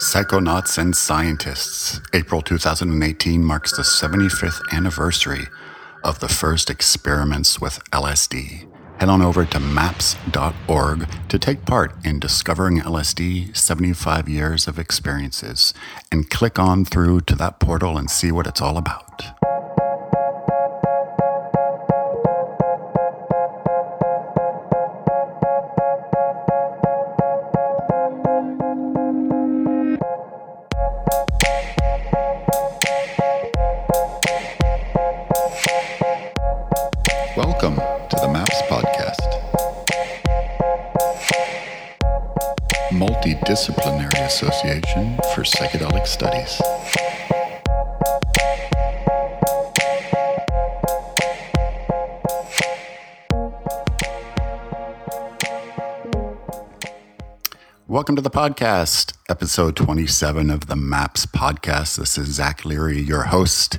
Psychonauts 0.00 0.78
and 0.78 0.96
Scientists. 0.96 2.00
April 2.14 2.40
2018 2.40 3.44
marks 3.44 3.76
the 3.76 3.82
75th 3.82 4.58
anniversary 4.72 5.46
of 6.02 6.20
the 6.20 6.28
first 6.28 6.70
experiments 6.70 7.60
with 7.60 7.84
LSD. 7.90 8.66
Head 8.98 9.10
on 9.10 9.20
over 9.20 9.44
to 9.44 9.60
maps.org 9.60 11.06
to 11.28 11.38
take 11.38 11.66
part 11.66 11.92
in 12.02 12.18
discovering 12.18 12.78
LSD 12.78 13.54
75 13.54 14.26
years 14.26 14.66
of 14.66 14.78
experiences 14.78 15.74
and 16.10 16.30
click 16.30 16.58
on 16.58 16.86
through 16.86 17.20
to 17.22 17.36
that 17.36 17.60
portal 17.60 17.98
and 17.98 18.10
see 18.10 18.32
what 18.32 18.46
it's 18.46 18.62
all 18.62 18.78
about. 18.78 19.39
Welcome 58.10 58.24
to 58.24 58.28
the 58.28 58.36
podcast, 58.36 59.12
episode 59.28 59.76
27 59.76 60.50
of 60.50 60.66
the 60.66 60.74
MAPS 60.74 61.26
podcast. 61.26 61.96
This 61.96 62.18
is 62.18 62.26
Zach 62.26 62.64
Leary, 62.64 63.00
your 63.00 63.22
host. 63.22 63.78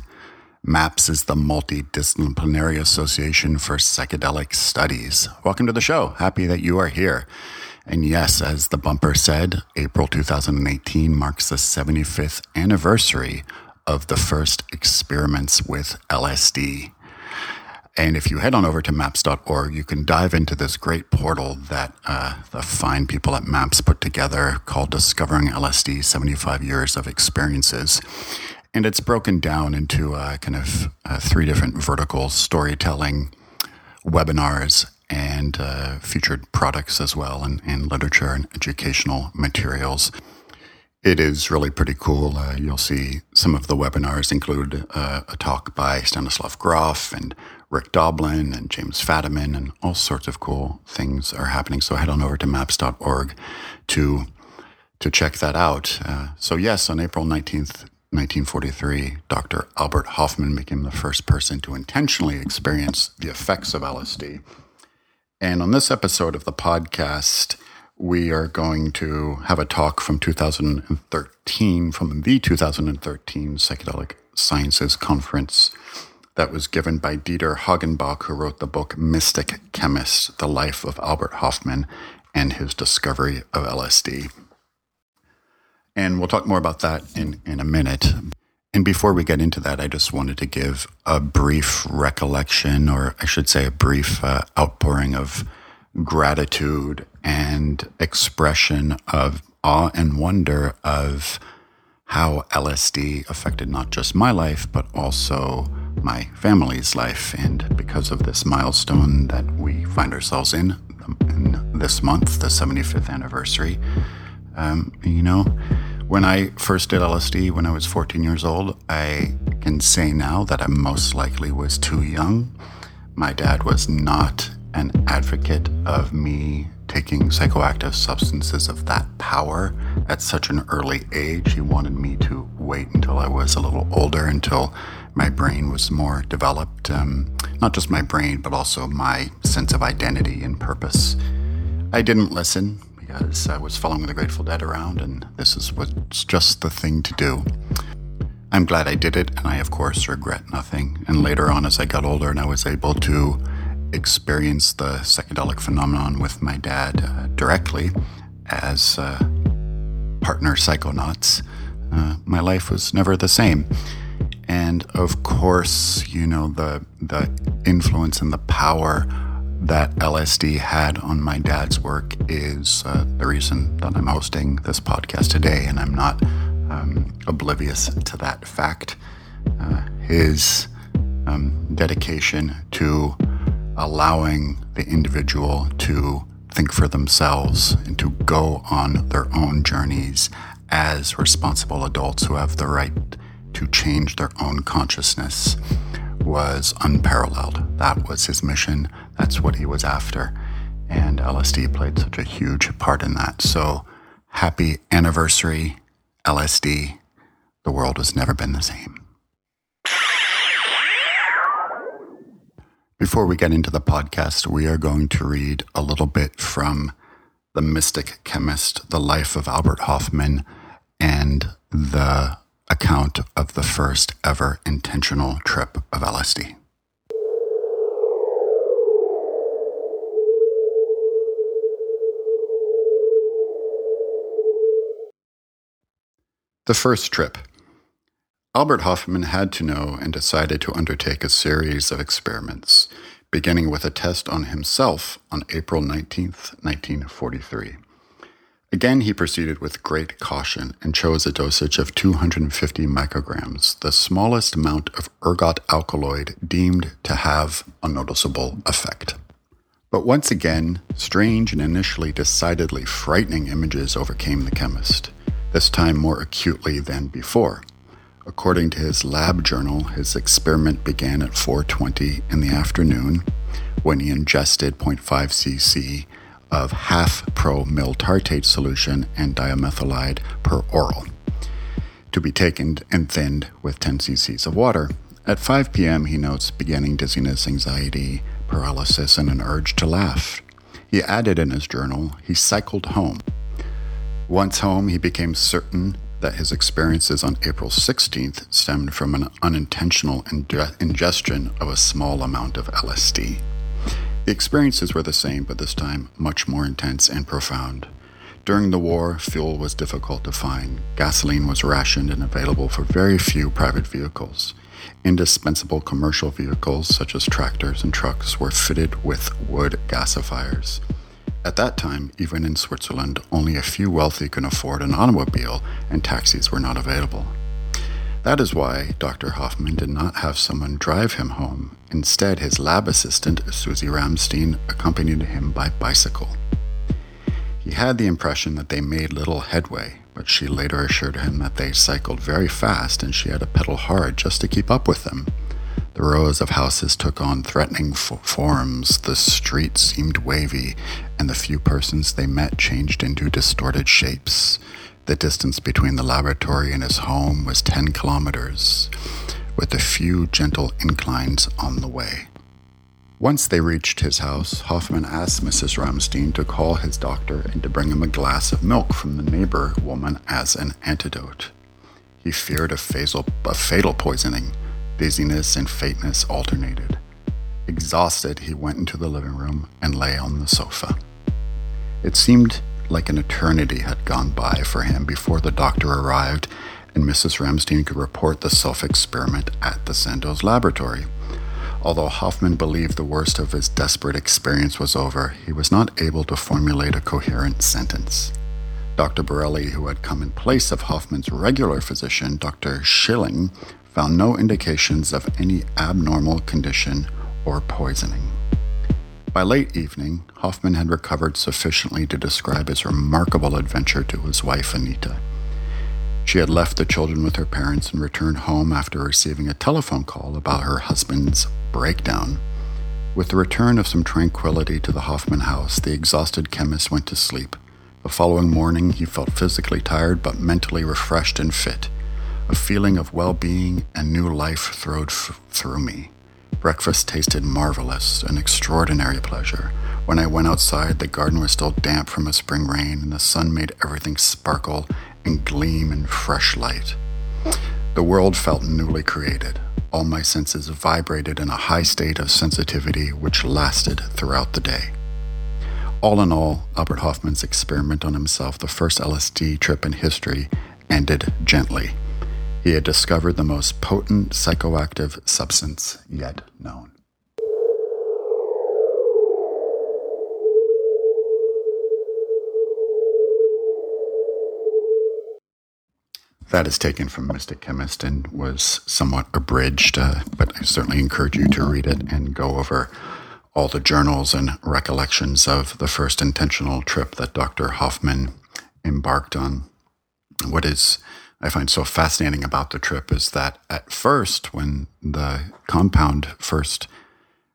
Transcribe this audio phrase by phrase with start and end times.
[0.64, 5.28] MAPS is the Multidisciplinary Association for Psychedelic Studies.
[5.44, 6.16] Welcome to the show.
[6.18, 7.28] Happy that you are here.
[7.86, 13.44] And yes, as the bumper said, April 2018 marks the 75th anniversary
[13.86, 16.94] of the first experiments with LSD.
[17.97, 21.56] And if you head on over to maps.org, you can dive into this great portal
[21.56, 27.06] that uh, the fine people at MAPS put together called Discovering LSD 75 Years of
[27.06, 28.02] Experiences.
[28.73, 33.34] And it's broken down into uh, kind of uh, three different verticals storytelling,
[34.06, 40.09] webinars, and uh, featured products as well, and, and, literature and educational materials.
[41.03, 42.38] It is really pretty cool.
[42.38, 47.36] Uh, you'll see some of the webinars include uh, a talk by Stanislav Grof and
[47.72, 51.82] Rick Doblin and James Fadiman, and all sorts of cool things are happening.
[51.82, 53.34] So head on over to maps.org
[53.88, 54.26] to
[55.00, 56.00] to check that out.
[56.06, 59.68] Uh, so yes, on April 19th, 1943, Dr.
[59.78, 64.44] Albert Hofmann became the first person to intentionally experience the effects of LSD.
[65.40, 67.56] And on this episode of the podcast,
[67.98, 75.72] we are going to have a talk from 2013, from the 2013 Psychedelic Sciences Conference
[76.36, 81.00] that was given by Dieter Hagenbach, who wrote the book Mystic Chemist The Life of
[81.00, 81.88] Albert Hofmann
[82.34, 84.31] and His Discovery of LSD.
[85.96, 88.14] And we'll talk more about that in, in a minute.
[88.74, 93.16] And before we get into that, I just wanted to give a brief recollection, or
[93.19, 95.44] I should say, a brief uh, outpouring of
[96.03, 101.40] gratitude and expression of awe and wonder of
[102.06, 105.66] how LSD affected not just my life, but also
[106.02, 107.34] my family's life.
[107.38, 110.75] And because of this milestone that we find ourselves in,
[111.22, 113.79] in this month, the 75th anniversary,
[114.56, 115.44] um, you know,
[116.07, 120.44] when I first did LSD when I was 14 years old, I can say now
[120.44, 122.53] that I most likely was too young.
[123.16, 129.74] My dad was not an advocate of me taking psychoactive substances of that power
[130.09, 131.53] at such an early age.
[131.53, 134.74] He wanted me to wait until I was a little older, until
[135.16, 136.90] my brain was more developed.
[136.90, 141.16] Um, not just my brain, but also my sense of identity and purpose.
[141.94, 146.24] I didn't listen because I was following the Grateful Dead around, and this is what's
[146.24, 147.44] just the thing to do.
[148.52, 151.04] I'm glad I did it, and I, of course, regret nothing.
[151.08, 153.42] And later on, as I got older and I was able to
[153.94, 157.92] experience the psychedelic phenomenon with my dad uh, directly
[158.48, 159.18] as uh,
[160.22, 161.44] partner psychonauts,
[161.92, 163.66] uh, my life was never the same.
[164.47, 167.29] And of course, you know, the, the
[167.66, 169.07] influence and the power
[169.62, 174.80] that LSD had on my dad's work is uh, the reason that I'm hosting this
[174.80, 176.22] podcast today, and I'm not
[176.72, 178.96] um, oblivious to that fact.
[179.59, 180.68] Uh, his
[181.28, 183.16] um, dedication to
[183.78, 190.30] allowing the individual to think for themselves and to go on their own journeys
[190.69, 192.92] as responsible adults who have the right
[193.53, 195.57] to change their own consciousness
[196.24, 197.77] was unparalleled.
[197.77, 198.88] That was his mission.
[199.18, 200.33] That's what he was after.
[200.89, 203.42] And LSD played such a huge part in that.
[203.42, 203.86] So
[204.27, 205.77] happy anniversary,
[206.25, 207.00] LSD.
[207.63, 208.98] The world has never been the same.
[212.97, 216.92] Before we get into the podcast, we are going to read a little bit from
[217.56, 220.45] The Mystic Chemist, The Life of Albert Hofmann,
[221.00, 222.38] and the
[222.71, 226.56] account of the first ever intentional trip of LSD.
[236.65, 237.38] The first trip.
[238.56, 242.88] Albert Hofmann had to know and decided to undertake a series of experiments,
[243.31, 246.27] beginning with a test on himself on April 19,
[246.62, 247.75] 1943.
[248.73, 254.56] Again, he proceeded with great caution and chose a dosage of 250 micrograms, the smallest
[254.56, 259.15] amount of ergot alkaloid deemed to have a noticeable effect.
[259.91, 265.12] But once again, strange and initially decidedly frightening images overcame the chemist,
[265.51, 267.63] this time more acutely than before.
[268.25, 273.25] According to his lab journal, his experiment began at 4:20 in the afternoon
[273.83, 276.06] when he ingested 0.5 cc
[276.51, 281.06] of half pro mil tartrate solution and diethylamide per oral
[282.12, 284.89] to be taken and thinned with 10 cc's of water.
[285.25, 290.42] At 5 p.m., he notes beginning dizziness, anxiety, paralysis, and an urge to laugh.
[290.89, 293.21] He added in his journal, he cycled home.
[294.27, 300.25] Once home, he became certain that his experiences on April 16th stemmed from an unintentional
[300.80, 303.39] ingestion of a small amount of LSD.
[304.25, 307.88] The experiences were the same, but this time much more intense and profound.
[308.45, 310.81] During the war, fuel was difficult to find.
[310.95, 314.53] Gasoline was rationed and available for very few private vehicles.
[315.03, 320.79] Indispensable commercial vehicles, such as tractors and trucks, were fitted with wood gasifiers.
[321.44, 326.03] At that time, even in Switzerland, only a few wealthy could afford an automobile, and
[326.03, 327.25] taxis were not available.
[328.23, 329.31] That is why Dr.
[329.31, 331.77] Hofmann did not have someone drive him home.
[331.92, 336.30] Instead, his lab assistant, Susi Ramstein, accompanied him by bicycle.
[337.60, 341.56] He had the impression that they made little headway, but she later assured him that
[341.58, 345.04] they cycled very fast and she had to pedal hard just to keep up with
[345.04, 345.28] them.
[345.94, 350.76] The rows of houses took on threatening forms, the streets seemed wavy,
[351.20, 354.58] and the few persons they met changed into distorted shapes.
[355.06, 358.90] The distance between the laboratory and his home was 10 kilometers,
[359.56, 362.27] with a few gentle inclines on the way.
[363.19, 365.77] Once they reached his house, Hofmann asked Mrs.
[365.77, 369.31] Ramstein to call his doctor and to bring him a glass of milk from the
[369.31, 371.51] neighbor woman as an antidote.
[372.24, 374.51] He feared a fatal, a fatal poisoning.
[374.98, 376.97] Dizziness and faintness alternated.
[377.68, 380.97] Exhausted, he went into the living room and lay on the sofa.
[382.04, 386.47] It seemed like an eternity had gone by for him before the doctor arrived
[386.94, 387.40] and Mrs.
[387.40, 391.06] Ramstein could report the self experiment at the Sandoz laboratory.
[391.84, 396.24] Although Hofmann believed the worst of his desperate experience was over, he was not able
[396.26, 398.32] to formulate a coherent sentence.
[398.98, 399.24] Dr.
[399.24, 402.84] Borelli, who had come in place of Hofmann's regular physician, Dr.
[402.84, 403.50] Schilling,
[403.86, 407.08] found no indications of any abnormal condition
[407.46, 408.30] or poisoning.
[409.34, 414.74] By late evening, Hofmann had recovered sufficiently to describe his remarkable adventure to his wife,
[414.74, 415.18] Anita.
[416.25, 420.03] She had left the children with her parents and returned home after receiving a telephone
[420.03, 422.39] call about her husband's breakdown.
[423.13, 427.15] With the return of some tranquility to the Hofmann house, the exhausted chemist went to
[427.15, 427.57] sleep.
[428.03, 431.89] The following morning, he felt physically tired but mentally refreshed and fit.
[432.47, 436.09] A feeling of well being and new life thrilled f- through me.
[436.62, 439.71] Breakfast tasted marvelous, an extraordinary pleasure.
[440.06, 443.19] When I went outside, the garden was still damp from a spring rain, and the
[443.19, 444.88] sun made everything sparkle
[445.25, 446.95] and gleam in fresh light.
[447.95, 449.59] The world felt newly created.
[449.92, 454.92] All my senses vibrated in a high state of sensitivity which lasted throughout the day.
[456.01, 460.49] All in all, Albert Hofmann's experiment on himself, the first LSD trip in history,
[460.90, 461.92] ended gently.
[462.63, 466.91] He had discovered the most potent psychoactive substance yet known.
[476.52, 481.38] That is taken from Mystic Chemist and was somewhat abridged, uh, but I certainly encourage
[481.38, 482.92] you to read it and go over
[483.56, 487.70] all the journals and recollections of the first intentional trip that Dr.
[487.70, 488.34] Hofmann
[488.84, 489.70] embarked on.
[490.46, 490.98] What is
[491.40, 496.90] I find so fascinating about the trip is that at first, when the compound first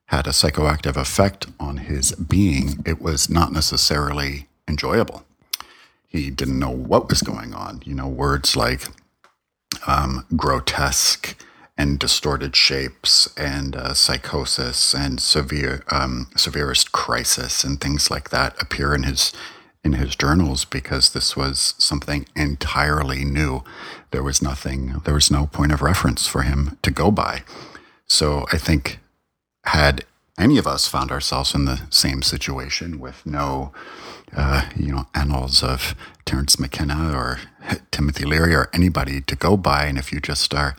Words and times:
had 0.06 0.26
a 0.26 0.30
psychoactive 0.30 0.96
effect 0.96 1.46
on 1.60 1.76
his 1.76 2.12
being, 2.12 2.82
it 2.86 3.02
was 3.02 3.28
not 3.28 3.52
necessarily 3.52 4.48
enjoyable. 4.66 5.25
He 6.06 6.30
didn't 6.30 6.58
know 6.58 6.70
what 6.70 7.08
was 7.08 7.22
going 7.22 7.54
on. 7.54 7.82
You 7.84 7.94
know, 7.94 8.08
words 8.08 8.56
like 8.56 8.88
um, 9.86 10.26
grotesque 10.36 11.36
and 11.78 11.98
distorted 11.98 12.56
shapes 12.56 13.28
and 13.36 13.76
uh, 13.76 13.92
psychosis 13.92 14.94
and 14.94 15.20
severe 15.20 15.84
um, 15.90 16.28
severest 16.36 16.92
crisis 16.92 17.64
and 17.64 17.80
things 17.80 18.10
like 18.10 18.30
that 18.30 18.60
appear 18.60 18.94
in 18.94 19.02
his 19.02 19.32
in 19.84 19.92
his 19.94 20.16
journals 20.16 20.64
because 20.64 21.12
this 21.12 21.36
was 21.36 21.74
something 21.78 22.26
entirely 22.34 23.24
new. 23.24 23.62
There 24.10 24.22
was 24.22 24.42
nothing, 24.42 25.00
there 25.04 25.14
was 25.14 25.30
no 25.30 25.46
point 25.46 25.70
of 25.70 25.80
reference 25.80 26.26
for 26.26 26.42
him 26.42 26.76
to 26.82 26.90
go 26.90 27.12
by. 27.12 27.44
So 28.08 28.46
I 28.52 28.58
think, 28.58 28.98
had 29.64 30.04
any 30.38 30.58
of 30.58 30.66
us 30.66 30.86
found 30.86 31.10
ourselves 31.10 31.54
in 31.54 31.64
the 31.64 31.80
same 31.90 32.22
situation 32.22 32.98
with 32.98 33.24
no 33.24 33.72
uh, 34.34 34.68
you 34.76 34.92
know, 34.92 35.06
annals 35.14 35.62
of 35.62 35.94
Terence 36.24 36.58
McKenna 36.58 37.12
or 37.16 37.40
Timothy 37.90 38.24
Leary 38.24 38.54
or 38.54 38.68
anybody 38.72 39.20
to 39.22 39.36
go 39.36 39.56
by. 39.56 39.86
And 39.86 39.98
if 39.98 40.12
you 40.12 40.20
just 40.20 40.54
are 40.54 40.76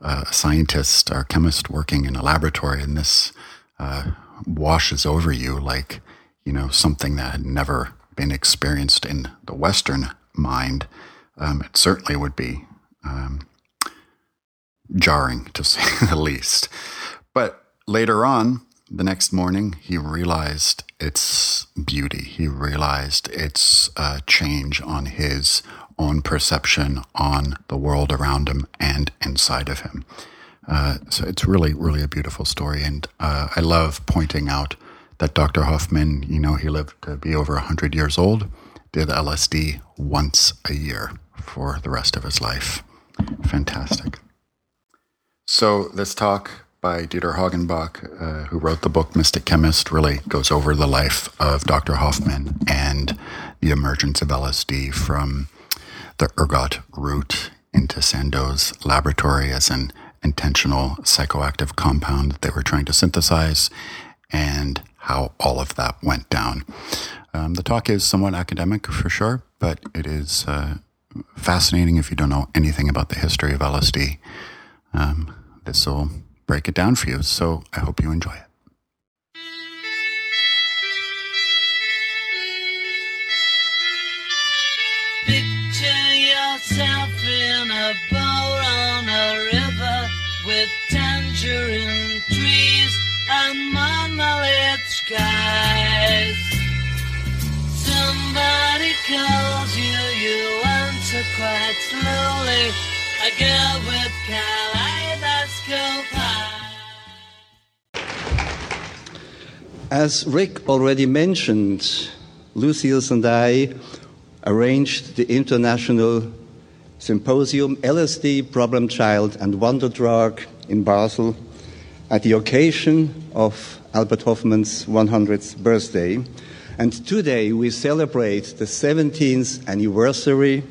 a 0.00 0.26
scientist 0.32 1.10
or 1.10 1.20
a 1.20 1.24
chemist 1.24 1.70
working 1.70 2.04
in 2.04 2.16
a 2.16 2.22
laboratory 2.22 2.82
and 2.82 2.96
this 2.96 3.32
uh, 3.78 4.12
washes 4.46 5.06
over 5.06 5.32
you 5.32 5.58
like, 5.58 6.00
you 6.44 6.52
know, 6.52 6.68
something 6.68 7.16
that 7.16 7.32
had 7.32 7.46
never 7.46 7.92
been 8.14 8.30
experienced 8.30 9.04
in 9.04 9.30
the 9.44 9.54
Western 9.54 10.10
mind, 10.34 10.86
um, 11.38 11.62
it 11.62 11.76
certainly 11.76 12.16
would 12.16 12.36
be 12.36 12.64
um, 13.04 13.46
jarring 14.94 15.46
to 15.54 15.64
say 15.64 16.06
the 16.06 16.16
least. 16.16 16.68
But 17.34 17.62
later 17.86 18.24
on, 18.24 18.62
the 18.90 19.04
next 19.04 19.32
morning, 19.32 19.76
he 19.80 19.98
realized 19.98 20.84
its 20.98 21.66
beauty. 21.82 22.24
He 22.24 22.48
realized 22.48 23.28
its 23.28 23.90
uh, 23.96 24.20
change 24.26 24.80
on 24.82 25.06
his 25.06 25.62
own 25.98 26.22
perception 26.22 27.02
on 27.14 27.56
the 27.68 27.76
world 27.76 28.12
around 28.12 28.48
him 28.48 28.66
and 28.78 29.10
inside 29.24 29.68
of 29.68 29.80
him. 29.80 30.04
Uh, 30.68 30.98
so 31.10 31.26
it's 31.26 31.44
really, 31.46 31.72
really 31.72 32.02
a 32.02 32.08
beautiful 32.08 32.44
story. 32.44 32.82
And 32.82 33.06
uh, 33.20 33.48
I 33.54 33.60
love 33.60 34.04
pointing 34.06 34.48
out 34.48 34.74
that 35.18 35.34
Dr. 35.34 35.62
Hofmann, 35.62 36.24
you 36.28 36.38
know, 36.38 36.54
he 36.54 36.68
lived 36.68 37.00
to 37.02 37.16
be 37.16 37.34
over 37.34 37.54
100 37.54 37.94
years 37.94 38.18
old, 38.18 38.48
did 38.92 39.08
LSD 39.08 39.80
once 39.96 40.54
a 40.68 40.74
year 40.74 41.12
for 41.36 41.78
the 41.82 41.90
rest 41.90 42.16
of 42.16 42.24
his 42.24 42.40
life. 42.40 42.82
Fantastic. 43.44 44.18
So 45.46 45.84
this 45.88 46.14
talk 46.14 46.65
by 46.86 47.02
Dieter 47.02 47.34
Hagenbach, 47.34 48.22
uh, 48.22 48.44
who 48.46 48.60
wrote 48.60 48.82
the 48.82 48.88
book 48.88 49.16
Mystic 49.16 49.44
Chemist, 49.44 49.90
really 49.90 50.20
goes 50.28 50.52
over 50.52 50.72
the 50.72 50.86
life 50.86 51.28
of 51.40 51.64
Dr. 51.64 51.94
Hofmann 51.94 52.60
and 52.68 53.18
the 53.60 53.70
emergence 53.70 54.22
of 54.22 54.28
LSD 54.28 54.94
from 54.94 55.48
the 56.18 56.30
ergot 56.38 56.78
root 56.96 57.50
into 57.74 58.00
Sandoz 58.00 58.72
laboratory 58.84 59.50
as 59.50 59.68
an 59.68 59.92
intentional 60.22 60.90
psychoactive 61.00 61.74
compound 61.74 62.30
that 62.30 62.42
they 62.42 62.50
were 62.50 62.62
trying 62.62 62.84
to 62.84 62.92
synthesize 62.92 63.68
and 64.30 64.80
how 64.98 65.32
all 65.40 65.58
of 65.58 65.74
that 65.74 65.96
went 66.04 66.30
down. 66.30 66.64
Um, 67.34 67.54
the 67.54 67.64
talk 67.64 67.90
is 67.90 68.04
somewhat 68.04 68.34
academic 68.34 68.86
for 68.86 69.08
sure, 69.08 69.42
but 69.58 69.80
it 69.92 70.06
is 70.06 70.44
uh, 70.46 70.76
fascinating 71.34 71.96
if 71.96 72.10
you 72.10 72.16
don't 72.16 72.30
know 72.30 72.46
anything 72.54 72.88
about 72.88 73.08
the 73.08 73.18
history 73.18 73.52
of 73.52 73.58
LSD. 73.58 74.18
Um, 74.94 75.34
this 75.64 75.84
will 75.84 76.10
break 76.46 76.68
it 76.68 76.74
down 76.74 76.94
for 76.94 77.08
you. 77.10 77.22
So 77.22 77.62
I 77.72 77.80
hope 77.80 78.00
you 78.00 78.10
enjoy 78.12 78.32
it. 78.32 78.42
Picture 85.26 86.14
yourself 86.14 87.10
in 87.26 87.70
a 87.70 87.92
boat 88.10 88.62
on 88.64 89.08
a 89.08 89.38
river 89.52 90.08
with 90.46 90.70
tangerine 90.88 92.22
trees 92.30 92.96
and 93.28 93.72
monolith 93.72 94.86
skies. 94.86 96.36
Somebody 97.74 98.92
calls 99.08 99.76
you, 99.76 99.98
you 100.22 100.62
answer 100.64 101.24
quite 101.36 101.78
slowly. 101.90 102.70
A 103.26 103.30
girl 103.40 103.80
with 103.90 104.12
kaleidoscope 104.28 105.55
As 109.90 110.24
Rick 110.28 110.68
already 110.68 111.06
mentioned, 111.06 112.08
Lucius 112.54 113.10
and 113.10 113.26
I 113.26 113.74
arranged 114.46 115.16
the 115.16 115.24
international 115.24 116.32
symposium 117.00 117.76
LSD 117.78 118.52
Problem 118.52 118.86
Child 118.86 119.38
and 119.40 119.60
Wonder 119.60 119.88
Drug 119.88 120.40
in 120.68 120.84
Basel 120.84 121.34
at 122.10 122.22
the 122.22 122.32
occasion 122.32 123.28
of 123.34 123.80
Albert 123.92 124.22
Hofmann's 124.22 124.84
100th 124.86 125.56
birthday. 125.56 126.22
And 126.78 126.92
today 127.06 127.52
we 127.52 127.70
celebrate 127.70 128.54
the 128.58 128.66
17th 128.66 129.66
anniversary 129.66 130.62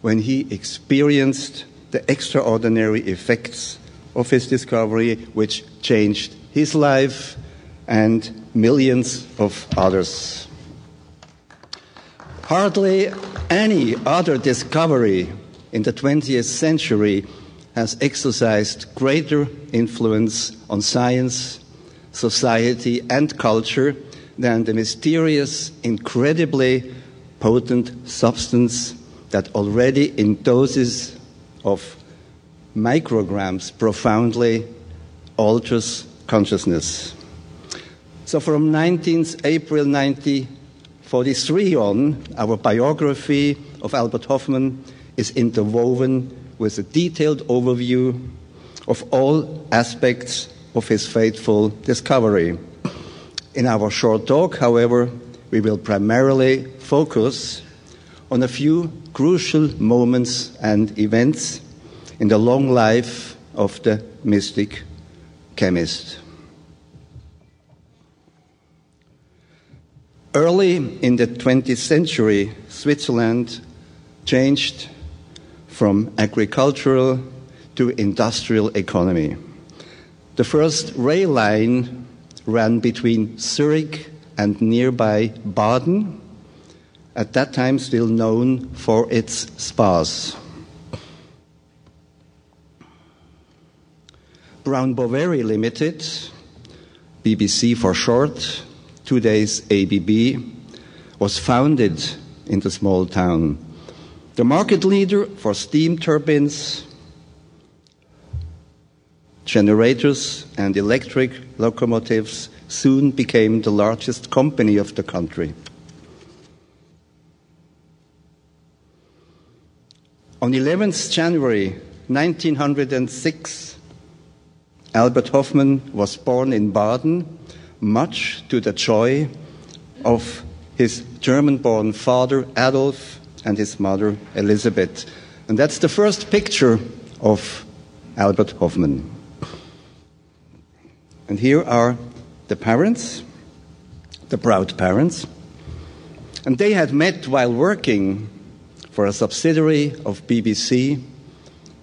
when 0.00 0.18
he 0.18 0.52
experienced 0.52 1.66
the 1.92 2.10
extraordinary 2.10 3.02
effects 3.02 3.78
of 4.14 4.30
his 4.30 4.46
discovery, 4.46 5.16
which 5.34 5.64
changed 5.80 6.34
his 6.50 6.74
life 6.74 7.36
and 7.86 8.46
millions 8.54 9.26
of 9.38 9.66
others. 9.76 10.46
Hardly 12.44 13.10
any 13.50 13.94
other 14.04 14.36
discovery 14.36 15.32
in 15.72 15.82
the 15.82 15.92
20th 15.92 16.44
century 16.44 17.24
has 17.74 17.96
exercised 18.00 18.94
greater 18.94 19.48
influence 19.72 20.56
on 20.68 20.82
science, 20.82 21.60
society, 22.12 23.00
and 23.08 23.36
culture 23.38 23.96
than 24.38 24.64
the 24.64 24.74
mysterious, 24.74 25.72
incredibly 25.82 26.94
potent 27.40 28.08
substance 28.08 28.94
that 29.30 29.54
already 29.54 30.10
in 30.18 30.40
doses 30.42 31.16
of 31.64 31.96
micrograms 32.76 33.76
profoundly 33.76 34.66
alters 35.36 36.06
consciousness. 36.26 37.14
So 38.24 38.40
from 38.40 38.72
19th 38.72 39.44
April 39.44 39.84
1943 39.84 41.76
on, 41.76 42.22
our 42.38 42.56
biography 42.56 43.58
of 43.82 43.94
Albert 43.94 44.24
Hofmann 44.24 44.84
is 45.16 45.30
interwoven 45.32 46.34
with 46.58 46.78
a 46.78 46.82
detailed 46.82 47.42
overview 47.48 48.30
of 48.88 49.02
all 49.12 49.66
aspects 49.70 50.48
of 50.74 50.88
his 50.88 51.06
fateful 51.06 51.68
discovery. 51.68 52.58
In 53.54 53.66
our 53.66 53.90
short 53.90 54.26
talk, 54.26 54.56
however, 54.56 55.10
we 55.50 55.60
will 55.60 55.76
primarily 55.76 56.64
focus 56.78 57.62
on 58.30 58.42
a 58.42 58.48
few 58.48 58.90
crucial 59.12 59.68
moments 59.80 60.56
and 60.62 60.98
events 60.98 61.60
in 62.22 62.28
the 62.28 62.38
long 62.38 62.70
life 62.70 63.36
of 63.56 63.82
the 63.82 64.00
mystic 64.22 64.84
chemist. 65.56 66.20
Early 70.32 70.76
in 71.02 71.16
the 71.16 71.26
20th 71.26 71.78
century, 71.78 72.54
Switzerland 72.68 73.60
changed 74.24 74.88
from 75.66 76.14
agricultural 76.16 77.18
to 77.74 77.88
industrial 77.88 78.68
economy. 78.76 79.36
The 80.36 80.44
first 80.44 80.92
rail 80.94 81.30
line 81.30 82.06
ran 82.46 82.78
between 82.78 83.36
Zurich 83.36 84.10
and 84.38 84.60
nearby 84.62 85.26
Baden, 85.26 86.20
at 87.16 87.32
that 87.32 87.52
time 87.52 87.80
still 87.80 88.06
known 88.06 88.68
for 88.74 89.10
its 89.10 89.50
spas. 89.60 90.36
Brown 94.64 94.94
Boveri 94.94 95.42
Limited, 95.42 96.04
BBC 97.24 97.76
for 97.76 97.94
short, 97.94 98.62
today's 99.04 99.60
ABB, 99.72 100.40
was 101.18 101.36
founded 101.36 102.00
in 102.46 102.60
the 102.60 102.70
small 102.70 103.04
town. 103.06 103.58
The 104.36 104.44
market 104.44 104.84
leader 104.84 105.26
for 105.26 105.52
steam 105.52 105.98
turbines, 105.98 106.86
generators, 109.44 110.46
and 110.56 110.76
electric 110.76 111.32
locomotives 111.58 112.48
soon 112.68 113.10
became 113.10 113.62
the 113.62 113.72
largest 113.72 114.30
company 114.30 114.76
of 114.76 114.94
the 114.94 115.02
country. 115.02 115.54
On 120.40 120.52
11th 120.52 121.10
January 121.10 121.70
1906, 122.06 123.76
Albert 124.94 125.28
Hofmann 125.28 125.80
was 125.94 126.16
born 126.18 126.52
in 126.52 126.70
Baden 126.70 127.38
much 127.80 128.44
to 128.48 128.60
the 128.60 128.72
joy 128.72 129.28
of 130.04 130.42
his 130.76 131.02
German 131.20 131.58
born 131.58 131.92
father 131.92 132.46
Adolf 132.56 133.18
and 133.44 133.56
his 133.56 133.80
mother 133.80 134.16
Elizabeth. 134.34 135.06
And 135.48 135.58
that's 135.58 135.78
the 135.78 135.88
first 135.88 136.30
picture 136.30 136.78
of 137.20 137.64
Albert 138.16 138.52
Hofmann. 138.52 139.10
And 141.28 141.40
here 141.40 141.62
are 141.62 141.96
the 142.48 142.56
parents, 142.56 143.22
the 144.28 144.36
proud 144.36 144.76
parents. 144.76 145.26
And 146.44 146.58
they 146.58 146.74
had 146.74 146.92
met 146.92 147.26
while 147.28 147.52
working 147.52 148.28
for 148.90 149.06
a 149.06 149.12
subsidiary 149.12 149.94
of 150.04 150.26
BBC 150.26 151.02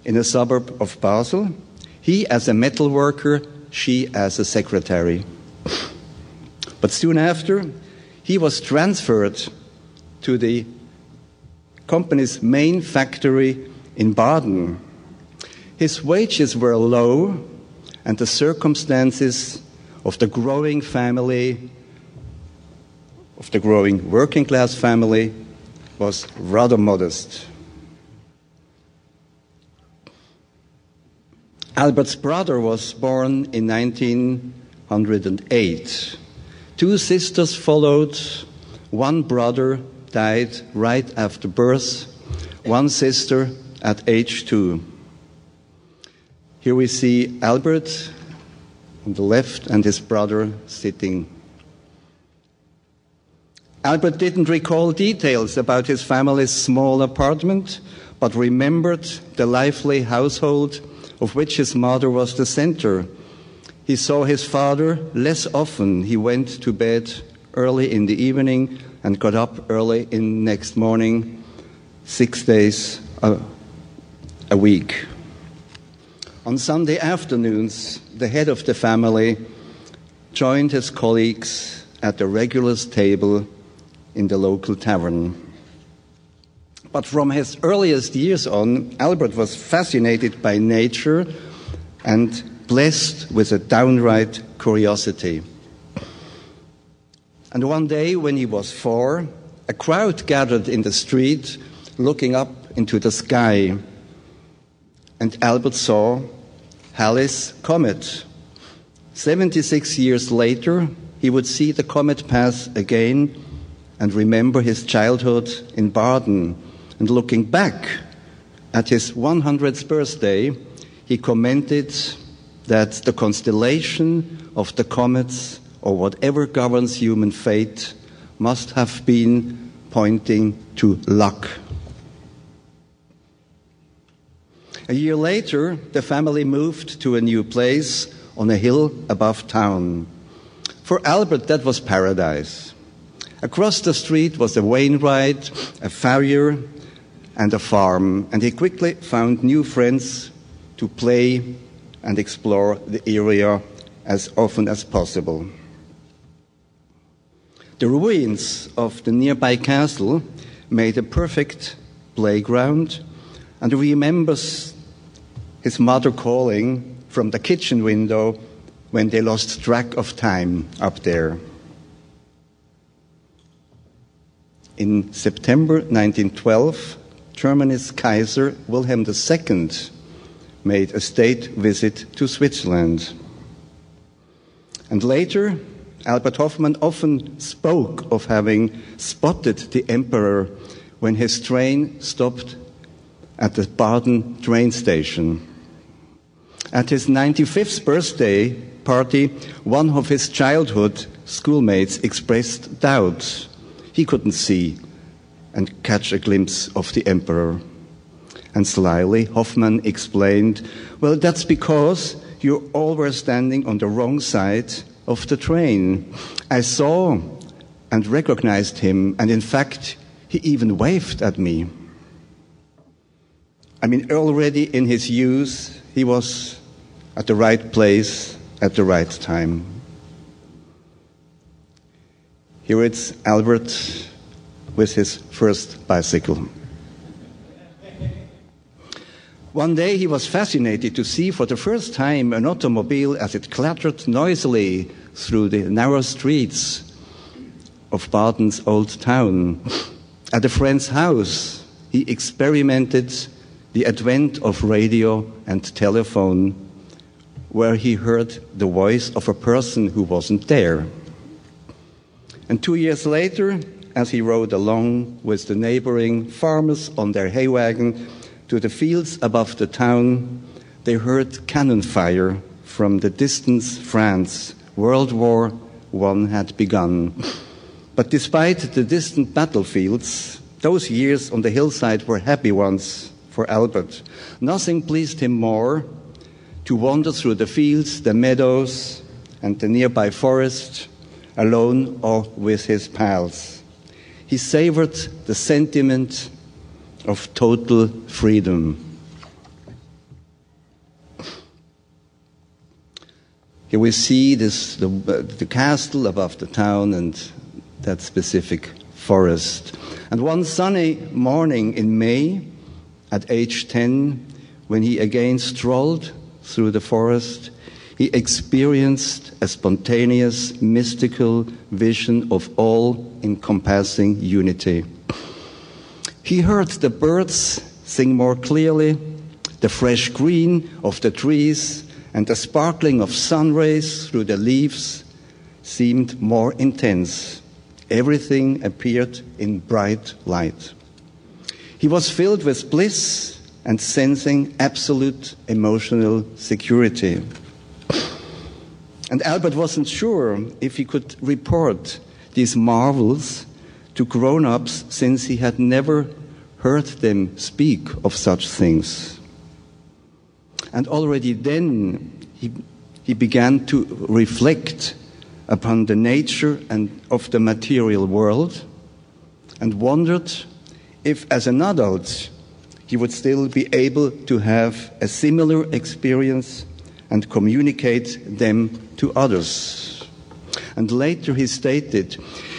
in 0.04 0.16
a 0.16 0.22
suburb 0.22 0.80
of 0.80 1.00
Basel. 1.00 1.48
He 2.00 2.26
as 2.26 2.48
a 2.48 2.54
metal 2.54 2.88
worker, 2.88 3.42
she 3.70 4.08
as 4.14 4.38
a 4.38 4.44
secretary. 4.44 5.24
But 6.80 6.90
soon 6.90 7.18
after, 7.18 7.70
he 8.22 8.38
was 8.38 8.60
transferred 8.60 9.42
to 10.22 10.38
the 10.38 10.64
company's 11.86 12.42
main 12.42 12.80
factory 12.80 13.70
in 13.96 14.12
Baden. 14.12 14.80
His 15.76 16.02
wages 16.04 16.56
were 16.56 16.76
low, 16.76 17.42
and 18.04 18.16
the 18.18 18.26
circumstances 18.26 19.62
of 20.04 20.18
the 20.18 20.26
growing 20.26 20.80
family, 20.80 21.70
of 23.38 23.50
the 23.50 23.58
growing 23.58 24.10
working 24.10 24.44
class 24.44 24.74
family, 24.74 25.34
was 25.98 26.26
rather 26.38 26.78
modest. 26.78 27.46
Albert's 31.76 32.16
brother 32.16 32.60
was 32.60 32.92
born 32.92 33.46
in 33.52 33.66
1908. 33.66 36.16
Two 36.76 36.98
sisters 36.98 37.54
followed. 37.54 38.18
One 38.90 39.22
brother 39.22 39.80
died 40.10 40.60
right 40.74 41.16
after 41.16 41.46
birth, 41.46 42.06
one 42.64 42.88
sister 42.88 43.50
at 43.82 44.02
age 44.08 44.46
two. 44.46 44.82
Here 46.58 46.74
we 46.74 46.88
see 46.88 47.38
Albert 47.40 48.10
on 49.06 49.12
the 49.14 49.22
left 49.22 49.68
and 49.68 49.84
his 49.84 50.00
brother 50.00 50.52
sitting. 50.66 51.28
Albert 53.82 54.18
didn't 54.18 54.48
recall 54.48 54.92
details 54.92 55.56
about 55.56 55.86
his 55.86 56.02
family's 56.02 56.50
small 56.50 57.00
apartment, 57.00 57.80
but 58.18 58.34
remembered 58.34 59.04
the 59.36 59.46
lively 59.46 60.02
household 60.02 60.80
of 61.20 61.34
which 61.34 61.56
his 61.56 61.74
mother 61.74 62.10
was 62.10 62.36
the 62.36 62.46
center. 62.46 63.06
He 63.84 63.96
saw 63.96 64.24
his 64.24 64.44
father 64.44 64.98
less 65.14 65.46
often. 65.52 66.04
He 66.04 66.16
went 66.16 66.62
to 66.62 66.72
bed 66.72 67.12
early 67.54 67.92
in 67.92 68.06
the 68.06 68.22
evening 68.22 68.78
and 69.02 69.18
got 69.18 69.34
up 69.34 69.70
early 69.70 70.06
in 70.10 70.44
next 70.44 70.76
morning, 70.76 71.42
six 72.04 72.42
days 72.42 73.00
a, 73.22 73.38
a 74.50 74.56
week. 74.56 75.06
On 76.46 76.56
Sunday 76.56 76.98
afternoons, 76.98 78.00
the 78.16 78.28
head 78.28 78.48
of 78.48 78.64
the 78.64 78.74
family 78.74 79.36
joined 80.32 80.72
his 80.72 80.90
colleagues 80.90 81.84
at 82.02 82.18
the 82.18 82.26
regulars 82.26 82.86
table 82.86 83.46
in 84.14 84.28
the 84.28 84.38
local 84.38 84.74
tavern. 84.74 85.49
But 86.92 87.06
from 87.06 87.30
his 87.30 87.56
earliest 87.62 88.16
years 88.16 88.46
on, 88.46 88.96
Albert 88.98 89.36
was 89.36 89.54
fascinated 89.54 90.42
by 90.42 90.58
nature 90.58 91.26
and 92.04 92.42
blessed 92.66 93.30
with 93.30 93.52
a 93.52 93.58
downright 93.58 94.42
curiosity. 94.58 95.42
And 97.52 97.64
one 97.68 97.86
day, 97.86 98.16
when 98.16 98.36
he 98.36 98.46
was 98.46 98.72
four, 98.72 99.28
a 99.68 99.72
crowd 99.72 100.26
gathered 100.26 100.68
in 100.68 100.82
the 100.82 100.92
street 100.92 101.58
looking 101.96 102.34
up 102.34 102.76
into 102.76 102.98
the 102.98 103.10
sky. 103.12 103.76
And 105.20 105.38
Albert 105.42 105.74
saw 105.74 106.22
Halley's 106.94 107.54
comet. 107.62 108.24
76 109.14 109.98
years 109.98 110.32
later, 110.32 110.88
he 111.20 111.30
would 111.30 111.46
see 111.46 111.70
the 111.70 111.84
comet 111.84 112.26
pass 112.26 112.68
again 112.74 113.44
and 114.00 114.12
remember 114.12 114.60
his 114.60 114.84
childhood 114.84 115.50
in 115.74 115.90
Baden 115.90 116.56
and 117.00 117.08
looking 117.08 117.44
back 117.44 117.88
at 118.74 118.90
his 118.90 119.12
100th 119.12 119.88
birthday, 119.88 120.54
he 121.06 121.16
commented 121.18 121.92
that 122.66 122.92
the 123.04 123.12
constellation 123.12 124.50
of 124.54 124.76
the 124.76 124.84
comets, 124.84 125.58
or 125.80 125.96
whatever 125.96 126.46
governs 126.46 126.96
human 127.00 127.32
fate, 127.32 127.94
must 128.38 128.72
have 128.72 129.04
been 129.06 129.72
pointing 129.90 130.56
to 130.76 131.00
luck. 131.08 131.48
A 134.88 134.94
year 134.94 135.16
later, 135.16 135.76
the 135.92 136.02
family 136.02 136.44
moved 136.44 137.00
to 137.00 137.16
a 137.16 137.20
new 137.20 137.42
place 137.42 138.12
on 138.36 138.50
a 138.50 138.56
hill 138.56 138.92
above 139.08 139.48
town. 139.48 140.06
For 140.82 141.00
Albert, 141.06 141.46
that 141.46 141.64
was 141.64 141.80
paradise. 141.80 142.74
Across 143.42 143.80
the 143.82 143.94
street 143.94 144.36
was 144.36 144.56
a 144.56 144.62
Wainwright, 144.62 145.50
a 145.80 145.88
farrier, 145.88 146.58
and 147.40 147.54
a 147.54 147.58
farm, 147.58 148.28
and 148.32 148.42
he 148.42 148.50
quickly 148.50 148.92
found 148.92 149.42
new 149.42 149.64
friends 149.64 150.30
to 150.76 150.86
play 150.86 151.42
and 152.02 152.18
explore 152.18 152.76
the 152.86 153.00
area 153.08 153.62
as 154.04 154.30
often 154.36 154.68
as 154.68 154.84
possible. 154.84 155.46
The 157.78 157.88
ruins 157.88 158.68
of 158.76 159.02
the 159.04 159.12
nearby 159.12 159.56
castle 159.56 160.22
made 160.68 160.98
a 160.98 161.02
perfect 161.02 161.76
playground, 162.14 163.02
and 163.62 163.72
he 163.72 163.78
remembers 163.78 164.74
his 165.62 165.80
mother 165.80 166.10
calling 166.10 166.98
from 167.08 167.30
the 167.30 167.38
kitchen 167.38 167.82
window 167.82 168.38
when 168.90 169.08
they 169.08 169.22
lost 169.22 169.62
track 169.62 169.96
of 169.96 170.14
time 170.14 170.68
up 170.78 171.00
there. 171.00 171.38
In 174.76 175.10
September 175.14 175.76
1912, 175.76 176.98
Germany's 177.40 177.90
Kaiser 177.90 178.54
Wilhelm 178.68 179.06
II 179.08 179.70
made 180.62 180.92
a 180.92 181.00
state 181.00 181.46
visit 181.46 182.04
to 182.16 182.28
Switzerland. 182.28 183.14
And 184.90 185.02
later, 185.02 185.58
Albert 186.04 186.36
Hofmann 186.36 186.76
often 186.82 187.40
spoke 187.40 188.04
of 188.12 188.26
having 188.26 188.82
spotted 188.98 189.56
the 189.72 189.86
emperor 189.88 190.50
when 190.98 191.14
his 191.14 191.40
train 191.40 191.98
stopped 192.02 192.56
at 193.38 193.54
the 193.54 193.66
Baden 193.66 194.42
train 194.42 194.70
station. 194.70 195.40
At 196.74 196.90
his 196.90 197.06
95th 197.06 197.86
birthday 197.86 198.50
party, 198.84 199.28
one 199.64 199.88
of 199.88 200.10
his 200.10 200.28
childhood 200.28 201.06
schoolmates 201.24 201.96
expressed 202.00 202.80
doubt. 202.80 203.48
He 203.94 204.04
couldn't 204.04 204.32
see 204.32 204.76
and 205.54 205.82
catch 205.82 206.12
a 206.12 206.18
glimpse 206.18 206.68
of 206.76 206.92
the 206.92 207.06
emperor. 207.06 207.60
And 208.54 208.66
slyly, 208.66 209.26
Hofmann 209.26 209.80
explained, 209.84 210.68
Well, 211.00 211.16
that's 211.16 211.44
because 211.44 212.16
you 212.40 212.70
all 212.72 212.96
were 212.96 213.12
standing 213.12 213.66
on 213.66 213.78
the 213.78 213.86
wrong 213.86 214.20
side 214.20 214.72
of 215.06 215.26
the 215.28 215.36
train. 215.36 216.14
I 216.50 216.62
saw 216.62 217.18
and 217.92 218.06
recognized 218.06 218.78
him, 218.78 219.16
and 219.18 219.30
in 219.30 219.40
fact, 219.40 219.96
he 220.28 220.38
even 220.38 220.78
waved 220.78 221.22
at 221.22 221.38
me. 221.38 221.66
I 223.82 223.86
mean, 223.86 224.10
already 224.12 224.64
in 224.64 224.86
his 224.86 225.10
youth, 225.10 225.80
he 225.94 226.04
was 226.04 226.60
at 227.16 227.26
the 227.26 227.34
right 227.34 227.72
place 227.72 228.36
at 228.60 228.74
the 228.74 228.84
right 228.84 229.10
time. 229.10 229.64
Here 232.62 232.84
it's 232.84 233.12
Albert 233.26 234.09
with 234.76 234.94
his 234.94 235.16
first 235.30 235.86
bicycle. 235.86 236.48
One 239.52 239.74
day 239.74 239.96
he 239.96 240.06
was 240.06 240.28
fascinated 240.28 240.94
to 240.94 241.04
see 241.04 241.32
for 241.32 241.44
the 241.44 241.56
first 241.56 241.92
time 241.92 242.32
an 242.32 242.46
automobile 242.46 243.16
as 243.16 243.34
it 243.34 243.50
clattered 243.50 244.06
noisily 244.06 244.88
through 245.14 245.48
the 245.48 245.68
narrow 245.68 246.02
streets 246.02 246.84
of 247.90 248.08
Baden's 248.12 248.62
old 248.64 249.00
town. 249.00 249.60
At 250.32 250.44
a 250.44 250.48
friend's 250.48 250.88
house, 250.88 251.64
he 251.90 252.02
experimented 252.02 253.12
the 253.72 253.86
advent 253.86 254.40
of 254.42 254.62
radio 254.62 255.30
and 255.48 255.74
telephone, 255.74 256.54
where 257.48 257.74
he 257.74 257.94
heard 257.94 258.38
the 258.56 258.66
voice 258.66 259.10
of 259.16 259.28
a 259.28 259.34
person 259.34 259.88
who 259.88 260.04
wasn't 260.04 260.46
there. 260.46 260.86
And 262.48 262.62
two 262.62 262.76
years 262.76 263.04
later, 263.04 263.60
as 263.94 264.10
he 264.10 264.20
rode 264.20 264.52
along 264.52 265.20
with 265.22 265.46
the 265.46 265.54
neighboring 265.54 266.26
farmers 266.26 266.90
on 266.96 267.12
their 267.12 267.28
hay 267.28 267.48
wagon 267.48 268.08
to 268.48 268.60
the 268.60 268.68
fields 268.68 269.18
above 269.22 269.56
the 269.56 269.66
town, 269.66 270.42
they 270.84 270.94
heard 270.94 271.46
cannon 271.46 271.82
fire 271.82 272.40
from 272.64 272.98
the 272.98 273.10
distant 273.10 273.62
France. 273.62 274.54
World 274.76 275.12
War 275.12 275.52
I 275.92 276.26
had 276.26 276.56
begun. 276.56 277.14
But 277.94 278.10
despite 278.10 278.58
the 278.58 278.84
distant 278.84 279.34
battlefields, 279.34 280.40
those 280.60 280.90
years 280.90 281.30
on 281.30 281.42
the 281.42 281.50
hillside 281.50 282.06
were 282.06 282.18
happy 282.18 282.52
ones 282.52 283.12
for 283.30 283.50
Albert. 283.50 284.02
Nothing 284.40 284.82
pleased 284.82 285.20
him 285.20 285.32
more 285.32 285.84
to 286.64 286.76
wander 286.76 287.12
through 287.12 287.34
the 287.34 287.46
fields, 287.46 288.02
the 288.02 288.14
meadows, 288.14 289.02
and 289.42 289.58
the 289.58 289.68
nearby 289.68 290.10
forest 290.10 290.88
alone 291.36 291.98
or 292.02 292.22
with 292.36 292.66
his 292.66 292.88
pals. 292.88 293.59
He 294.30 294.36
savored 294.36 294.94
the 295.26 295.34
sentiment 295.34 296.30
of 297.04 297.34
total 297.34 297.88
freedom. 298.06 298.78
Here 303.66 303.80
we 303.80 303.90
see 303.90 304.36
this, 304.36 304.76
the, 304.76 304.86
the 304.86 305.46
castle 305.46 306.06
above 306.06 306.38
the 306.38 306.46
town 306.46 306.94
and 306.94 307.20
that 307.80 308.00
specific 308.02 308.70
forest. 308.94 309.76
And 310.12 310.20
one 310.20 310.44
sunny 310.44 310.94
morning 311.10 311.74
in 311.74 311.98
May, 311.98 312.46
at 313.10 313.28
age 313.32 313.66
10, 313.66 314.24
when 314.68 314.84
he 314.84 315.00
again 315.00 315.40
strolled 315.40 316.12
through 316.44 316.70
the 316.70 316.80
forest, 316.80 317.50
he 318.00 318.06
experienced 318.14 319.30
a 319.42 319.46
spontaneous, 319.46 320.58
mystical 320.62 321.42
vision 321.70 322.26
of 322.32 322.48
all 322.56 323.12
encompassing 323.22 324.18
unity. 324.22 324.86
He 326.22 326.40
heard 326.40 326.68
the 326.68 326.88
birds 326.88 327.60
sing 327.84 328.14
more 328.16 328.36
clearly, 328.36 328.96
the 329.60 329.68
fresh 329.68 330.08
green 330.08 330.70
of 330.82 330.98
the 331.02 331.10
trees 331.10 331.84
and 332.14 332.26
the 332.26 332.36
sparkling 332.36 333.02
of 333.02 333.12
sun 333.12 333.52
rays 333.52 334.08
through 334.08 334.24
the 334.24 334.38
leaves 334.38 335.04
seemed 335.62 336.22
more 336.22 336.54
intense. 336.54 337.42
Everything 337.90 338.64
appeared 338.64 339.20
in 339.38 339.58
bright 339.58 340.14
light. 340.24 340.72
He 341.76 341.86
was 341.86 342.08
filled 342.08 342.44
with 342.44 342.70
bliss 342.70 343.38
and 343.66 343.78
sensing 343.78 344.54
absolute 344.58 345.34
emotional 345.48 346.24
security. 346.36 347.22
And 349.10 349.22
Albert 349.22 349.56
wasn't 349.56 349.88
sure 349.88 350.38
if 350.60 350.76
he 350.76 350.84
could 350.84 351.16
report 351.20 351.98
these 352.34 352.54
marvels 352.54 353.44
to 353.96 354.04
grown 354.04 354.46
ups 354.46 354.84
since 354.88 355.24
he 355.24 355.36
had 355.36 355.58
never 355.58 356.06
heard 356.58 356.86
them 356.86 357.36
speak 357.36 357.88
of 358.04 358.14
such 358.14 358.48
things. 358.48 359.18
And 360.72 360.86
already 360.86 361.32
then 361.32 362.28
he, 362.34 362.52
he 363.02 363.14
began 363.14 363.66
to 363.66 363.84
reflect 364.08 364.94
upon 365.48 365.86
the 365.86 365.96
nature 365.96 366.60
and 366.70 367.00
of 367.10 367.28
the 367.32 367.40
material 367.40 368.06
world 368.06 368.64
and 369.60 369.74
wondered 369.74 370.32
if, 371.02 371.26
as 371.32 371.48
an 371.48 371.60
adult, 371.62 372.30
he 372.86 372.96
would 372.96 373.12
still 373.12 373.48
be 373.48 373.68
able 373.72 374.10
to 374.10 374.38
have 374.38 374.92
a 375.00 375.08
similar 375.08 375.64
experience 375.72 376.64
and 377.10 377.28
communicate 377.28 378.18
them 378.38 378.70
to 378.96 379.12
others. 379.14 380.08
And 380.76 380.90
later 380.90 381.34
he 381.34 381.46
stated, 381.46 382.16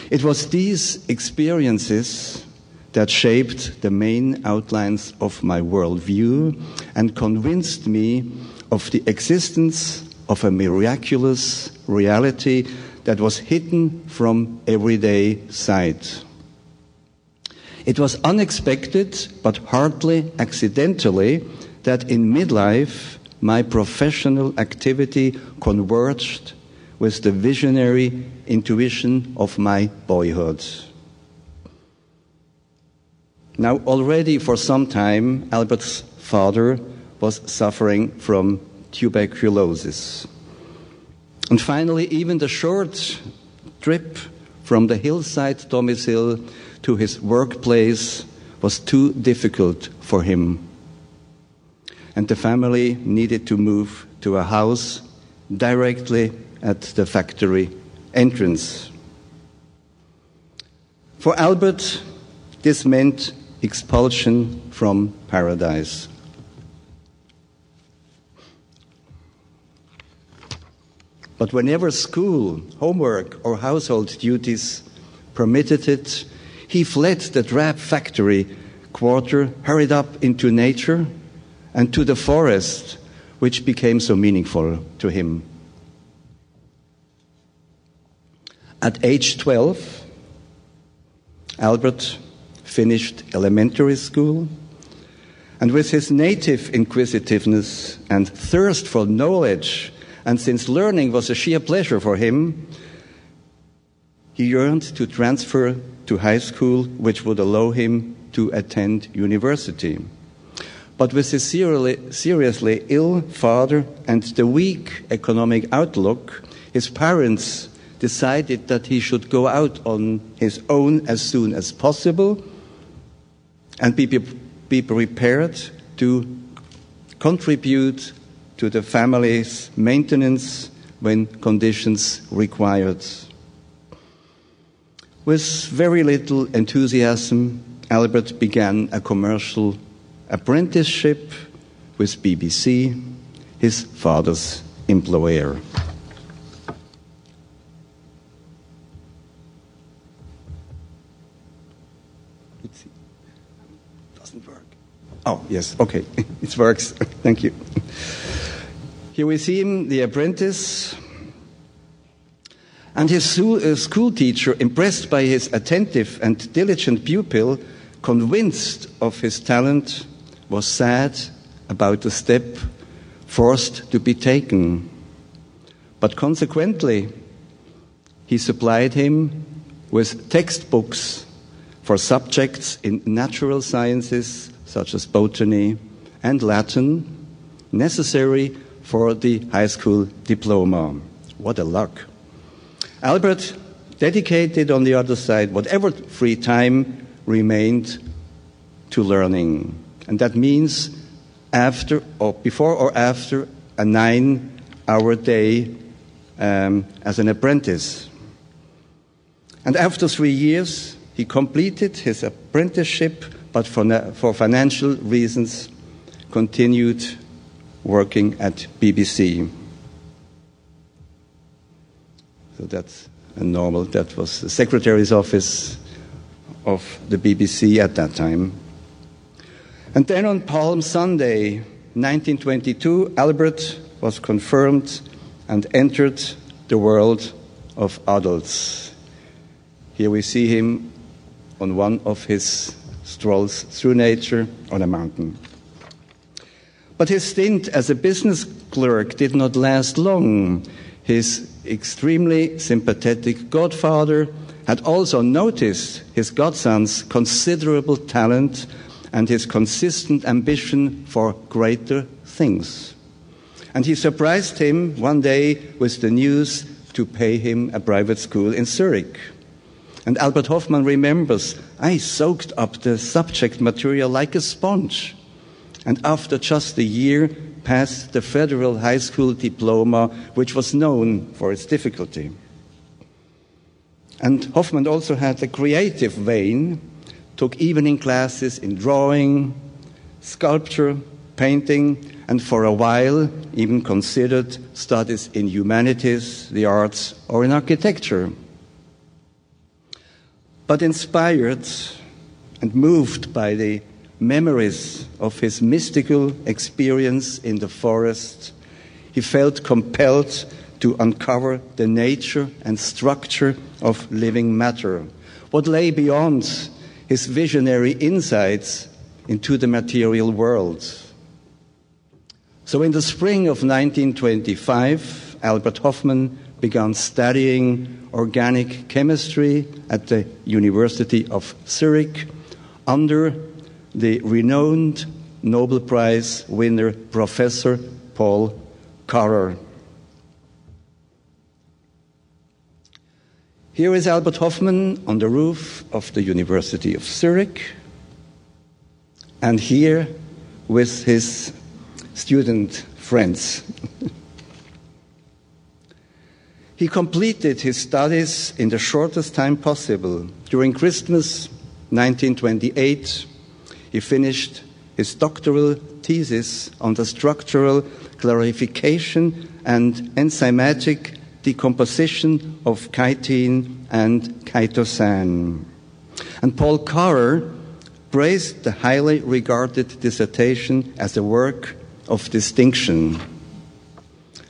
it 0.09 0.23
was 0.23 0.49
these 0.49 1.07
experiences 1.09 2.45
that 2.93 3.09
shaped 3.09 3.81
the 3.81 3.91
main 3.91 4.45
outlines 4.45 5.13
of 5.21 5.41
my 5.43 5.61
worldview 5.61 6.61
and 6.95 7.15
convinced 7.15 7.87
me 7.87 8.29
of 8.71 8.91
the 8.91 9.03
existence 9.07 10.03
of 10.27 10.43
a 10.43 10.51
miraculous 10.51 11.71
reality 11.87 12.67
that 13.05 13.19
was 13.19 13.37
hidden 13.37 14.03
from 14.07 14.61
everyday 14.67 15.47
sight. 15.47 16.23
It 17.85 17.97
was 17.99 18.19
unexpected, 18.23 19.27
but 19.41 19.57
hardly 19.57 20.31
accidentally, 20.37 21.43
that 21.83 22.09
in 22.11 22.31
midlife 22.31 23.17
my 23.41 23.63
professional 23.63 24.57
activity 24.59 25.39
converged 25.59 26.53
with 26.99 27.23
the 27.23 27.31
visionary 27.31 28.23
intuition 28.45 29.33
of 29.35 29.57
my 29.57 29.87
boyhood. 30.05 30.63
Now, 33.57 33.77
already 33.79 34.37
for 34.37 34.55
some 34.55 34.87
time, 34.87 35.49
Albert's 35.51 36.01
father 36.19 36.79
was 37.19 37.41
suffering 37.51 38.11
from 38.19 38.59
tuberculosis. 38.91 40.27
And 41.49 41.59
finally, 41.59 42.07
even 42.07 42.37
the 42.37 42.47
short 42.47 43.19
trip 43.81 44.17
from 44.63 44.87
the 44.87 44.97
hillside 44.97 45.67
domicile 45.69 46.39
to 46.83 46.95
his 46.95 47.19
workplace 47.19 48.25
was 48.61 48.79
too 48.79 49.13
difficult 49.13 49.89
for 49.99 50.23
him. 50.23 50.70
And 52.15 52.27
the 52.27 52.35
family 52.35 52.95
needed 52.95 53.47
to 53.47 53.57
move 53.57 54.05
to 54.21 54.37
a 54.37 54.43
house 54.43 55.01
directly 55.55 56.31
at 56.61 56.81
the 56.81 57.05
factory 57.05 57.69
entrance. 58.13 58.91
For 61.19 61.37
Albert, 61.39 62.01
this 62.61 62.85
meant 62.85 63.33
expulsion 63.61 64.61
from 64.71 65.13
paradise. 65.27 66.07
But 71.37 71.53
whenever 71.53 71.89
school, 71.89 72.61
homework, 72.79 73.43
or 73.43 73.57
household 73.57 74.15
duties 74.19 74.83
permitted 75.33 75.87
it, 75.87 76.25
he 76.67 76.83
fled 76.83 77.21
the 77.21 77.41
drab 77.41 77.77
factory 77.77 78.47
quarter, 78.93 79.51
hurried 79.63 79.91
up 79.91 80.23
into 80.23 80.51
nature, 80.51 81.07
and 81.73 81.93
to 81.93 82.03
the 82.03 82.15
forest, 82.15 82.97
which 83.39 83.65
became 83.65 83.99
so 83.99 84.15
meaningful 84.15 84.83
to 84.99 85.07
him. 85.09 85.43
At 88.81 89.03
age 89.05 89.37
12, 89.37 90.05
Albert 91.59 92.17
finished 92.63 93.23
elementary 93.35 93.95
school, 93.95 94.47
and 95.59 95.71
with 95.71 95.91
his 95.91 96.09
native 96.09 96.71
inquisitiveness 96.71 97.99
and 98.09 98.27
thirst 98.27 98.87
for 98.87 99.05
knowledge, 99.05 99.93
and 100.25 100.39
since 100.39 100.67
learning 100.67 101.11
was 101.11 101.29
a 101.29 101.35
sheer 101.35 101.59
pleasure 101.59 101.99
for 101.99 102.15
him, 102.15 102.67
he 104.33 104.45
yearned 104.45 104.81
to 104.95 105.05
transfer 105.05 105.75
to 106.07 106.17
high 106.17 106.39
school, 106.39 106.85
which 106.85 107.23
would 107.23 107.37
allow 107.37 107.71
him 107.71 108.15
to 108.31 108.49
attend 108.49 109.07
university. 109.13 109.99
But 111.01 111.15
with 111.15 111.31
his 111.31 111.43
seriously 111.43 112.85
ill 112.87 113.21
father 113.21 113.87
and 114.07 114.21
the 114.21 114.45
weak 114.45 115.03
economic 115.09 115.67
outlook, 115.71 116.43
his 116.73 116.89
parents 116.91 117.69
decided 117.97 118.67
that 118.67 118.85
he 118.85 118.99
should 118.99 119.27
go 119.27 119.47
out 119.47 119.79
on 119.83 120.21
his 120.35 120.61
own 120.69 121.07
as 121.07 121.19
soon 121.19 121.55
as 121.55 121.71
possible 121.71 122.43
and 123.79 123.95
be, 123.95 124.05
be 124.05 124.83
prepared 124.83 125.59
to 125.97 126.37
contribute 127.17 128.13
to 128.57 128.69
the 128.69 128.83
family's 128.83 129.71
maintenance 129.75 130.69
when 130.99 131.25
conditions 131.25 132.21
required. 132.29 133.03
With 135.25 135.65
very 135.65 136.03
little 136.03 136.45
enthusiasm, 136.55 137.63
Albert 137.89 138.37
began 138.37 138.87
a 138.91 139.01
commercial 139.01 139.75
apprenticeship 140.31 141.31
with 141.97 142.23
BBC, 142.23 142.99
his 143.59 143.83
father's 143.83 144.63
employer. 144.87 145.57
Oh, 155.23 155.45
yes, 155.49 155.79
okay, 155.79 156.03
it 156.41 156.57
works. 156.57 156.91
Thank 157.21 157.43
you. 157.43 157.53
Here 159.13 159.27
we 159.27 159.37
see 159.37 159.61
him, 159.61 159.87
the 159.87 160.01
apprentice, 160.01 160.95
and 162.95 163.07
his 163.07 163.37
uh, 163.37 163.75
school 163.75 164.11
teacher, 164.11 164.55
impressed 164.59 165.11
by 165.11 165.23
his 165.23 165.53
attentive 165.53 166.19
and 166.23 166.51
diligent 166.53 167.05
pupil, 167.05 167.59
convinced 168.01 168.87
of 168.99 169.19
his 169.21 169.39
talent, 169.39 170.07
was 170.51 170.67
sad 170.67 171.17
about 171.69 172.01
the 172.01 172.11
step 172.11 172.43
forced 173.25 173.89
to 173.89 173.99
be 173.99 174.13
taken. 174.13 174.89
But 176.01 176.17
consequently, 176.17 177.07
he 178.25 178.37
supplied 178.37 178.93
him 178.93 179.45
with 179.91 180.29
textbooks 180.29 181.25
for 181.83 181.97
subjects 181.97 182.77
in 182.83 183.01
natural 183.05 183.61
sciences 183.61 184.51
such 184.65 184.93
as 184.93 185.05
botany 185.05 185.77
and 186.21 186.43
Latin, 186.43 187.27
necessary 187.71 188.49
for 188.83 189.13
the 189.13 189.39
high 189.51 189.67
school 189.67 190.09
diploma. 190.25 190.99
What 191.37 191.59
a 191.59 191.63
luck. 191.63 192.05
Albert 193.01 193.55
dedicated, 193.99 194.69
on 194.69 194.83
the 194.83 194.95
other 194.95 195.15
side, 195.15 195.53
whatever 195.53 195.91
free 195.91 196.35
time 196.35 197.07
remained 197.25 197.99
to 198.89 199.01
learning. 199.01 199.81
And 200.11 200.19
that 200.19 200.35
means 200.35 200.89
after 201.53 202.03
or 202.19 202.33
before 202.33 202.75
or 202.75 202.91
after 202.97 203.47
a 203.77 203.85
nine 203.85 204.59
hour 204.85 205.15
day 205.15 205.73
um, 206.37 206.85
as 207.03 207.17
an 207.17 207.29
apprentice. 207.29 208.09
And 209.63 209.77
after 209.77 210.09
three 210.09 210.33
years, 210.33 210.97
he 211.13 211.23
completed 211.23 211.95
his 211.95 212.23
apprenticeship, 212.23 213.23
but 213.53 213.65
for, 213.65 213.85
for 214.11 214.33
financial 214.33 214.97
reasons, 214.97 215.69
continued 216.29 217.05
working 217.85 218.35
at 218.41 218.67
BBC. 218.81 219.49
So 222.57 222.65
that's 222.65 223.07
and 223.37 223.53
normal. 223.53 223.85
That 223.85 224.17
was 224.17 224.41
the 224.41 224.49
secretary's 224.49 225.13
office 225.13 225.77
of 226.65 226.99
the 227.07 227.17
BBC 227.17 227.77
at 227.77 227.95
that 227.95 228.13
time. 228.13 228.51
And 229.93 230.07
then 230.07 230.25
on 230.25 230.39
Palm 230.39 230.81
Sunday, 230.81 231.57
1922, 231.95 233.13
Albert 233.17 233.77
was 233.99 234.19
confirmed 234.19 235.01
and 235.49 235.67
entered 235.73 236.21
the 236.69 236.77
world 236.77 237.33
of 237.75 237.99
adults. 238.07 238.95
Here 239.95 240.09
we 240.09 240.21
see 240.21 240.47
him 240.47 240.93
on 241.59 241.75
one 241.75 241.99
of 242.05 242.23
his 242.23 242.73
strolls 243.03 243.63
through 243.63 243.95
nature 243.95 244.47
on 244.71 244.81
a 244.81 244.87
mountain. 244.87 245.37
But 246.97 247.09
his 247.09 247.25
stint 247.25 247.67
as 247.67 247.89
a 247.89 247.95
business 247.95 248.45
clerk 248.71 249.17
did 249.17 249.35
not 249.35 249.57
last 249.57 249.97
long. 249.97 250.65
His 251.03 251.51
extremely 251.65 252.59
sympathetic 252.59 253.49
godfather 253.49 254.29
had 254.67 254.81
also 254.83 255.21
noticed 255.21 256.03
his 256.13 256.31
godson's 256.31 257.03
considerable 257.03 257.97
talent 257.97 258.67
and 259.13 259.27
his 259.27 259.45
consistent 259.45 260.25
ambition 260.25 261.05
for 261.05 261.33
greater 261.49 262.03
things. 262.25 262.95
And 263.73 263.85
he 263.85 263.95
surprised 263.95 264.57
him 264.57 264.99
one 264.99 265.21
day 265.21 265.55
with 265.79 266.01
the 266.01 266.11
news 266.11 266.65
to 266.93 267.05
pay 267.05 267.37
him 267.37 267.71
a 267.73 267.79
private 267.79 268.19
school 268.19 268.53
in 268.53 268.65
Zurich. 268.65 269.19
And 270.05 270.17
Albert 270.17 270.47
Hofmann 270.47 270.83
remembers, 270.83 271.59
I 271.79 271.97
soaked 271.97 272.51
up 272.57 272.81
the 272.81 272.97
subject 272.97 273.61
material 273.61 274.09
like 274.09 274.35
a 274.35 274.41
sponge 274.41 275.15
and 275.85 275.99
after 276.03 276.37
just 276.37 276.77
a 276.77 276.83
year 276.83 277.29
passed 277.63 278.13
the 278.13 278.21
federal 278.21 278.79
high 278.79 278.97
school 278.97 279.33
diploma, 279.33 280.07
which 280.35 280.55
was 280.55 280.73
known 280.73 281.31
for 281.33 281.51
its 281.51 281.65
difficulty. 281.65 282.31
And 284.19 284.45
Hofmann 284.53 284.87
also 284.87 285.15
had 285.15 285.41
a 285.41 285.47
creative 285.47 286.13
vein, 286.13 286.79
took 287.41 287.55
evening 287.55 287.97
classes 287.97 288.59
in 288.59 288.75
drawing, 288.75 289.51
sculpture, 290.19 290.95
painting, 291.37 291.97
and 292.27 292.39
for 292.39 292.65
a 292.65 292.71
while 292.71 293.27
even 293.55 293.81
considered 293.81 294.55
studies 294.77 295.27
in 295.33 295.47
humanities, 295.47 296.47
the 296.51 296.65
arts, 296.65 297.15
or 297.27 297.43
in 297.43 297.51
architecture. 297.51 298.29
But 300.67 300.83
inspired 300.83 301.67
and 302.61 302.75
moved 302.75 303.33
by 303.33 303.55
the 303.55 303.81
memories 304.19 305.07
of 305.19 305.39
his 305.39 305.63
mystical 305.63 306.35
experience 306.45 307.39
in 307.39 307.57
the 307.57 307.69
forest, 307.69 308.53
he 309.13 309.21
felt 309.21 309.63
compelled 309.63 310.45
to 310.81 310.95
uncover 310.99 311.59
the 311.77 311.87
nature 311.87 312.49
and 312.61 312.79
structure 312.79 313.57
of 313.81 314.11
living 314.11 314.55
matter, 314.55 315.07
what 315.49 315.65
lay 315.65 315.89
beyond 315.89 316.69
his 317.11 317.25
visionary 317.25 317.91
insights 317.91 318.87
into 319.27 319.57
the 319.57 319.67
material 319.67 320.31
world. 320.31 320.81
So, 322.63 322.83
in 322.83 322.93
the 322.93 323.01
spring 323.01 323.49
of 323.49 323.63
1925, 323.63 325.35
Albert 325.43 325.79
Hofmann 325.79 326.39
began 326.61 326.93
studying 326.93 328.07
organic 328.13 328.87
chemistry 328.87 329.67
at 329.89 330.07
the 330.07 330.25
University 330.45 331.27
of 331.27 331.53
Zurich 331.67 332.29
under 332.87 333.35
the 333.93 334.21
renowned 334.21 335.05
Nobel 335.43 335.81
Prize 335.81 336.45
winner, 336.47 336.93
Professor 336.93 337.77
Paul 338.15 338.57
Karrer. 339.07 339.57
Here 343.73 343.95
is 343.95 344.05
Albert 344.05 344.35
Hofmann 344.35 345.01
on 345.07 345.19
the 345.19 345.29
roof 345.29 345.85
of 345.93 346.13
the 346.13 346.21
University 346.21 346.93
of 346.93 347.05
Zurich, 347.05 347.71
and 349.41 349.61
here 349.61 350.09
with 350.67 351.05
his 351.05 351.53
student 352.13 352.85
friends. 352.97 353.63
he 356.75 356.89
completed 356.89 357.61
his 357.61 357.77
studies 357.77 358.53
in 358.57 358.67
the 358.67 358.77
shortest 358.77 359.35
time 359.35 359.55
possible. 359.55 360.27
During 360.49 360.73
Christmas 360.73 361.47
1928, 361.91 363.25
he 363.89 364.01
finished 364.01 364.63
his 364.97 365.15
doctoral 365.15 365.75
thesis 366.03 366.71
on 366.81 366.95
the 366.95 367.05
structural 367.05 367.83
clarification 368.17 369.47
and 369.63 369.95
enzymatic 370.15 371.20
decomposition 371.43 372.59
of 372.65 372.91
chitin 372.91 373.87
and 373.91 374.21
chitosan. 374.45 375.65
And 376.41 376.55
Paul 376.55 376.79
Karrer 376.79 377.53
praised 378.11 378.63
the 378.63 378.71
highly 378.71 379.21
regarded 379.21 379.99
dissertation 379.99 380.93
as 380.97 381.17
a 381.17 381.23
work 381.23 381.75
of 382.07 382.29
distinction. 382.29 383.19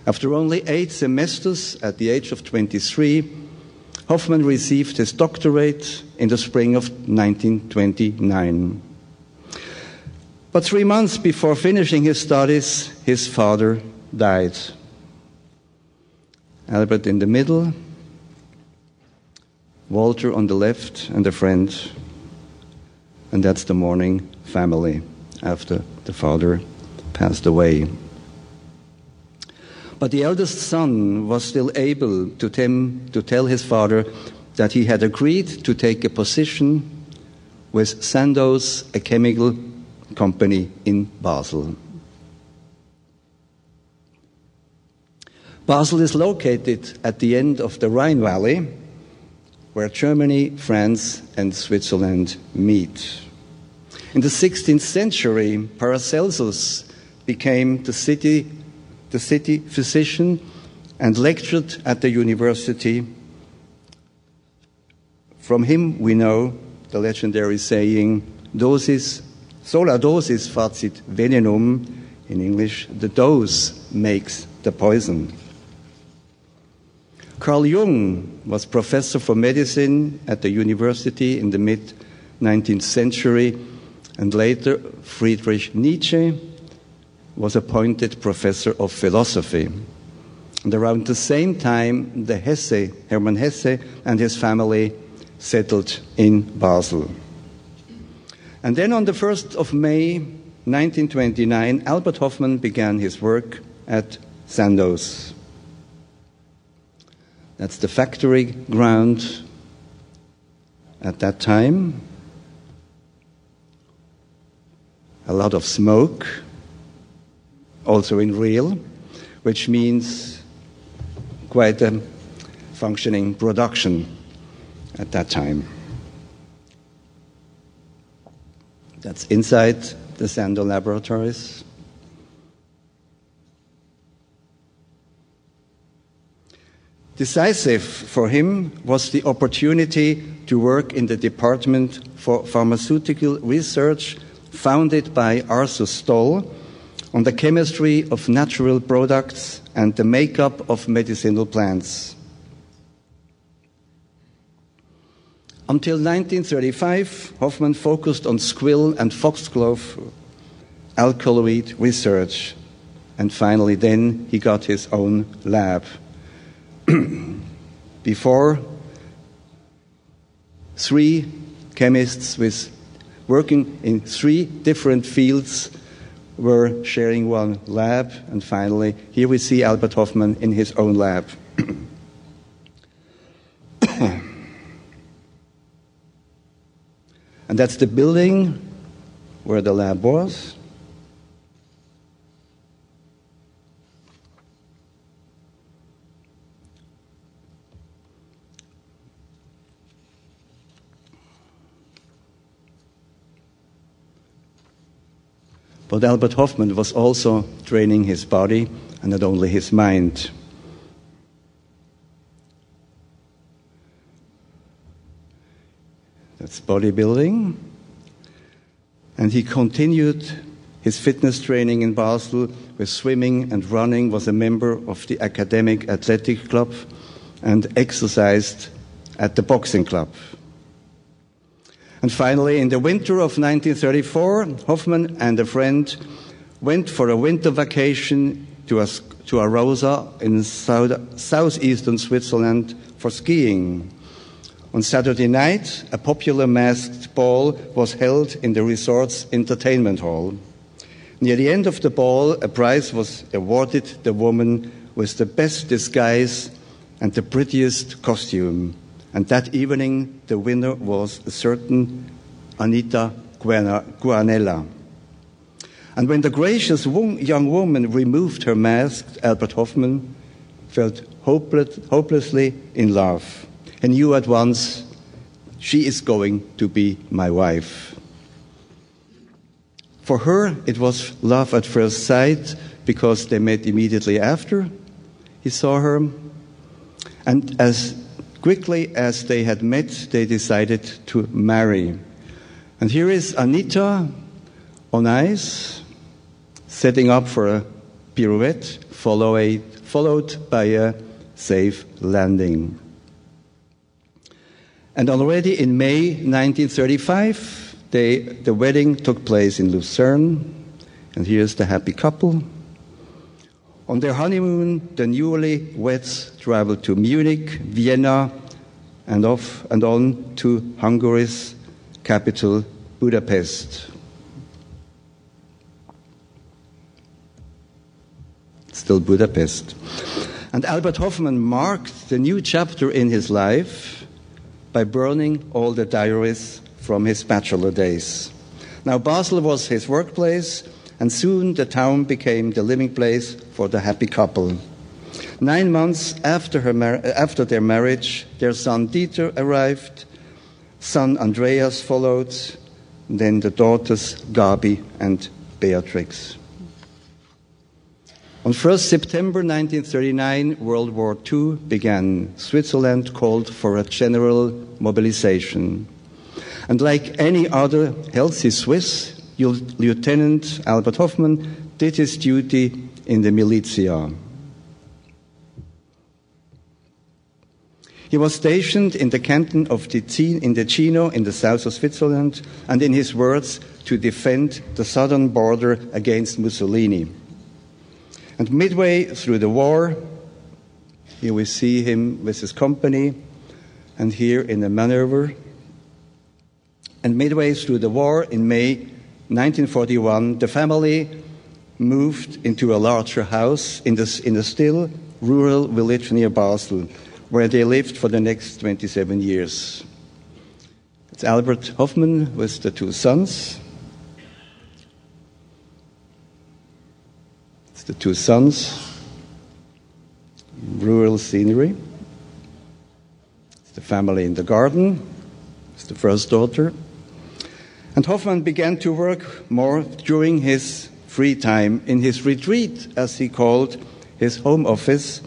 After 0.07 0.33
only 0.33 0.67
eight 0.67 0.91
semesters 0.91 1.75
at 1.83 1.97
the 1.97 2.09
age 2.09 2.31
of 2.31 2.43
23, 2.43 3.29
Hofmann 4.07 4.43
received 4.43 4.97
his 4.97 5.13
doctorate 5.13 6.03
in 6.17 6.29
the 6.29 6.37
spring 6.37 6.75
of 6.75 6.89
1929. 7.07 8.81
But 10.51 10.65
three 10.65 10.83
months 10.83 11.17
before 11.17 11.55
finishing 11.55 12.03
his 12.03 12.19
studies, 12.19 12.87
his 13.05 13.27
father 13.27 13.81
died. 14.15 14.57
Albert 16.71 17.05
in 17.05 17.19
the 17.19 17.27
middle, 17.27 17.73
Walter 19.89 20.31
on 20.31 20.47
the 20.47 20.55
left, 20.55 21.09
and 21.09 21.27
a 21.27 21.31
friend. 21.31 21.91
And 23.33 23.43
that's 23.43 23.65
the 23.65 23.73
mourning 23.73 24.21
family 24.45 25.01
after 25.43 25.83
the 26.05 26.13
father 26.13 26.61
passed 27.11 27.45
away. 27.45 27.89
But 29.99 30.11
the 30.11 30.23
eldest 30.23 30.59
son 30.59 31.27
was 31.27 31.43
still 31.43 31.71
able 31.75 32.29
to, 32.29 32.49
tem- 32.49 33.05
to 33.11 33.21
tell 33.21 33.47
his 33.47 33.63
father 33.63 34.05
that 34.55 34.71
he 34.71 34.85
had 34.85 35.03
agreed 35.03 35.47
to 35.65 35.73
take 35.73 36.05
a 36.05 36.09
position 36.09 36.89
with 37.73 38.01
Sandoz, 38.01 38.85
a 38.93 38.99
chemical 39.01 39.57
company 40.15 40.71
in 40.85 41.11
Basel. 41.21 41.75
Basel 45.71 46.01
is 46.01 46.13
located 46.15 46.99
at 47.01 47.19
the 47.19 47.37
end 47.37 47.61
of 47.61 47.79
the 47.79 47.89
Rhine 47.89 48.19
Valley, 48.19 48.67
where 49.71 49.87
Germany, 49.87 50.49
France, 50.49 51.21
and 51.37 51.55
Switzerland 51.55 52.35
meet. 52.53 53.21
In 54.13 54.19
the 54.19 54.27
16th 54.27 54.81
century, 54.81 55.69
Paracelsus 55.79 56.83
became 57.25 57.83
the 57.83 57.93
city, 57.93 58.51
the 59.11 59.19
city 59.19 59.59
physician 59.59 60.45
and 60.99 61.17
lectured 61.17 61.81
at 61.85 62.01
the 62.01 62.09
university. 62.09 63.07
From 65.39 65.63
him, 65.63 65.99
we 65.99 66.15
know 66.15 66.53
the 66.89 66.99
legendary 66.99 67.57
saying, 67.57 68.23
dosis 68.53 69.21
Sola 69.63 69.97
dosis 69.97 70.49
facit 70.49 71.01
venenum, 71.09 71.85
in 72.27 72.41
English, 72.41 72.87
the 72.87 73.07
dose 73.07 73.89
makes 73.93 74.45
the 74.63 74.73
poison. 74.73 75.31
Carl 77.41 77.65
Jung 77.65 78.39
was 78.45 78.65
professor 78.65 79.17
for 79.17 79.33
medicine 79.33 80.19
at 80.27 80.43
the 80.43 80.49
university 80.51 81.39
in 81.39 81.49
the 81.49 81.57
mid 81.57 81.91
19th 82.39 82.83
century, 82.83 83.57
and 84.19 84.31
later 84.35 84.77
Friedrich 85.01 85.73
Nietzsche 85.73 86.39
was 87.35 87.55
appointed 87.55 88.21
professor 88.21 88.75
of 88.79 88.91
philosophy. 88.91 89.69
And 90.63 90.75
around 90.75 91.07
the 91.07 91.15
same 91.15 91.55
time, 91.55 92.25
the 92.25 92.37
Hesse, 92.37 92.91
Hermann 93.09 93.37
Hesse, 93.37 93.79
and 94.05 94.19
his 94.19 94.37
family 94.37 94.93
settled 95.39 95.99
in 96.17 96.41
Basel. 96.59 97.09
And 98.61 98.75
then 98.75 98.93
on 98.93 99.05
the 99.05 99.13
1st 99.13 99.55
of 99.55 99.73
May 99.73 100.19
1929, 100.19 101.83
Albert 101.87 102.17
Hofmann 102.17 102.59
began 102.59 102.99
his 102.99 103.19
work 103.19 103.61
at 103.87 104.19
Sandoz. 104.45 105.30
That's 107.61 107.77
the 107.77 107.87
factory 107.87 108.45
ground 108.45 109.43
at 110.99 111.19
that 111.19 111.39
time. 111.39 112.01
A 115.27 115.33
lot 115.33 115.53
of 115.53 115.63
smoke, 115.63 116.25
also 117.85 118.17
in 118.17 118.35
real, 118.35 118.79
which 119.43 119.69
means 119.69 120.41
quite 121.51 121.83
a 121.83 122.01
functioning 122.73 123.35
production 123.35 124.07
at 124.97 125.11
that 125.11 125.29
time. 125.29 125.63
That's 129.01 129.27
inside 129.27 129.83
the 130.17 130.27
Sandoz 130.27 130.65
laboratories. 130.65 131.63
Decisive 137.21 137.83
for 137.83 138.29
him 138.29 138.71
was 138.83 139.11
the 139.11 139.23
opportunity 139.25 140.23
to 140.47 140.57
work 140.57 140.93
in 140.93 141.05
the 141.05 141.15
Department 141.15 141.99
for 142.15 142.43
Pharmaceutical 142.47 143.37
Research 143.41 144.17
founded 144.49 145.13
by 145.13 145.43
Arthur 145.47 145.85
Stoll 145.85 146.51
on 147.13 147.21
the 147.21 147.31
chemistry 147.31 148.09
of 148.09 148.27
natural 148.27 148.79
products 148.79 149.61
and 149.75 149.95
the 149.95 150.03
makeup 150.03 150.67
of 150.67 150.87
medicinal 150.87 151.45
plants. 151.45 152.15
Until 155.69 155.97
1935, 155.97 157.33
Hofmann 157.39 157.75
focused 157.75 158.25
on 158.25 158.39
squill 158.39 158.97
and 158.97 159.13
foxglove 159.13 160.11
alkaloid 160.97 161.75
research, 161.77 162.55
and 163.19 163.31
finally, 163.31 163.75
then 163.75 164.25
he 164.31 164.39
got 164.39 164.65
his 164.65 164.87
own 164.91 165.27
lab. 165.45 165.83
Before, 168.03 168.59
three 170.75 171.25
chemists 171.75 172.37
with 172.37 172.69
working 173.27 173.79
in 173.83 174.01
three 174.01 174.45
different 174.45 175.05
fields 175.05 175.69
were 176.37 176.83
sharing 176.83 177.29
one 177.29 177.59
lab, 177.67 178.11
and 178.27 178.43
finally, 178.43 178.95
here 179.11 179.27
we 179.27 179.37
see 179.37 179.63
Albert 179.63 179.93
Hofmann 179.93 180.35
in 180.41 180.51
his 180.51 180.71
own 180.73 180.95
lab. 180.95 181.27
and 183.81 184.23
that's 187.47 187.75
the 187.77 187.87
building 187.87 188.59
where 189.43 189.61
the 189.61 189.73
lab 189.73 190.03
was. 190.03 190.55
But 205.91 206.05
Albert 206.05 206.31
Hofmann 206.35 206.73
was 206.77 206.93
also 206.93 207.43
training 207.65 208.05
his 208.05 208.23
body 208.23 208.69
and 209.01 209.11
not 209.11 209.23
only 209.23 209.49
his 209.49 209.73
mind. 209.73 210.31
That's 216.37 216.61
bodybuilding. 216.61 217.57
And 219.17 219.33
he 219.33 219.43
continued 219.43 220.31
his 220.81 220.97
fitness 220.97 221.41
training 221.41 221.81
in 221.81 221.93
Basel 221.93 222.47
with 222.77 222.87
swimming 222.87 223.51
and 223.51 223.65
running, 223.65 224.11
was 224.11 224.29
a 224.29 224.31
member 224.31 224.79
of 224.87 225.05
the 225.07 225.19
Academic 225.19 225.89
Athletic 225.89 226.47
Club, 226.47 226.73
and 227.43 227.67
exercised 227.77 228.69
at 229.19 229.35
the 229.35 229.43
boxing 229.43 229.83
club. 229.83 230.07
And 232.01 232.11
finally, 232.11 232.59
in 232.59 232.69
the 232.69 232.79
winter 232.79 233.15
of 233.15 233.37
1934, 233.37 234.45
Hofmann 234.65 235.17
and 235.19 235.39
a 235.39 235.45
friend 235.45 235.95
went 236.59 236.89
for 236.89 237.09
a 237.09 237.17
winter 237.17 237.51
vacation 237.51 238.47
to, 238.67 238.79
a, 238.79 238.87
to 238.87 239.35
Arosa 239.39 240.19
in 240.21 240.43
south, 240.43 241.19
southeastern 241.19 241.97
Switzerland 241.97 242.75
for 242.97 243.11
skiing. 243.11 243.91
On 244.73 244.81
Saturday 244.81 245.27
night, 245.27 245.83
a 245.91 245.97
popular 245.97 246.47
masked 246.47 247.13
ball 247.13 247.51
was 247.75 247.93
held 247.93 248.35
in 248.41 248.53
the 248.53 248.63
resort's 248.63 249.27
entertainment 249.31 249.99
hall. 249.99 250.33
Near 251.19 251.35
the 251.35 251.51
end 251.51 251.67
of 251.67 251.81
the 251.81 251.89
ball, 251.89 252.31
a 252.41 252.47
prize 252.47 252.93
was 252.93 253.25
awarded 253.33 253.85
the 254.03 254.13
woman 254.13 254.71
with 254.95 255.17
the 255.17 255.25
best 255.25 255.67
disguise 255.67 256.49
and 256.99 257.13
the 257.13 257.21
prettiest 257.21 258.01
costume. 258.01 258.75
And 259.13 259.27
that 259.27 259.53
evening, 259.53 260.21
the 260.27 260.39
winner 260.39 260.75
was 260.75 261.19
a 261.25 261.31
certain 261.31 262.09
Anita 262.59 263.11
Guanella. 263.39 264.67
And 265.95 266.07
when 266.07 266.21
the 266.21 266.29
gracious 266.29 266.85
young 266.85 267.49
woman 267.49 267.91
removed 267.91 268.43
her 268.43 268.55
mask, 268.55 269.05
Albert 269.23 269.53
Hofmann 269.53 270.15
felt 270.69 271.01
hopeless, 271.23 271.79
hopelessly 271.89 272.53
in 272.73 272.93
love. 272.93 273.45
and 273.81 273.93
knew 273.93 274.13
at 274.13 274.27
once 274.27 274.83
she 275.59 275.85
is 275.85 276.01
going 276.01 276.43
to 276.57 276.67
be 276.67 276.97
my 277.09 277.29
wife. 277.29 277.95
For 280.03 280.19
her, 280.19 280.55
it 280.65 280.77
was 280.77 281.13
love 281.23 281.53
at 281.53 281.65
first 281.65 282.05
sight 282.05 282.55
because 282.85 283.27
they 283.27 283.39
met 283.39 283.65
immediately 283.65 284.19
after 284.19 284.69
he 285.41 285.49
saw 285.49 285.79
her. 285.79 286.01
And 287.25 287.55
as 287.59 287.95
quickly 288.41 288.95
as 288.95 289.25
they 289.25 289.43
had 289.43 289.61
met, 289.63 290.07
they 290.11 290.25
decided 290.25 290.83
to 291.07 291.27
marry. 291.31 291.97
And 292.79 292.91
here 292.91 293.09
is 293.09 293.33
Anita 293.37 294.07
on 294.91 295.07
ice, 295.07 295.81
setting 296.67 297.09
up 297.09 297.27
for 297.27 297.47
a 297.47 297.65
pirouette, 298.15 298.65
followed 298.91 300.49
by 300.49 300.63
a 300.63 300.93
safe 301.35 301.85
landing. 302.01 302.79
And 304.95 305.09
already 305.09 305.57
in 305.57 305.77
May 305.77 306.09
1935, 306.09 307.75
they, 307.91 308.19
the 308.19 308.53
wedding 308.53 308.95
took 308.95 309.25
place 309.25 309.59
in 309.59 309.71
Lucerne. 309.71 310.55
And 311.15 311.27
here's 311.27 311.55
the 311.55 311.65
happy 311.65 311.93
couple. 311.93 312.43
On 313.91 313.99
their 313.99 314.13
honeymoon, 314.13 314.95
the 314.95 315.05
newly 315.05 315.67
weds 315.75 316.31
traveled 316.39 316.81
to 316.83 316.95
Munich, 316.95 317.59
Vienna, 317.59 318.31
and 319.05 319.25
off 319.25 319.69
and 319.69 319.83
on 319.83 320.33
to 320.37 320.73
Hungary's 320.77 321.55
capital, 322.05 322.63
Budapest. 323.01 323.91
Still 328.71 329.01
Budapest. 329.01 329.75
And 330.53 330.63
Albert 330.63 330.95
Hofmann 330.95 331.39
marked 331.39 332.07
the 332.07 332.17
new 332.17 332.39
chapter 332.39 332.89
in 332.89 333.09
his 333.09 333.29
life 333.29 334.07
by 334.71 334.85
burning 334.85 335.51
all 335.51 335.73
the 335.73 335.85
diaries 335.85 336.61
from 336.77 337.03
his 337.03 337.25
bachelor 337.25 337.71
days. 337.71 338.31
Now, 338.85 338.99
Basel 338.99 339.41
was 339.41 339.67
his 339.67 339.89
workplace, 339.89 340.63
and 341.01 341.11
soon 341.11 341.55
the 341.55 341.65
town 341.65 342.03
became 342.03 342.51
the 342.51 342.61
living 342.61 342.93
place 342.93 343.33
for 343.53 343.67
the 343.67 343.79
happy 343.79 344.05
couple. 344.05 344.55
Nine 345.39 345.71
months 345.71 346.13
after, 346.23 346.71
mar- 346.73 347.01
after 347.03 347.43
their 347.43 347.59
marriage, 347.59 348.27
their 348.37 348.53
son 348.53 348.87
Dieter 348.87 349.33
arrived, 349.35 350.05
son 350.79 351.17
Andreas 351.17 351.81
followed, 351.81 352.35
then 353.09 353.39
the 353.39 353.49
daughters 353.49 354.21
Gabi 354.25 354.85
and 354.99 355.27
Beatrix. 355.59 356.37
On 358.45 358.53
1st 358.53 358.87
September 358.87 359.39
1939, 359.39 360.59
World 360.59 360.91
War 360.91 361.17
II 361.33 361.55
began. 361.67 362.31
Switzerland 362.37 363.15
called 363.15 363.51
for 363.51 363.77
a 363.77 363.83
general 363.83 364.51
mobilization. 364.79 365.87
And 366.69 366.79
like 366.79 367.19
any 367.19 367.49
other 367.49 367.95
healthy 368.13 368.51
Swiss, 368.51 369.20
Lieutenant 369.37 370.61
Albert 370.65 370.97
Hofmann 370.97 371.71
did 371.77 371.95
his 371.95 372.17
duty 372.17 372.89
in 373.05 373.21
the 373.21 373.31
militia. 373.31 374.11
He 378.09 378.17
was 378.17 378.35
stationed 378.35 378.93
in 378.93 379.09
the 379.09 379.19
canton 379.19 379.67
of 379.67 379.87
Ticino 379.87 380.43
in 380.43 381.15
in 381.15 381.23
the 381.23 381.31
south 381.31 381.65
of 381.65 381.73
Switzerland, 381.73 382.41
and 382.67 382.81
in 382.81 382.91
his 382.91 383.15
words, 383.15 383.61
to 383.85 383.97
defend 383.97 384.61
the 384.75 384.83
southern 384.83 385.29
border 385.29 385.79
against 385.93 386.37
Mussolini. 386.37 387.07
And 388.37 388.51
midway 388.51 389.05
through 389.05 389.39
the 389.39 389.47
war, 389.47 389.95
here 391.21 391.33
we 391.33 391.45
see 391.45 391.83
him 391.83 392.25
with 392.25 392.41
his 392.41 392.51
company, 392.51 393.13
and 393.97 394.13
here 394.13 394.41
in 394.41 394.61
a 394.61 394.69
maneuver. 394.69 395.33
And 397.03 397.17
midway 397.17 397.53
through 397.53 397.79
the 397.79 397.89
war, 397.89 398.23
in 398.23 398.45
May 398.45 398.90
1941, 399.31 400.39
the 400.39 400.47
family 400.49 401.09
moved 401.79 402.45
into 402.45 402.75
a 402.75 402.77
larger 402.77 403.23
house 403.23 403.79
in, 403.85 403.95
the, 403.95 404.21
in 404.25 404.35
a 404.35 404.43
still 404.43 404.89
rural 405.21 405.69
village 405.69 406.11
near 406.11 406.29
Basel, 406.29 406.81
where 407.29 407.47
they 407.47 407.63
lived 407.63 407.95
for 407.95 408.09
the 408.09 408.19
next 408.19 408.57
27 408.57 409.21
years. 409.21 409.85
It's 411.13 411.23
Albert 411.23 411.69
Hofmann 411.77 412.35
with 412.35 412.61
the 412.61 412.71
two 412.71 412.91
sons. 412.91 413.57
It's 417.69 417.83
the 417.83 417.93
two 417.93 418.13
sons, 418.13 418.99
rural 420.77 421.17
scenery. 421.17 421.73
It's 423.61 423.71
the 423.71 423.81
family 423.81 424.25
in 424.25 424.33
the 424.33 424.43
garden. 424.43 425.01
It's 425.75 425.85
the 425.85 425.95
first 425.95 426.29
daughter. 426.29 426.73
And 427.95 428.05
Hofmann 428.05 428.41
began 428.41 428.77
to 428.77 428.93
work 428.93 429.49
more 429.51 429.83
during 429.83 430.39
his 430.39 430.89
free 431.07 431.35
time 431.35 431.81
in 431.87 432.01
his 432.01 432.25
retreat, 432.25 432.87
as 432.95 433.17
he 433.17 433.27
called 433.27 433.77
his 434.17 434.37
home 434.37 434.65
office. 434.65 435.21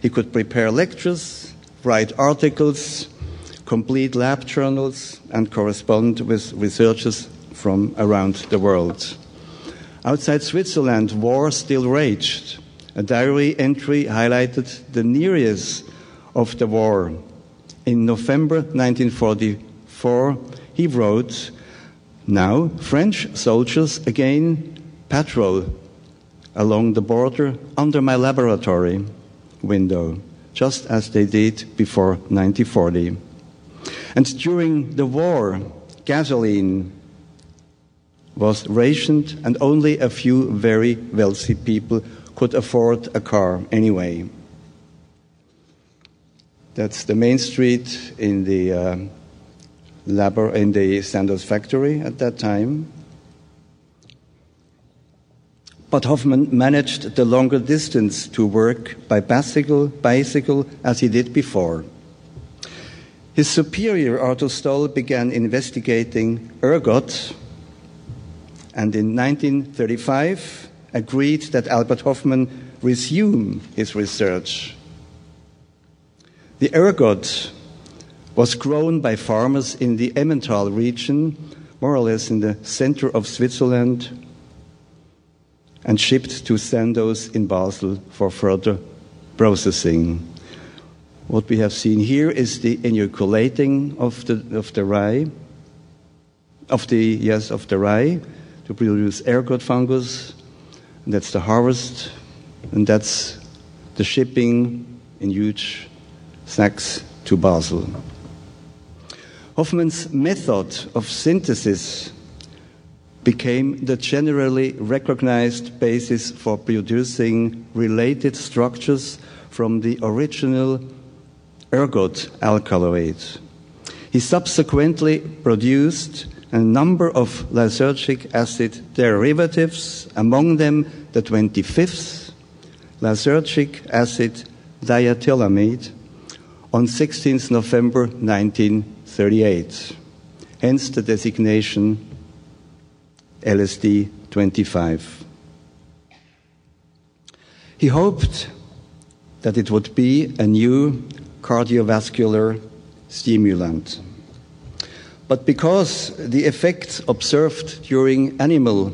He 0.00 0.08
could 0.08 0.32
prepare 0.32 0.70
lectures, 0.70 1.52
write 1.82 2.12
articles, 2.18 3.08
complete 3.66 4.14
lab 4.14 4.46
journals, 4.46 5.20
and 5.30 5.50
correspond 5.50 6.20
with 6.20 6.52
researchers 6.52 7.28
from 7.52 7.94
around 7.98 8.34
the 8.50 8.58
world. 8.58 9.16
Outside 10.04 10.42
Switzerland, 10.42 11.12
war 11.12 11.50
still 11.50 11.88
raged. 11.88 12.58
A 12.94 13.02
diary 13.02 13.58
entry 13.58 14.04
highlighted 14.04 14.92
the 14.92 15.02
nearness 15.02 15.82
of 16.34 16.56
the 16.58 16.66
war. 16.66 17.12
In 17.86 18.06
November 18.06 18.56
1944, 18.56 20.38
he 20.74 20.86
wrote, 20.86 21.50
Now 22.26 22.68
French 22.80 23.28
soldiers 23.36 23.98
again 24.06 24.78
patrol 25.08 25.66
along 26.54 26.94
the 26.94 27.02
border 27.02 27.58
under 27.76 28.00
my 28.00 28.16
laboratory 28.16 29.04
window, 29.62 30.20
just 30.54 30.86
as 30.86 31.10
they 31.10 31.26
did 31.26 31.64
before 31.76 32.14
1940. 32.30 33.16
And 34.16 34.38
during 34.38 34.96
the 34.96 35.06
war, 35.06 35.60
gasoline 36.04 36.92
was 38.36 38.66
rationed, 38.68 39.38
and 39.44 39.56
only 39.60 39.98
a 39.98 40.10
few 40.10 40.50
very 40.50 40.94
wealthy 40.94 41.54
people 41.54 42.02
could 42.34 42.54
afford 42.54 43.08
a 43.14 43.20
car 43.20 43.62
anyway. 43.70 44.28
That's 46.74 47.04
the 47.04 47.14
main 47.14 47.38
street 47.38 48.12
in 48.18 48.44
the 48.44 48.72
uh, 48.72 48.96
labor 50.06 50.50
in 50.50 50.72
the 50.72 51.02
Sandoz 51.02 51.44
factory 51.44 52.00
at 52.00 52.18
that 52.18 52.38
time. 52.38 52.92
But 55.90 56.04
Hofmann 56.04 56.48
managed 56.50 57.14
the 57.14 57.24
longer 57.24 57.58
distance 57.58 58.26
to 58.28 58.46
work 58.46 58.96
by 59.08 59.20
bicycle, 59.20 59.88
bicycle 59.88 60.66
as 60.82 61.00
he 61.00 61.08
did 61.08 61.32
before. 61.32 61.84
His 63.32 63.48
superior, 63.48 64.20
Arthur 64.20 64.48
Stoll, 64.48 64.88
began 64.88 65.30
investigating 65.30 66.50
ergot 66.62 67.34
and 68.74 68.94
in 68.96 69.14
1935 69.14 70.68
agreed 70.92 71.42
that 71.52 71.68
Albert 71.68 72.00
Hofmann 72.00 72.48
resume 72.82 73.60
his 73.76 73.94
research. 73.94 74.76
The 76.58 76.74
ergot 76.74 77.52
was 78.36 78.54
grown 78.54 79.00
by 79.00 79.16
farmers 79.16 79.74
in 79.76 79.96
the 79.96 80.10
Emmental 80.12 80.74
region, 80.74 81.36
more 81.80 81.94
or 81.94 82.00
less 82.00 82.30
in 82.30 82.40
the 82.40 82.56
center 82.62 83.08
of 83.14 83.26
Switzerland, 83.26 84.26
and 85.84 86.00
shipped 86.00 86.46
to 86.46 86.56
Sandoz 86.58 87.28
in 87.28 87.46
Basel 87.46 87.96
for 88.10 88.30
further 88.30 88.78
processing. 89.36 90.26
What 91.28 91.48
we 91.48 91.58
have 91.58 91.72
seen 91.72 92.00
here 92.00 92.30
is 92.30 92.60
the 92.60 92.78
inoculating 92.82 93.96
of 93.98 94.24
the, 94.26 94.44
of 94.56 94.72
the 94.72 94.84
rye, 94.84 95.26
of 96.68 96.86
the, 96.88 96.98
yes, 96.98 97.50
of 97.50 97.68
the 97.68 97.78
rye 97.78 98.20
to 98.64 98.74
produce 98.74 99.22
ergot 99.26 99.62
fungus. 99.62 100.34
And 101.04 101.12
that's 101.12 101.32
the 101.32 101.40
harvest, 101.40 102.10
and 102.72 102.86
that's 102.86 103.38
the 103.96 104.04
shipping 104.04 105.00
in 105.20 105.30
huge 105.30 105.88
sacks 106.46 107.04
to 107.26 107.36
Basel. 107.36 107.86
Hofmann's 109.56 110.12
method 110.12 110.90
of 110.96 111.08
synthesis 111.08 112.12
became 113.22 113.84
the 113.84 113.96
generally 113.96 114.72
recognized 114.72 115.78
basis 115.78 116.32
for 116.32 116.58
producing 116.58 117.64
related 117.72 118.34
structures 118.34 119.18
from 119.50 119.80
the 119.80 119.96
original 120.02 120.80
ergot 121.72 122.30
alkaloid. 122.42 123.16
He 124.10 124.18
subsequently 124.18 125.20
produced 125.20 126.26
a 126.50 126.58
number 126.58 127.10
of 127.10 127.46
lysergic 127.52 128.34
acid 128.34 128.94
derivatives, 128.94 130.08
among 130.16 130.56
them 130.56 131.08
the 131.12 131.22
25th 131.22 132.32
lysergic 133.00 133.88
acid 133.90 134.48
diethylamide 134.84 135.90
on 136.72 136.86
16th 136.86 137.52
November 137.52 138.08
1938. 139.16 139.96
Hence 140.60 140.90
the 140.90 141.02
designation 141.02 141.98
LSD 143.42 144.08
25. 144.30 145.24
He 147.78 147.86
hoped 147.86 148.48
that 149.42 149.56
it 149.56 149.70
would 149.70 149.94
be 149.94 150.34
a 150.40 150.46
new 150.48 151.04
cardiovascular 151.42 152.60
stimulant. 153.08 154.00
But 155.28 155.46
because 155.46 156.16
the 156.16 156.44
effects 156.46 157.00
observed 157.06 157.84
during 157.84 158.40
animal 158.40 158.92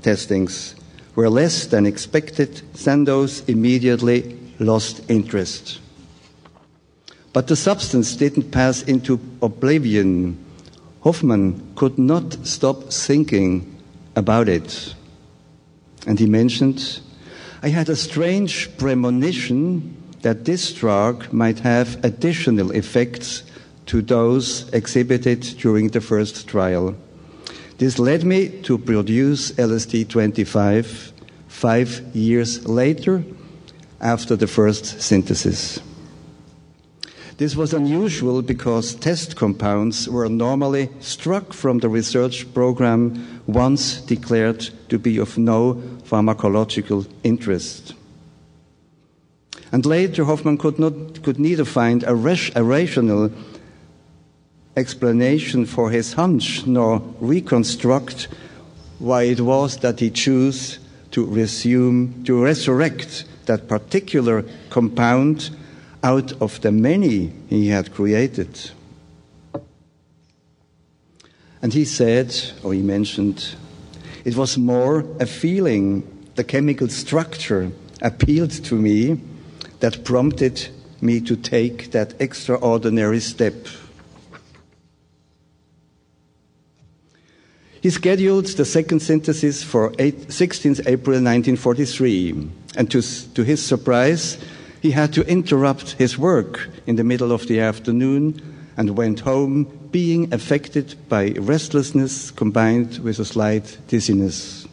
testings 0.00 0.74
were 1.14 1.28
less 1.28 1.66
than 1.66 1.84
expected, 1.84 2.62
Sandoz 2.74 3.42
immediately 3.48 4.38
lost 4.58 5.02
interest. 5.10 5.81
But 7.32 7.46
the 7.46 7.56
substance 7.56 8.14
didn't 8.14 8.50
pass 8.50 8.82
into 8.82 9.18
oblivion. 9.40 10.38
Hofmann 11.00 11.74
could 11.76 11.98
not 11.98 12.46
stop 12.46 12.92
thinking 12.92 13.80
about 14.14 14.48
it. 14.48 14.94
And 16.06 16.18
he 16.18 16.26
mentioned, 16.26 17.00
I 17.62 17.68
had 17.68 17.88
a 17.88 17.96
strange 17.96 18.76
premonition 18.76 19.96
that 20.22 20.44
this 20.44 20.72
drug 20.72 21.32
might 21.32 21.60
have 21.60 22.04
additional 22.04 22.70
effects 22.72 23.44
to 23.86 24.02
those 24.02 24.68
exhibited 24.72 25.40
during 25.58 25.88
the 25.88 26.00
first 26.00 26.46
trial. 26.46 26.94
This 27.78 27.98
led 27.98 28.24
me 28.24 28.48
to 28.62 28.78
produce 28.78 29.52
LSD 29.52 30.08
25 30.08 31.12
five 31.48 32.02
years 32.14 32.66
later 32.66 33.24
after 34.00 34.36
the 34.36 34.46
first 34.46 35.00
synthesis. 35.00 35.80
This 37.38 37.56
was 37.56 37.72
unusual 37.72 38.42
because 38.42 38.94
test 38.94 39.36
compounds 39.36 40.08
were 40.08 40.28
normally 40.28 40.90
struck 41.00 41.52
from 41.52 41.78
the 41.78 41.88
research 41.88 42.52
program 42.52 43.42
once 43.46 44.00
declared 44.02 44.68
to 44.88 44.98
be 44.98 45.18
of 45.18 45.38
no 45.38 45.74
pharmacological 46.04 47.06
interest. 47.24 47.94
And 49.72 49.86
later, 49.86 50.24
Hofmann 50.24 50.58
could, 50.58 50.78
not, 50.78 51.22
could 51.22 51.38
neither 51.38 51.64
find 51.64 52.02
a, 52.02 52.10
a 52.10 52.62
rational 52.62 53.30
explanation 54.76 55.64
for 55.64 55.90
his 55.90 56.12
hunch 56.12 56.66
nor 56.66 57.02
reconstruct 57.20 58.28
why 58.98 59.24
it 59.24 59.40
was 59.40 59.78
that 59.78 60.00
he 60.00 60.10
chose 60.10 60.78
to 61.10 61.24
resume, 61.26 62.22
to 62.24 62.42
resurrect 62.42 63.24
that 63.46 63.68
particular 63.68 64.44
compound 64.70 65.50
out 66.02 66.32
of 66.40 66.60
the 66.60 66.72
many 66.72 67.32
he 67.48 67.68
had 67.68 67.92
created. 67.94 68.70
And 71.60 71.72
he 71.72 71.84
said, 71.84 72.34
or 72.62 72.74
he 72.74 72.82
mentioned, 72.82 73.54
it 74.24 74.36
was 74.36 74.58
more 74.58 75.04
a 75.20 75.26
feeling, 75.26 76.02
the 76.34 76.44
chemical 76.44 76.88
structure 76.88 77.70
appealed 78.00 78.50
to 78.50 78.74
me 78.74 79.20
that 79.80 80.04
prompted 80.04 80.68
me 81.00 81.20
to 81.20 81.36
take 81.36 81.90
that 81.92 82.20
extraordinary 82.20 83.20
step. 83.20 83.54
He 87.80 87.90
scheduled 87.90 88.46
the 88.46 88.64
second 88.64 89.00
synthesis 89.00 89.64
for 89.64 89.92
8, 89.98 90.28
16th 90.28 90.86
April 90.86 91.16
1943, 91.16 92.48
and 92.76 92.88
to, 92.92 93.02
to 93.34 93.42
his 93.42 93.64
surprise, 93.64 94.38
he 94.82 94.90
had 94.90 95.12
to 95.12 95.26
interrupt 95.28 95.92
his 95.92 96.18
work 96.18 96.68
in 96.88 96.96
the 96.96 97.04
middle 97.04 97.30
of 97.30 97.46
the 97.46 97.60
afternoon 97.60 98.42
and 98.76 98.96
went 98.96 99.20
home 99.20 99.64
being 99.92 100.34
affected 100.34 100.96
by 101.08 101.28
restlessness 101.38 102.32
combined 102.32 102.98
with 102.98 103.20
a 103.20 103.24
slight 103.24 103.78
dizziness. 103.86 104.66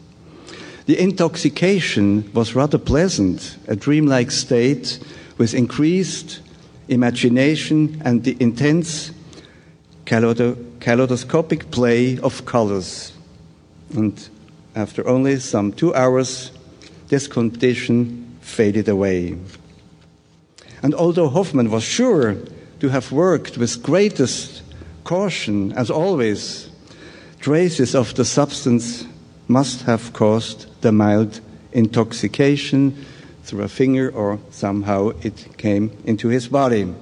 The 0.86 1.00
intoxication 1.00 2.28
was 2.34 2.56
rather 2.56 2.76
pleasant, 2.76 3.56
a 3.68 3.76
dreamlike 3.76 4.32
state 4.32 4.98
with 5.38 5.54
increased 5.54 6.40
imagination 6.88 8.02
and 8.04 8.24
the 8.24 8.36
intense 8.40 9.12
kaleidoscopic 10.06 11.70
play 11.70 12.18
of 12.18 12.44
colors. 12.46 13.12
And 13.94 14.28
after 14.74 15.06
only 15.06 15.38
some 15.38 15.72
two 15.72 15.94
hours, 15.94 16.50
this 17.06 17.28
condition 17.28 18.36
faded 18.40 18.88
away. 18.88 19.36
And 20.82 20.94
although 20.94 21.28
Hofmann 21.28 21.70
was 21.70 21.82
sure 21.82 22.36
to 22.80 22.88
have 22.88 23.12
worked 23.12 23.58
with 23.58 23.82
greatest 23.82 24.62
caution, 25.04 25.72
as 25.72 25.90
always, 25.90 26.70
traces 27.40 27.94
of 27.94 28.14
the 28.14 28.24
substance 28.24 29.06
must 29.48 29.82
have 29.82 30.12
caused 30.12 30.66
the 30.80 30.92
mild 30.92 31.40
intoxication 31.72 33.04
through 33.44 33.62
a 33.62 33.68
finger 33.68 34.10
or 34.10 34.38
somehow 34.50 35.08
it 35.22 35.58
came 35.58 35.90
into 36.04 36.28
his 36.28 36.48
body. 36.48 36.92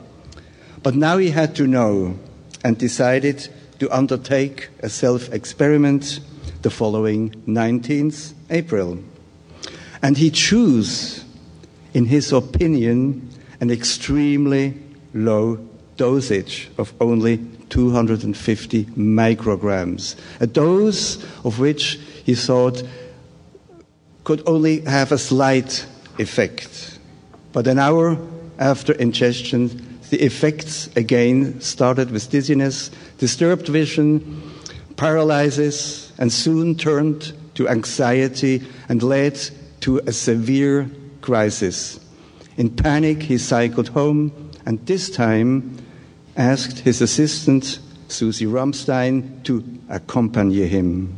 But 0.83 0.95
now 0.95 1.19
he 1.19 1.31
had 1.31 1.55
to 1.57 1.67
know 1.67 2.19
and 2.65 2.79
decided 2.79 3.49
to 3.79 3.91
undertake 3.91 4.69
a 4.81 4.89
self 4.89 5.33
experiment 5.33 6.21
the 6.63 6.71
following 6.71 7.31
19th 7.47 8.33
April. 8.51 8.99
And 10.03 10.17
he 10.17 10.31
chose, 10.31 11.25
in 11.95 12.07
his 12.07 12.33
opinion, 12.33 13.29
an 13.61 13.71
extremely 13.71 14.75
low 15.15 15.59
dosage 15.97 16.71
of 16.79 16.93
only 17.01 17.39
250 17.71 18.85
micrograms, 18.97 20.17
a 20.41 20.47
dose 20.47 21.23
of 21.45 21.59
which 21.59 21.99
he 22.25 22.35
thought 22.35 22.83
could 24.25 24.43
only 24.47 24.81
have 24.83 25.13
a 25.13 25.19
slight 25.19 25.87
effect. 26.19 26.99
But 27.53 27.67
an 27.67 27.79
hour 27.79 28.19
after 28.59 28.93
ingestion, 28.93 29.99
the 30.11 30.23
effects 30.23 30.89
again 30.97 31.61
started 31.61 32.11
with 32.11 32.31
dizziness, 32.31 32.91
disturbed 33.19 33.69
vision, 33.69 34.43
paralysis, 34.97 36.13
and 36.19 36.33
soon 36.33 36.75
turned 36.75 37.33
to 37.55 37.69
anxiety 37.69 38.63
and 38.89 39.03
led 39.03 39.39
to 39.81 39.99
a 40.07 40.13
severe 40.13 40.91
crisis. 41.21 42.01
In 42.59 42.71
panic, 42.71 43.23
he 43.23 43.39
cycled 43.39 43.91
home 43.91 44.33
and 44.67 44.85
this 44.85 45.09
time 45.09 45.79
asked 46.37 46.81
his 46.81 47.01
assistant, 47.01 47.79
Susi 48.09 48.47
Ramstein, 48.47 49.45
to 49.45 49.65
accompany 49.89 50.67
him. 50.67 51.15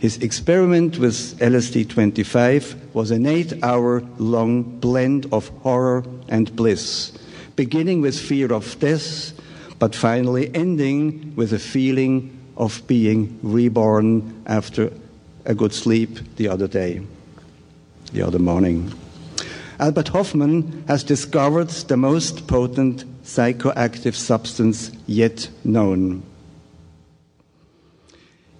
His 0.00 0.18
experiment 0.18 0.98
with 0.98 1.38
LSD 1.38 1.88
25 1.88 2.94
was 2.94 3.12
an 3.12 3.26
eight 3.26 3.62
hour 3.62 4.02
long 4.18 4.62
blend 4.80 5.26
of 5.30 5.48
horror 5.62 6.04
and 6.28 6.54
bliss, 6.56 7.12
beginning 7.54 8.00
with 8.00 8.18
fear 8.18 8.52
of 8.52 8.76
death, 8.80 9.32
but 9.78 9.94
finally 9.94 10.52
ending 10.52 11.32
with 11.36 11.52
a 11.52 11.60
feeling 11.60 12.36
of 12.56 12.82
being 12.88 13.38
reborn 13.44 14.42
after 14.46 14.92
a 15.44 15.54
good 15.54 15.72
sleep 15.72 16.18
the 16.36 16.48
other 16.48 16.66
day, 16.66 17.02
the 18.12 18.22
other 18.22 18.40
morning. 18.40 18.92
Albert 19.80 20.08
Hofmann 20.08 20.84
has 20.88 21.02
discovered 21.02 21.70
the 21.70 21.96
most 21.96 22.46
potent 22.46 23.06
psychoactive 23.24 24.14
substance 24.14 24.90
yet 25.06 25.48
known. 25.64 26.22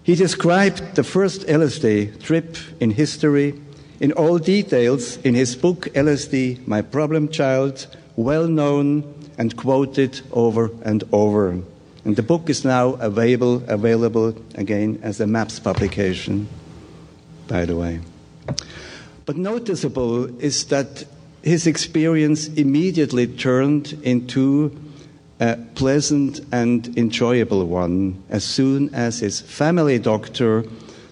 He 0.02 0.14
described 0.14 0.94
the 0.94 1.04
first 1.04 1.42
LSD 1.42 2.22
trip 2.22 2.56
in 2.80 2.92
history 2.92 3.60
in 4.00 4.12
all 4.12 4.38
details 4.38 5.18
in 5.18 5.34
his 5.34 5.54
book 5.56 5.88
LSD, 5.92 6.66
My 6.66 6.80
Problem 6.80 7.28
Child, 7.28 7.86
well 8.16 8.48
known 8.48 9.04
and 9.36 9.54
quoted 9.58 10.22
over 10.32 10.70
and 10.86 11.04
over. 11.12 11.50
And 12.06 12.16
the 12.16 12.22
book 12.22 12.48
is 12.48 12.64
now 12.64 12.94
available, 12.94 13.62
available 13.68 14.34
again 14.54 14.98
as 15.02 15.20
a 15.20 15.26
MAPS 15.26 15.60
publication, 15.60 16.48
by 17.46 17.66
the 17.66 17.76
way. 17.76 18.00
But 19.30 19.36
noticeable 19.36 20.24
is 20.42 20.64
that 20.74 21.04
his 21.40 21.68
experience 21.68 22.48
immediately 22.48 23.28
turned 23.28 23.96
into 24.02 24.76
a 25.38 25.56
pleasant 25.76 26.40
and 26.50 26.98
enjoyable 26.98 27.64
one 27.64 28.24
as 28.28 28.42
soon 28.42 28.92
as 28.92 29.20
his 29.20 29.40
family 29.40 30.00
doctor 30.00 30.64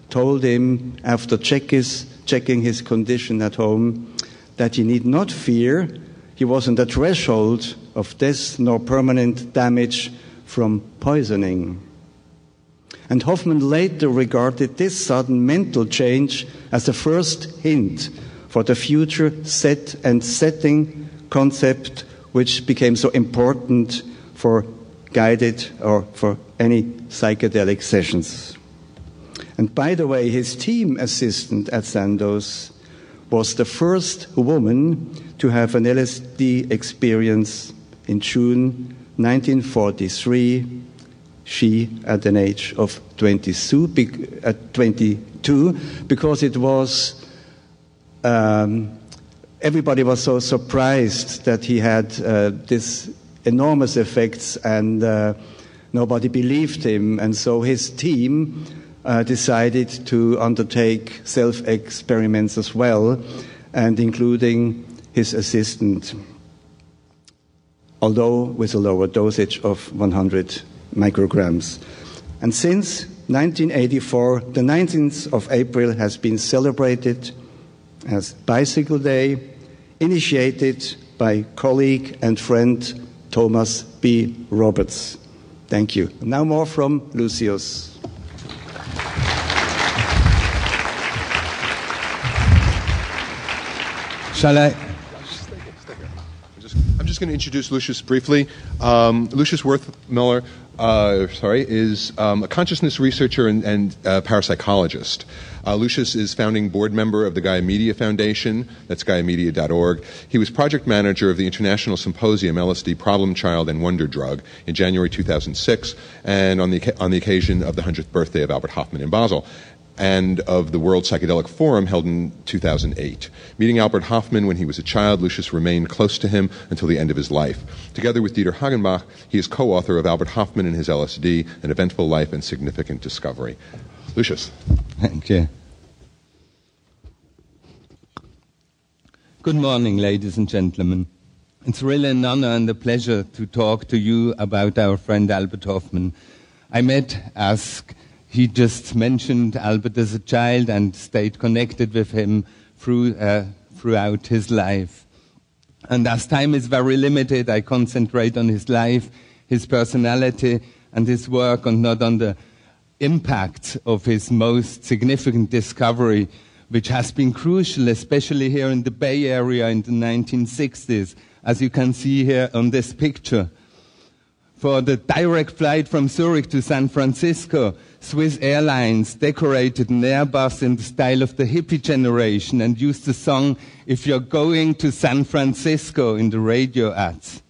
told 0.09 0.43
him, 0.43 0.97
after 1.05 1.37
check 1.37 1.71
his, 1.71 2.07
checking 2.25 2.61
his 2.61 2.81
condition 2.81 3.41
at 3.41 3.55
home, 3.55 4.13
that 4.57 4.75
he 4.75 4.83
need 4.83 5.05
not 5.05 5.31
fear. 5.31 5.87
He 6.35 6.43
was 6.43 6.67
on 6.67 6.75
the 6.75 6.85
threshold 6.85 7.73
of 7.95 8.17
death 8.17 8.59
nor 8.59 8.81
permanent 8.81 9.53
damage 9.53 10.11
from 10.45 10.81
poisoning. 10.99 11.79
And 13.09 13.23
Hofmann 13.23 13.59
later 13.59 14.07
regarded 14.07 14.77
this 14.77 15.03
sudden 15.03 15.45
mental 15.45 15.85
change 15.85 16.45
as 16.71 16.85
the 16.85 16.93
first 16.93 17.45
hint 17.61 18.09
for 18.47 18.63
the 18.63 18.75
future 18.75 19.33
set 19.43 19.95
and 20.03 20.23
setting 20.23 21.09
concept, 21.29 22.05
which 22.31 22.65
became 22.67 22.95
so 22.95 23.09
important 23.09 24.03
for 24.35 24.65
guided 25.11 25.67
or 25.81 26.03
for 26.13 26.37
any 26.59 26.83
psychedelic 26.83 27.81
sessions. 27.81 28.55
And 29.57 29.73
by 29.73 29.95
the 29.95 30.07
way, 30.07 30.29
his 30.29 30.55
team 30.55 30.97
assistant 30.99 31.69
at 31.69 31.85
Sandoz 31.85 32.71
was 33.29 33.55
the 33.55 33.65
first 33.65 34.27
woman 34.37 35.13
to 35.37 35.49
have 35.49 35.75
an 35.75 35.83
LSD 35.83 36.71
experience 36.71 37.73
in 38.07 38.19
June 38.19 38.95
1943. 39.17 40.88
She 41.49 41.89
at 42.05 42.27
an 42.27 42.37
age 42.37 42.75
of 42.77 43.01
22, 43.17 44.39
at 44.43 44.71
22 44.75 45.73
because 46.05 46.43
it 46.43 46.55
was 46.55 47.25
um, 48.23 48.99
everybody 49.59 50.03
was 50.03 50.21
so 50.21 50.37
surprised 50.37 51.45
that 51.45 51.65
he 51.65 51.79
had 51.79 52.13
uh, 52.21 52.51
this 52.51 53.09
enormous 53.45 53.97
effects 53.97 54.57
and 54.57 55.03
uh, 55.03 55.33
nobody 55.91 56.27
believed 56.27 56.83
him. 56.83 57.19
And 57.19 57.35
so 57.35 57.63
his 57.63 57.89
team 57.89 58.65
uh, 59.03 59.23
decided 59.23 59.89
to 60.05 60.39
undertake 60.39 61.19
self 61.23 61.67
experiments 61.67 62.59
as 62.59 62.75
well, 62.75 63.19
and 63.73 63.99
including 63.99 64.85
his 65.13 65.33
assistant, 65.33 66.13
although 68.03 68.43
with 68.43 68.75
a 68.75 68.77
lower 68.77 69.07
dosage 69.07 69.59
of 69.61 69.91
100 69.93 70.61
micrograms. 70.95 71.79
And 72.41 72.53
since 72.53 73.05
1984, 73.27 74.39
the 74.41 74.61
19th 74.61 75.33
of 75.33 75.51
April 75.51 75.93
has 75.93 76.17
been 76.17 76.37
celebrated 76.37 77.31
as 78.07 78.33
Bicycle 78.33 78.97
Day, 78.97 79.39
initiated 79.99 80.95
by 81.17 81.43
colleague 81.55 82.17
and 82.21 82.39
friend 82.39 83.07
Thomas 83.31 83.83
B. 83.83 84.35
Roberts. 84.49 85.17
Thank 85.67 85.95
you. 85.95 86.09
Now 86.21 86.43
more 86.43 86.65
from 86.65 87.09
Lucius. 87.13 87.99
Shall 94.33 94.57
I? 94.57 94.73
I'm 96.97 97.05
just 97.05 97.19
going 97.19 97.27
to 97.27 97.33
introduce 97.33 97.71
Lucius 97.71 98.01
briefly. 98.01 98.47
Um, 98.79 99.27
Lucius 99.33 99.65
Worth 99.65 99.95
Miller, 100.09 100.43
uh, 100.79 101.27
sorry, 101.27 101.65
is 101.67 102.17
um, 102.17 102.41
a 102.43 102.47
consciousness 102.47 102.99
researcher 102.99 103.47
and, 103.47 103.63
and 103.63 103.95
uh, 104.05 104.21
parapsychologist. 104.21 105.25
Uh, 105.67 105.75
Lucius 105.75 106.15
is 106.15 106.33
founding 106.33 106.69
board 106.69 106.93
member 106.93 107.25
of 107.25 107.35
the 107.35 107.41
Gaia 107.41 107.61
Media 107.61 107.93
Foundation. 107.93 108.67
That's 108.87 109.03
GaiaMedia.org. 109.03 110.03
He 110.29 110.37
was 110.37 110.49
project 110.49 110.87
manager 110.87 111.29
of 111.29 111.37
the 111.37 111.45
International 111.45 111.97
Symposium 111.97 112.55
LSD 112.55 112.97
Problem 112.97 113.35
Child 113.35 113.67
and 113.67 113.81
Wonder 113.81 114.07
Drug 114.07 114.41
in 114.65 114.73
January 114.73 115.09
2006, 115.09 115.95
and 116.23 116.61
on 116.61 116.71
the 116.71 116.93
on 116.99 117.11
the 117.11 117.17
occasion 117.17 117.61
of 117.61 117.75
the 117.75 117.81
100th 117.81 118.11
birthday 118.11 118.41
of 118.41 118.49
Albert 118.49 118.71
Hofmann 118.71 119.01
in 119.01 119.09
Basel 119.09 119.45
and 119.99 120.39
of 120.41 120.71
the 120.71 120.79
World 120.79 121.03
Psychedelic 121.03 121.47
Forum 121.47 121.85
held 121.85 122.05
in 122.05 122.31
2008. 122.45 123.29
Meeting 123.57 123.77
Albert 123.77 124.03
Hofmann 124.03 124.47
when 124.47 124.57
he 124.57 124.65
was 124.65 124.79
a 124.79 124.83
child, 124.83 125.21
Lucius 125.21 125.53
remained 125.53 125.89
close 125.89 126.17
to 126.17 126.29
him 126.29 126.49
until 126.69 126.87
the 126.87 126.97
end 126.97 127.11
of 127.11 127.17
his 127.17 127.29
life. 127.29 127.63
Together 127.93 128.21
with 128.21 128.33
Dieter 128.33 128.53
Hagenbach, 128.53 129.03
he 129.27 129.37
is 129.37 129.45
co-author 129.45 129.97
of 129.97 130.05
Albert 130.05 130.29
Hofmann 130.29 130.65
and 130.65 130.75
his 130.75 130.87
LSD, 130.87 131.47
An 131.63 131.69
Eventful 131.69 132.07
Life 132.07 132.31
and 132.31 132.43
Significant 132.43 133.01
Discovery. 133.01 133.57
Lucius. 134.15 134.49
Thank 135.01 135.29
you. 135.29 135.49
Good 139.41 139.55
morning, 139.55 139.97
ladies 139.97 140.37
and 140.37 140.47
gentlemen. 140.47 141.07
It's 141.65 141.83
really 141.83 142.09
an 142.09 142.23
honor 142.23 142.51
and 142.51 142.69
a 142.69 142.73
pleasure 142.73 143.23
to 143.23 143.45
talk 143.45 143.89
to 143.89 143.97
you 143.97 144.33
about 144.37 144.77
our 144.77 144.95
friend 144.95 145.29
Albert 145.29 145.65
Hofmann. 145.65 146.13
I 146.71 146.81
met, 146.81 147.31
as 147.35 147.83
he 148.29 148.47
just 148.47 148.93
mentioned, 148.93 149.55
Albert 149.55 149.97
as 149.97 150.13
a 150.13 150.19
child 150.19 150.69
and 150.69 150.95
stayed 150.95 151.39
connected 151.39 151.95
with 151.95 152.11
him 152.11 152.45
through, 152.77 153.15
uh, 153.15 153.45
throughout 153.75 154.27
his 154.27 154.51
life. 154.51 155.07
And 155.89 156.07
as 156.07 156.27
time 156.27 156.53
is 156.53 156.67
very 156.67 156.95
limited, 156.95 157.49
I 157.49 157.61
concentrate 157.61 158.37
on 158.37 158.47
his 158.47 158.69
life, 158.69 159.09
his 159.47 159.65
personality, 159.65 160.59
and 160.93 161.07
his 161.07 161.27
work, 161.27 161.65
and 161.65 161.81
not 161.81 162.03
on 162.03 162.19
the 162.19 162.37
impact 162.99 163.77
of 163.87 164.05
his 164.05 164.29
most 164.29 164.83
significant 164.83 165.49
discovery, 165.49 166.27
which 166.69 166.87
has 166.89 167.11
been 167.11 167.33
crucial, 167.33 167.87
especially 167.87 168.51
here 168.51 168.67
in 168.67 168.83
the 168.83 168.91
Bay 168.91 169.25
Area 169.25 169.69
in 169.69 169.81
the 169.81 169.91
1960s, 169.91 171.15
as 171.43 171.63
you 171.63 171.71
can 171.71 171.93
see 171.93 172.23
here 172.25 172.51
on 172.53 172.69
this 172.69 172.93
picture. 172.93 173.49
For 174.55 174.81
the 174.81 174.97
direct 174.97 175.51
flight 175.51 175.87
from 175.87 176.09
Zurich 176.09 176.49
to 176.49 176.61
San 176.61 176.89
Francisco, 176.89 177.75
Swiss 178.01 178.37
Airlines 178.41 179.13
decorated 179.15 179.89
an 179.89 180.01
Airbus 180.01 180.63
in 180.63 180.77
the 180.77 180.83
style 180.83 181.21
of 181.21 181.35
the 181.35 181.45
hippie 181.45 181.81
generation 181.81 182.61
and 182.61 182.79
used 182.79 183.05
the 183.05 183.13
song 183.13 183.57
If 183.85 184.07
You're 184.07 184.19
Going 184.19 184.75
to 184.75 184.91
San 184.91 185.23
Francisco 185.25 186.15
in 186.15 186.29
the 186.29 186.39
radio 186.39 186.93
ads. 186.93 187.43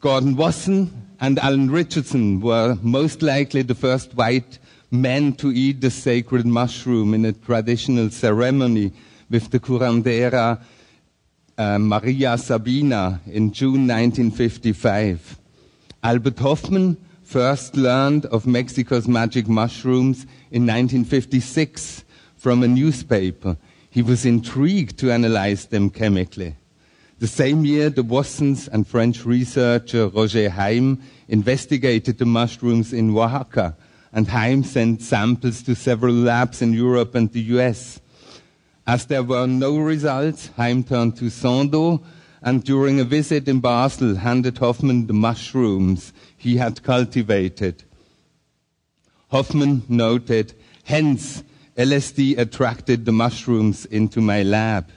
Gordon 0.00 0.36
Wasson 0.36 1.08
and 1.20 1.38
Alan 1.40 1.70
Richardson 1.70 2.40
were 2.40 2.78
most 2.80 3.22
likely 3.22 3.62
the 3.62 3.74
first 3.74 4.14
white 4.14 4.58
men 4.90 5.34
to 5.34 5.52
eat 5.52 5.80
the 5.80 5.90
sacred 5.90 6.46
mushroom 6.46 7.12
in 7.12 7.24
a 7.24 7.32
traditional 7.32 8.08
ceremony 8.10 8.92
with 9.28 9.50
the 9.50 9.60
curandera 9.60 10.62
uh, 11.58 11.78
Maria 11.78 12.38
Sabina 12.38 13.20
in 13.26 13.52
June 13.52 13.86
1955. 13.86 15.39
Albert 16.02 16.38
Hofmann 16.38 16.96
first 17.22 17.76
learned 17.76 18.24
of 18.26 18.46
Mexico's 18.46 19.06
magic 19.06 19.46
mushrooms 19.46 20.22
in 20.50 20.62
1956 20.66 22.04
from 22.36 22.62
a 22.62 22.68
newspaper. 22.68 23.58
He 23.90 24.00
was 24.00 24.24
intrigued 24.24 24.98
to 25.00 25.12
analyze 25.12 25.66
them 25.66 25.90
chemically. 25.90 26.56
The 27.18 27.26
same 27.26 27.66
year, 27.66 27.90
the 27.90 28.02
Wassons 28.02 28.66
and 28.68 28.88
French 28.88 29.26
researcher 29.26 30.08
Roger 30.08 30.48
Heim 30.48 31.02
investigated 31.28 32.16
the 32.16 32.24
mushrooms 32.24 32.94
in 32.94 33.14
Oaxaca, 33.14 33.76
and 34.10 34.26
Heim 34.26 34.64
sent 34.64 35.02
samples 35.02 35.62
to 35.64 35.74
several 35.74 36.14
labs 36.14 36.62
in 36.62 36.72
Europe 36.72 37.14
and 37.14 37.30
the 37.30 37.42
US. 37.58 38.00
As 38.86 39.04
there 39.04 39.22
were 39.22 39.46
no 39.46 39.76
results, 39.76 40.48
Heim 40.56 40.82
turned 40.82 41.18
to 41.18 41.28
Sandoz 41.28 42.00
and 42.42 42.64
during 42.64 42.98
a 43.00 43.04
visit 43.04 43.48
in 43.48 43.60
Basel 43.60 44.16
handed 44.16 44.58
Hofmann 44.58 45.06
the 45.06 45.12
mushrooms 45.12 46.12
he 46.36 46.56
had 46.56 46.82
cultivated. 46.82 47.84
Hofmann 49.30 49.82
noted, 49.88 50.54
hence 50.84 51.42
LSD 51.76 52.38
attracted 52.38 53.04
the 53.04 53.12
mushrooms 53.12 53.84
into 53.86 54.20
my 54.20 54.42
lab. 54.42 54.90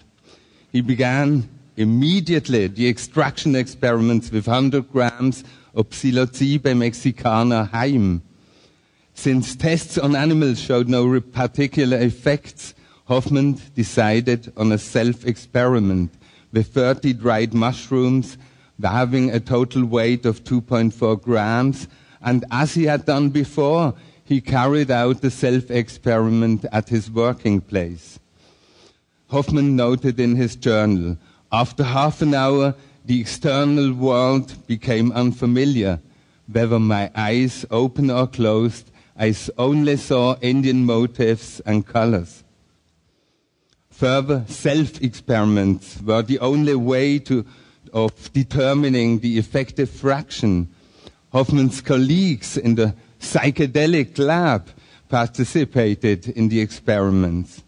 He 0.71 0.81
began 0.81 1.49
immediately 1.77 2.67
the 2.67 2.87
extraction 2.87 3.55
experiments 3.55 4.31
with 4.31 4.47
100 4.47 4.91
grams 4.91 5.43
of 5.75 5.89
Psilocybe 5.89 6.75
mexicana 6.75 7.65
Heim. 7.65 8.21
Since 9.13 9.55
tests 9.55 9.97
on 9.97 10.15
animals 10.15 10.59
showed 10.59 10.87
no 10.87 11.19
particular 11.19 11.97
effects, 11.97 12.73
Hofmann 13.05 13.59
decided 13.75 14.51
on 14.57 14.71
a 14.71 14.77
self-experiment 14.77 16.11
with 16.53 16.67
30 16.67 17.13
dried 17.13 17.53
mushrooms 17.53 18.37
having 18.81 19.29
a 19.31 19.39
total 19.39 19.85
weight 19.85 20.25
of 20.25 20.43
2.4 20.43 21.21
grams. 21.21 21.87
And 22.21 22.45
as 22.51 22.73
he 22.73 22.85
had 22.85 23.05
done 23.05 23.29
before, 23.29 23.93
he 24.23 24.41
carried 24.41 24.91
out 24.91 25.21
the 25.21 25.31
self-experiment 25.31 26.65
at 26.71 26.89
his 26.89 27.11
working 27.11 27.61
place. 27.61 28.19
Hofmann 29.27 29.75
noted 29.75 30.19
in 30.19 30.35
his 30.35 30.55
journal, 30.55 31.17
after 31.51 31.83
half 31.83 32.21
an 32.21 32.33
hour, 32.33 32.75
the 33.05 33.19
external 33.19 33.93
world 33.93 34.55
became 34.67 35.11
unfamiliar. 35.11 35.99
Whether 36.51 36.79
my 36.79 37.11
eyes 37.15 37.65
open 37.71 38.09
or 38.09 38.27
closed, 38.27 38.91
I 39.17 39.35
only 39.57 39.97
saw 39.97 40.35
Indian 40.41 40.85
motifs 40.85 41.59
and 41.65 41.85
colors. 41.85 42.42
Further 44.03 44.43
self-experiments 44.49 46.01
were 46.01 46.23
the 46.23 46.37
only 46.39 46.75
way 46.75 47.19
to, 47.19 47.45
of 47.93 48.33
determining 48.33 49.19
the 49.19 49.37
effective 49.37 49.89
fraction. 49.89 50.67
Hofmann's 51.31 51.79
colleagues 51.79 52.57
in 52.57 52.75
the 52.75 52.95
psychedelic 53.21 54.19
lab 54.19 54.67
participated 55.07 56.27
in 56.27 56.49
the 56.49 56.59
experiments. 56.59 57.63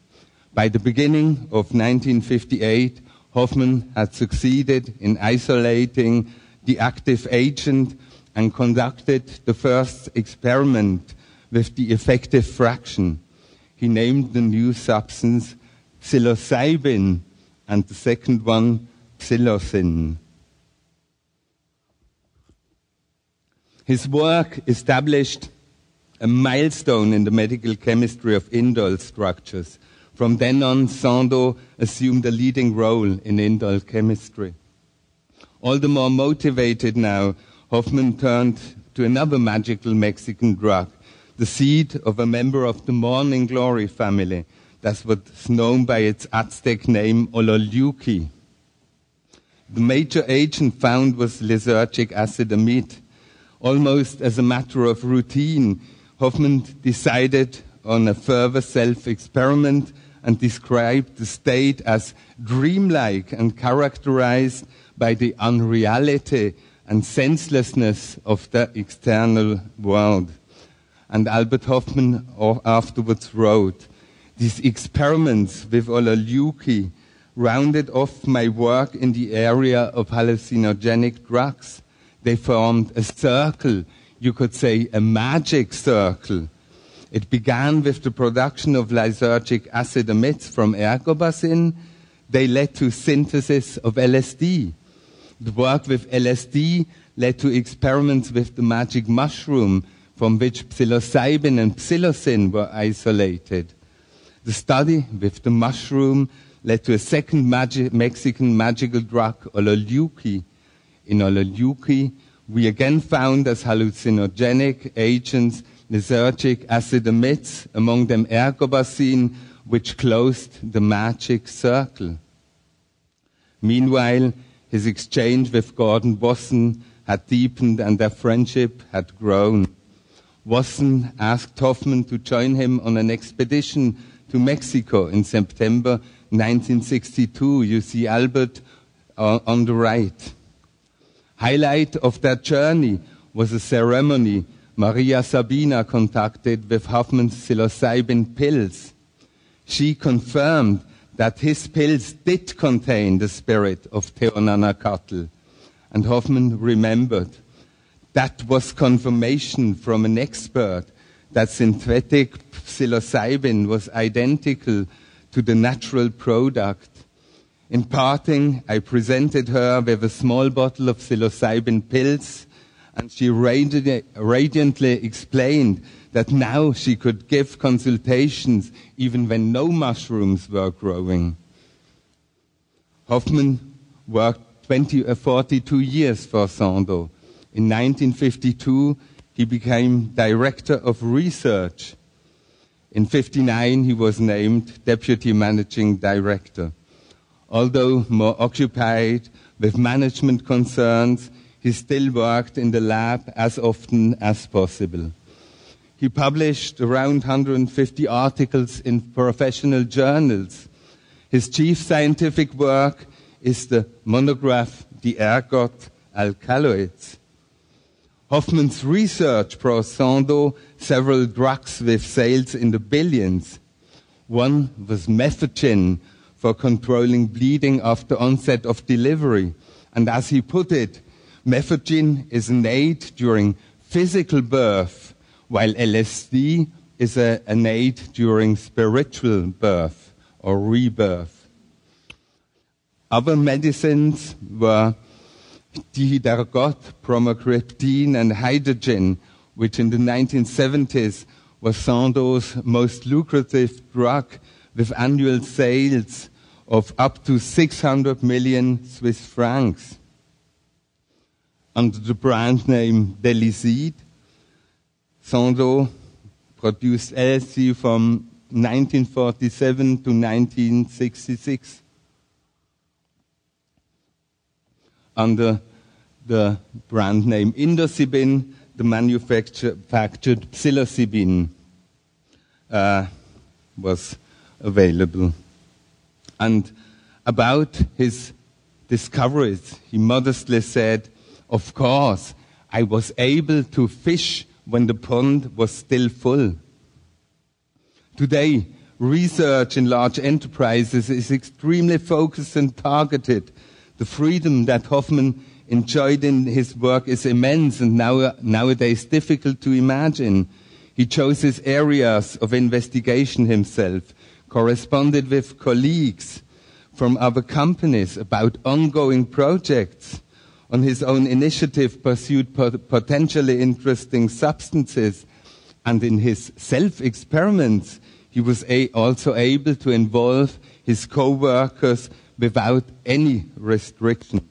By 0.53 0.67
the 0.67 0.77
beginning 0.77 1.47
of 1.53 1.71
1958, 1.71 2.99
Hofmann 3.33 3.93
had 3.95 4.13
succeeded 4.13 4.93
in 4.99 5.17
isolating 5.21 6.33
the 6.65 6.79
active 6.79 7.29
agent 7.31 7.97
and 8.35 8.53
conducted 8.53 9.25
the 9.45 9.53
first 9.53 10.09
experiment 10.15 11.15
with 11.49 11.77
the 11.77 11.93
effective 11.93 12.45
fraction. 12.45 13.21
He 13.77 13.87
named 13.87 14.33
the 14.33 14.41
new 14.41 14.73
substance 14.73 15.55
psilocybin 16.05 17.21
and 17.67 17.87
the 17.87 17.93
second 17.93 18.45
one 18.45 18.87
psilocin. 19.17 20.17
His 23.85 24.07
work 24.07 24.59
established 24.67 25.49
a 26.21 26.27
milestone 26.27 27.11
in 27.13 27.23
the 27.23 27.31
medical 27.31 27.75
chemistry 27.75 28.35
of 28.35 28.49
indole 28.51 28.99
structures 28.99 29.79
from 30.15 30.37
then 30.37 30.63
on, 30.63 30.87
Sandoz 30.87 31.55
assumed 31.77 32.25
a 32.25 32.31
leading 32.31 32.73
role 32.73 33.19
in 33.19 33.37
indole 33.37 33.85
chemistry. 33.85 34.53
All 35.59 35.77
the 35.77 35.89
more 35.89 36.09
motivated 36.09 36.95
now, 36.95 37.35
Hofmann 37.69 38.17
turned 38.17 38.59
to 38.93 39.03
another 39.03 39.37
magical 39.37 39.93
Mexican 39.93 40.53
drug, 40.53 40.89
the 41.35 41.45
seed 41.45 41.97
of 42.05 42.17
a 42.17 42.25
member 42.25 42.63
of 42.63 42.85
the 42.85 42.93
morning 42.93 43.45
glory 43.45 43.87
family. 43.87 44.45
That's 44.85 45.03
what's 45.03 45.49
known 45.49 45.85
by 45.85 46.01
its 46.01 46.27
Aztec 46.31 46.87
name, 46.87 47.25
Ololiuqui. 47.29 48.29
The 49.67 49.81
major 49.81 50.23
agent 50.27 50.75
found 50.75 51.15
was 51.15 51.41
lysergic 51.41 52.11
acid 52.11 52.49
amide. 52.49 52.97
Almost 53.59 54.21
as 54.21 54.37
a 54.37 54.43
matter 54.43 54.85
of 54.85 55.03
routine, 55.03 55.81
Hofmann 56.19 56.59
decided 56.83 57.57
on 57.83 58.07
a 58.07 58.13
further 58.13 58.61
self-experiment 58.61 59.91
and 60.21 60.37
described 60.37 61.17
the 61.17 61.25
state 61.25 61.81
as 61.81 62.13
dreamlike 62.43 63.31
and 63.31 63.57
characterized 63.57 64.67
by 64.99 65.15
the 65.15 65.33
unreality 65.39 66.53
and 66.87 67.03
senselessness 67.03 68.19
of 68.23 68.51
the 68.51 68.69
external 68.75 69.61
world. 69.79 70.31
And 71.09 71.27
Albert 71.27 71.63
Hofmann 71.63 72.27
afterwards 72.63 73.33
wrote, 73.33 73.87
these 74.37 74.59
experiments 74.59 75.65
with 75.69 75.87
Ololiuqui 75.87 76.91
rounded 77.35 77.89
off 77.89 78.25
my 78.27 78.47
work 78.47 78.95
in 78.95 79.13
the 79.13 79.33
area 79.33 79.83
of 79.93 80.09
hallucinogenic 80.09 81.25
drugs. 81.27 81.81
They 82.23 82.35
formed 82.35 82.91
a 82.95 83.03
circle, 83.03 83.85
you 84.19 84.33
could 84.33 84.53
say 84.53 84.87
a 84.93 85.01
magic 85.01 85.73
circle, 85.73 86.49
it 87.15 87.29
began 87.29 87.81
with 87.81 88.03
the 88.03 88.11
production 88.11 88.75
of 88.75 88.89
lysergic 88.89 89.69
acid 89.71 90.07
amides 90.07 90.49
from 90.49 90.73
ergobasine. 90.73 91.73
They 92.29 92.45
led 92.45 92.75
to 92.75 92.91
synthesis 92.91 93.77
of 93.77 93.95
LSD. 93.95 94.73
The 95.39 95.51
work 95.53 95.87
with 95.87 96.11
LSD 96.11 96.85
led 97.15 97.39
to 97.39 97.47
experiments 97.47 98.31
with 98.31 98.57
the 98.57 98.63
magic 98.63 99.07
mushroom 99.07 99.85
from 100.17 100.37
which 100.39 100.67
psilocybin 100.67 101.57
and 101.57 101.77
psilocin 101.77 102.51
were 102.51 102.69
isolated. 102.73 103.73
The 104.45 104.53
study 104.53 105.07
with 105.19 105.41
the 105.41 105.49
mushroom 105.49 106.29
led 106.63 106.83
to 106.83 106.93
a 106.93 106.99
second 106.99 107.49
magi- 107.49 107.89
Mexican 107.91 108.55
magical 108.55 109.01
drug, 109.01 109.41
Ololiuqui. 109.55 110.43
In 111.07 111.17
Ololiuqui, 111.17 112.11
we 112.47 112.67
again 112.67 113.01
found 113.01 113.47
as 113.47 113.63
hallucinogenic 113.63 114.91
agents 114.95 115.63
lysergic 115.91 116.63
acid 116.69 117.05
amides, 117.05 117.65
among 117.73 118.05
them 118.05 118.27
ergobasine, 118.27 119.33
which 119.65 119.97
closed 119.97 120.71
the 120.73 120.81
magic 120.81 121.47
circle. 121.47 122.19
Meanwhile, 123.63 124.31
his 124.69 124.85
exchange 124.85 125.51
with 125.51 125.75
Gordon 125.75 126.19
Wasson 126.19 126.83
had 127.05 127.25
deepened 127.25 127.79
and 127.79 127.97
their 127.97 128.11
friendship 128.11 128.83
had 128.91 129.17
grown. 129.17 129.65
Wasson 130.43 131.13
asked 131.17 131.57
Hofmann 131.57 132.03
to 132.03 132.19
join 132.19 132.53
him 132.53 132.79
on 132.81 132.97
an 132.97 133.09
expedition 133.09 133.97
to 134.35 134.39
Mexico 134.39 135.07
in 135.07 135.23
September 135.23 135.91
1962. 136.29 137.63
You 137.63 137.79
see 137.79 138.05
Albert 138.05 138.59
uh, 139.17 139.39
on 139.47 139.63
the 139.63 139.73
right. 139.73 140.33
Highlight 141.37 141.95
of 141.95 142.19
that 142.19 142.43
journey 142.43 142.99
was 143.33 143.53
a 143.53 143.61
ceremony 143.61 144.43
Maria 144.75 145.23
Sabina 145.23 145.85
contacted 145.85 146.69
with 146.69 146.85
Hofmann's 146.85 147.35
psilocybin 147.35 148.35
pills. 148.35 148.91
She 149.63 149.95
confirmed 149.95 150.83
that 151.15 151.39
his 151.39 151.67
pills 151.69 152.11
did 152.11 152.57
contain 152.57 153.19
the 153.19 153.29
spirit 153.29 153.87
of 153.93 154.13
Teonanacatl. 154.15 155.29
And 155.93 156.05
Hofmann 156.05 156.59
remembered 156.59 157.29
that 158.11 158.43
was 158.43 158.73
confirmation 158.73 159.75
from 159.75 160.03
an 160.03 160.17
expert 160.17 160.87
that 161.35 161.49
synthetic 161.49 162.49
psilocybin 162.51 163.67
was 163.67 163.89
identical 163.89 164.85
to 165.33 165.41
the 165.41 165.53
natural 165.53 166.09
product. 166.09 166.89
In 167.69 167.83
parting, 167.83 168.63
I 168.69 168.79
presented 168.79 169.49
her 169.49 169.81
with 169.81 170.01
a 170.05 170.09
small 170.09 170.49
bottle 170.49 170.87
of 170.87 170.99
psilocybin 170.99 171.89
pills 171.89 172.47
and 172.95 173.11
she 173.11 173.27
radi- 173.27 174.05
radiantly 174.15 174.93
explained 175.03 175.83
that 176.13 176.31
now 176.31 176.71
she 176.71 176.95
could 176.95 177.27
give 177.27 177.59
consultations 177.59 178.71
even 178.95 179.27
when 179.27 179.51
no 179.51 179.67
mushrooms 179.67 180.49
were 180.49 180.71
growing. 180.71 181.35
Hofmann 183.09 183.59
worked 184.07 184.63
20, 184.67 185.05
uh, 185.05 185.15
42 185.15 185.81
years 185.81 186.25
for 186.25 186.47
Sandoz. 186.47 187.09
In 187.51 187.67
1952, 187.67 188.97
he 189.35 189.43
became 189.43 190.13
director 190.15 190.75
of 190.75 191.03
research. 191.03 191.95
In 192.93 193.05
59, 193.05 193.83
he 193.83 193.93
was 193.93 194.19
named 194.19 194.83
deputy 194.85 195.33
managing 195.33 195.97
director. 195.97 196.71
Although 197.49 198.05
more 198.07 198.35
occupied 198.39 199.27
with 199.59 199.77
management 199.77 200.45
concerns, 200.45 201.29
he 201.59 201.73
still 201.73 202.13
worked 202.13 202.57
in 202.57 202.71
the 202.71 202.79
lab 202.79 203.29
as 203.35 203.59
often 203.59 204.15
as 204.21 204.47
possible. 204.47 205.11
He 205.97 206.07
published 206.07 206.79
around 206.79 207.25
150 207.25 208.07
articles 208.07 208.79
in 208.79 209.01
professional 209.01 209.83
journals. 209.83 210.69
His 211.29 211.49
chief 211.49 211.77
scientific 211.77 212.53
work 212.53 213.05
is 213.41 213.67
the 213.67 213.85
monograph 214.05 214.85
Die 215.01 215.15
Ergot 215.19 215.89
Alkaloids. 216.15 217.17
Hofmann's 218.35 218.83
research 218.83 219.57
brought 219.59 219.85
Sandoz 219.85 220.51
several 220.75 221.25
drugs 221.25 221.79
with 221.79 222.05
sales 222.05 222.53
in 222.53 222.71
the 222.71 222.79
billions. 222.79 223.61
One 224.27 224.71
was 224.89 225.07
Methadone 225.07 226.01
for 226.35 226.53
controlling 226.53 227.27
bleeding 227.27 227.79
after 227.79 228.17
onset 228.17 228.65
of 228.65 228.85
delivery. 228.87 229.53
And 229.93 230.09
as 230.09 230.27
he 230.27 230.41
put 230.41 230.73
it, 230.73 230.99
Methadone 231.47 232.29
is 232.29 232.49
an 232.49 232.65
aid 232.65 232.99
during 233.15 233.55
physical 233.79 234.41
birth, 234.41 235.15
while 235.47 235.73
LSD 235.73 236.69
is 236.99 237.15
a, 237.15 237.41
an 237.47 237.65
aid 237.65 238.01
during 238.11 238.57
spiritual 238.57 239.47
birth 239.47 240.11
or 240.39 240.59
rebirth. 240.59 241.47
Other 243.09 243.37
medicines 243.37 244.35
were 244.51 244.93
Dihydergot, 245.93 247.01
bromocriptine, 247.01 248.15
and 248.15 248.31
Hydergine, 248.31 249.17
which 249.55 249.79
in 249.79 249.89
the 249.89 249.97
1970s 249.97 251.25
was 251.61 251.77
Sandoz's 251.77 252.63
most 252.63 253.05
lucrative 253.05 253.91
drug 253.91 254.37
with 254.75 254.91
annual 254.97 255.39
sales 255.41 256.29
of 256.67 256.93
up 256.97 257.23
to 257.25 257.39
600 257.39 258.23
million 258.23 258.85
Swiss 258.85 259.25
francs. 259.25 259.99
Under 261.75 261.99
the 261.99 262.13
brand 262.13 262.67
name 262.67 263.17
Delysid, 263.21 263.93
Sandoz 265.21 265.89
produced 266.55 267.13
LSD 267.13 267.75
from 267.75 268.29
1947 268.49 270.03
to 270.03 270.09
1966 270.11 271.81
under 275.15 275.61
the 276.25 276.57
brand 276.87 277.25
name 277.25 277.53
Indocybin, 277.53 278.53
the 278.75 278.83
manufactured 278.83 279.81
psilocybin 280.51 281.49
uh, 282.69 283.05
was 283.77 284.17
available. 284.59 285.33
And 286.39 286.71
about 287.25 287.79
his 287.97 288.33
discoveries, 288.87 289.79
he 289.89 289.97
modestly 289.97 290.61
said, 290.61 291.09
Of 291.49 291.73
course, 291.73 292.33
I 292.71 292.83
was 292.83 293.13
able 293.17 293.63
to 293.63 293.87
fish 293.87 294.45
when 294.65 294.87
the 294.87 294.93
pond 294.93 295.55
was 295.55 295.71
still 295.71 296.09
full. 296.09 296.55
Today, 298.17 298.65
research 298.99 299.77
in 299.77 299.89
large 299.89 300.19
enterprises 300.19 301.09
is 301.09 301.31
extremely 301.31 301.97
focused 301.97 302.55
and 302.55 302.75
targeted. 302.75 303.51
The 303.97 304.05
freedom 304.05 304.65
that 304.65 304.85
Hofmann 304.87 305.43
enjoyed 305.67 306.23
in 306.23 306.45
his 306.45 306.75
work 306.75 307.07
is 307.07 307.25
immense 307.25 307.79
and 307.79 307.95
now, 307.95 308.33
nowadays 308.41 309.05
difficult 309.05 309.61
to 309.61 309.71
imagine. 309.71 310.49
He 310.93 311.05
chose 311.05 311.41
his 311.41 311.59
areas 311.65 312.35
of 312.37 312.53
investigation 312.53 313.45
himself, 313.45 314.13
corresponded 314.49 315.29
with 315.29 315.59
colleagues 315.59 316.43
from 316.93 317.17
other 317.17 317.41
companies 317.41 318.15
about 318.17 318.57
ongoing 318.63 319.25
projects, 319.25 320.21
on 320.71 320.81
his 320.83 321.03
own 321.03 321.27
initiative 321.27 322.01
pursued 322.01 322.53
pot- 322.55 322.87
potentially 322.87 323.61
interesting 323.61 324.29
substances, 324.29 325.25
and 325.85 326.03
in 326.03 326.17
his 326.17 326.51
self-experiments, 326.57 327.99
he 328.29 328.41
was 328.41 328.65
a- 328.67 328.89
also 328.89 329.35
able 329.35 329.75
to 329.75 329.91
involve 329.91 330.57
his 330.83 331.05
co-workers 331.05 332.09
without 332.37 332.83
any 333.05 333.45
restriction. 333.55 334.49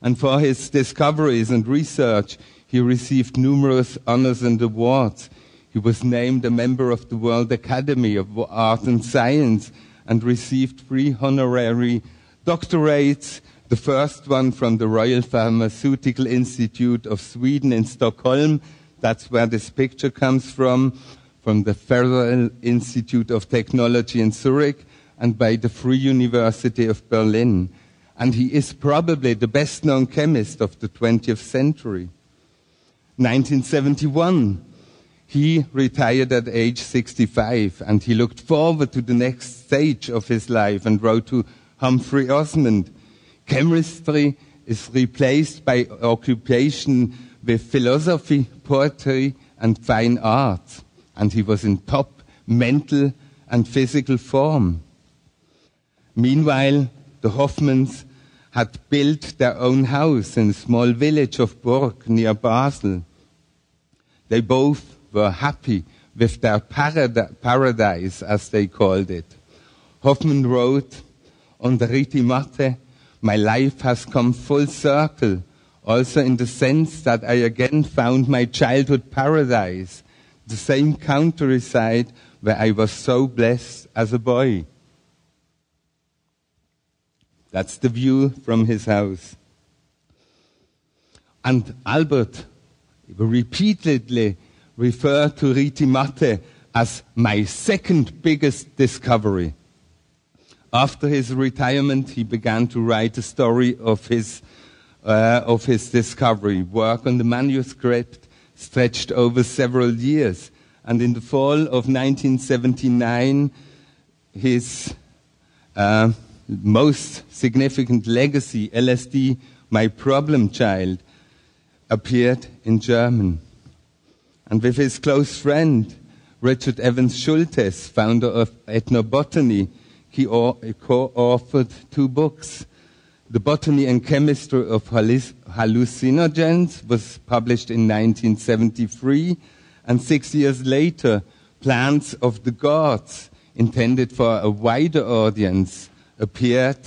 And 0.00 0.18
for 0.18 0.40
his 0.40 0.68
discoveries 0.68 1.50
and 1.50 1.66
research, 1.66 2.36
he 2.66 2.80
received 2.80 3.36
numerous 3.36 3.96
honors 4.06 4.42
and 4.42 4.60
awards. 4.60 5.30
He 5.70 5.78
was 5.78 6.02
named 6.02 6.44
a 6.44 6.50
member 6.50 6.90
of 6.90 7.08
the 7.08 7.16
World 7.16 7.52
Academy 7.52 8.16
of 8.16 8.38
Art 8.38 8.82
and 8.82 9.04
Science 9.04 9.70
and 10.06 10.24
received 10.24 10.80
three 10.80 11.16
honorary 11.20 12.02
doctorates. 12.44 13.40
The 13.68 13.76
first 13.76 14.28
one 14.28 14.52
from 14.52 14.78
the 14.78 14.88
Royal 14.88 15.22
Pharmaceutical 15.22 16.26
Institute 16.26 17.06
of 17.06 17.20
Sweden 17.20 17.72
in 17.72 17.84
Stockholm. 17.84 18.60
That's 19.00 19.30
where 19.30 19.46
this 19.46 19.70
picture 19.70 20.10
comes 20.10 20.50
from, 20.50 20.98
from 21.42 21.62
the 21.62 21.74
Federal 21.74 22.50
Institute 22.60 23.30
of 23.30 23.48
Technology 23.48 24.20
in 24.20 24.32
Zurich 24.32 24.84
and 25.22 25.38
by 25.38 25.54
the 25.54 25.68
Free 25.68 25.96
University 25.96 26.86
of 26.86 27.08
Berlin. 27.08 27.72
And 28.18 28.34
he 28.34 28.52
is 28.52 28.72
probably 28.72 29.34
the 29.34 29.46
best 29.46 29.84
known 29.84 30.06
chemist 30.06 30.60
of 30.60 30.76
the 30.80 30.88
20th 30.88 31.38
century. 31.38 32.08
1971, 33.16 34.64
he 35.28 35.64
retired 35.72 36.32
at 36.32 36.48
age 36.48 36.80
65 36.80 37.84
and 37.86 38.02
he 38.02 38.14
looked 38.14 38.40
forward 38.40 38.90
to 38.92 39.00
the 39.00 39.14
next 39.14 39.66
stage 39.66 40.10
of 40.10 40.26
his 40.26 40.50
life 40.50 40.86
and 40.86 41.00
wrote 41.00 41.28
to 41.28 41.46
Humphrey 41.76 42.28
Osmond 42.28 42.92
Chemistry 43.46 44.36
is 44.66 44.90
replaced 44.92 45.64
by 45.64 45.86
occupation 46.02 47.16
with 47.44 47.62
philosophy, 47.62 48.48
poetry, 48.64 49.36
and 49.60 49.78
fine 49.78 50.18
art. 50.18 50.82
And 51.14 51.32
he 51.32 51.42
was 51.42 51.64
in 51.64 51.78
top 51.78 52.22
mental 52.46 53.12
and 53.48 53.68
physical 53.68 54.16
form. 54.16 54.82
Meanwhile, 56.14 56.90
the 57.20 57.30
Hofmanns 57.30 58.04
had 58.50 58.78
built 58.90 59.38
their 59.38 59.56
own 59.56 59.84
house 59.84 60.36
in 60.36 60.50
a 60.50 60.52
small 60.52 60.92
village 60.92 61.38
of 61.38 61.62
Burg 61.62 62.08
near 62.08 62.34
Basel. 62.34 63.02
They 64.28 64.40
both 64.40 64.98
were 65.10 65.30
happy 65.30 65.84
with 66.14 66.40
their 66.40 66.58
parad- 66.58 67.40
paradise, 67.40 68.22
as 68.22 68.48
they 68.50 68.66
called 68.66 69.10
it. 69.10 69.36
Hofmann 70.02 70.46
wrote, 70.46 71.00
on 71.58 71.78
the 71.78 71.86
Rittimatte, 71.86 72.76
my 73.22 73.36
life 73.36 73.80
has 73.82 74.04
come 74.04 74.32
full 74.32 74.66
circle, 74.66 75.42
also 75.86 76.20
in 76.22 76.36
the 76.36 76.46
sense 76.46 77.02
that 77.02 77.24
I 77.24 77.34
again 77.34 77.84
found 77.84 78.28
my 78.28 78.44
childhood 78.44 79.10
paradise, 79.10 80.02
the 80.46 80.56
same 80.56 80.96
countryside 80.96 82.12
where 82.40 82.58
I 82.58 82.72
was 82.72 82.90
so 82.90 83.26
blessed 83.26 83.86
as 83.94 84.12
a 84.12 84.18
boy. 84.18 84.66
That's 87.52 87.76
the 87.76 87.90
view 87.90 88.30
from 88.30 88.66
his 88.66 88.86
house. 88.86 89.36
And 91.44 91.74
Albert 91.84 92.46
repeatedly 93.06 94.38
referred 94.76 95.36
to 95.36 95.54
Rittimatte 95.54 96.40
as 96.74 97.02
my 97.14 97.44
second 97.44 98.22
biggest 98.22 98.74
discovery. 98.76 99.54
After 100.72 101.08
his 101.08 101.34
retirement, 101.34 102.08
he 102.08 102.24
began 102.24 102.66
to 102.68 102.80
write 102.80 103.18
a 103.18 103.22
story 103.22 103.76
of 103.78 104.06
his, 104.06 104.40
uh, 105.04 105.42
of 105.44 105.66
his 105.66 105.90
discovery. 105.90 106.62
Work 106.62 107.06
on 107.06 107.18
the 107.18 107.24
manuscript 107.24 108.28
stretched 108.54 109.12
over 109.12 109.42
several 109.42 109.92
years. 109.92 110.50
And 110.84 111.02
in 111.02 111.12
the 111.12 111.20
fall 111.20 111.60
of 111.60 111.86
1979, 111.86 113.50
his 114.32 114.94
uh, 115.76 116.12
most 116.62 117.22
significant 117.32 118.06
legacy, 118.06 118.68
LSD, 118.70 119.38
My 119.70 119.88
Problem 119.88 120.50
Child, 120.50 121.02
appeared 121.88 122.46
in 122.64 122.80
German. 122.80 123.40
And 124.46 124.62
with 124.62 124.76
his 124.76 124.98
close 124.98 125.38
friend, 125.38 125.94
Richard 126.40 126.80
Evans 126.80 127.16
Schultes, 127.16 127.88
founder 127.88 128.26
of 128.26 128.50
ethnobotany, 128.66 129.68
he 130.08 130.24
co 130.26 130.58
authored 131.16 131.70
two 131.90 132.08
books 132.08 132.66
The 133.30 133.40
Botany 133.40 133.86
and 133.86 134.04
Chemistry 134.06 134.68
of 134.68 134.90
Hallucinogens 134.90 136.86
was 136.86 137.16
published 137.24 137.70
in 137.70 137.88
1973, 137.88 139.38
and 139.86 140.02
six 140.02 140.34
years 140.34 140.66
later, 140.66 141.22
Plants 141.60 142.12
of 142.14 142.44
the 142.44 142.50
Gods, 142.50 143.30
intended 143.54 144.12
for 144.12 144.38
a 144.40 144.50
wider 144.50 145.02
audience, 145.02 145.88
appeared. 146.22 146.78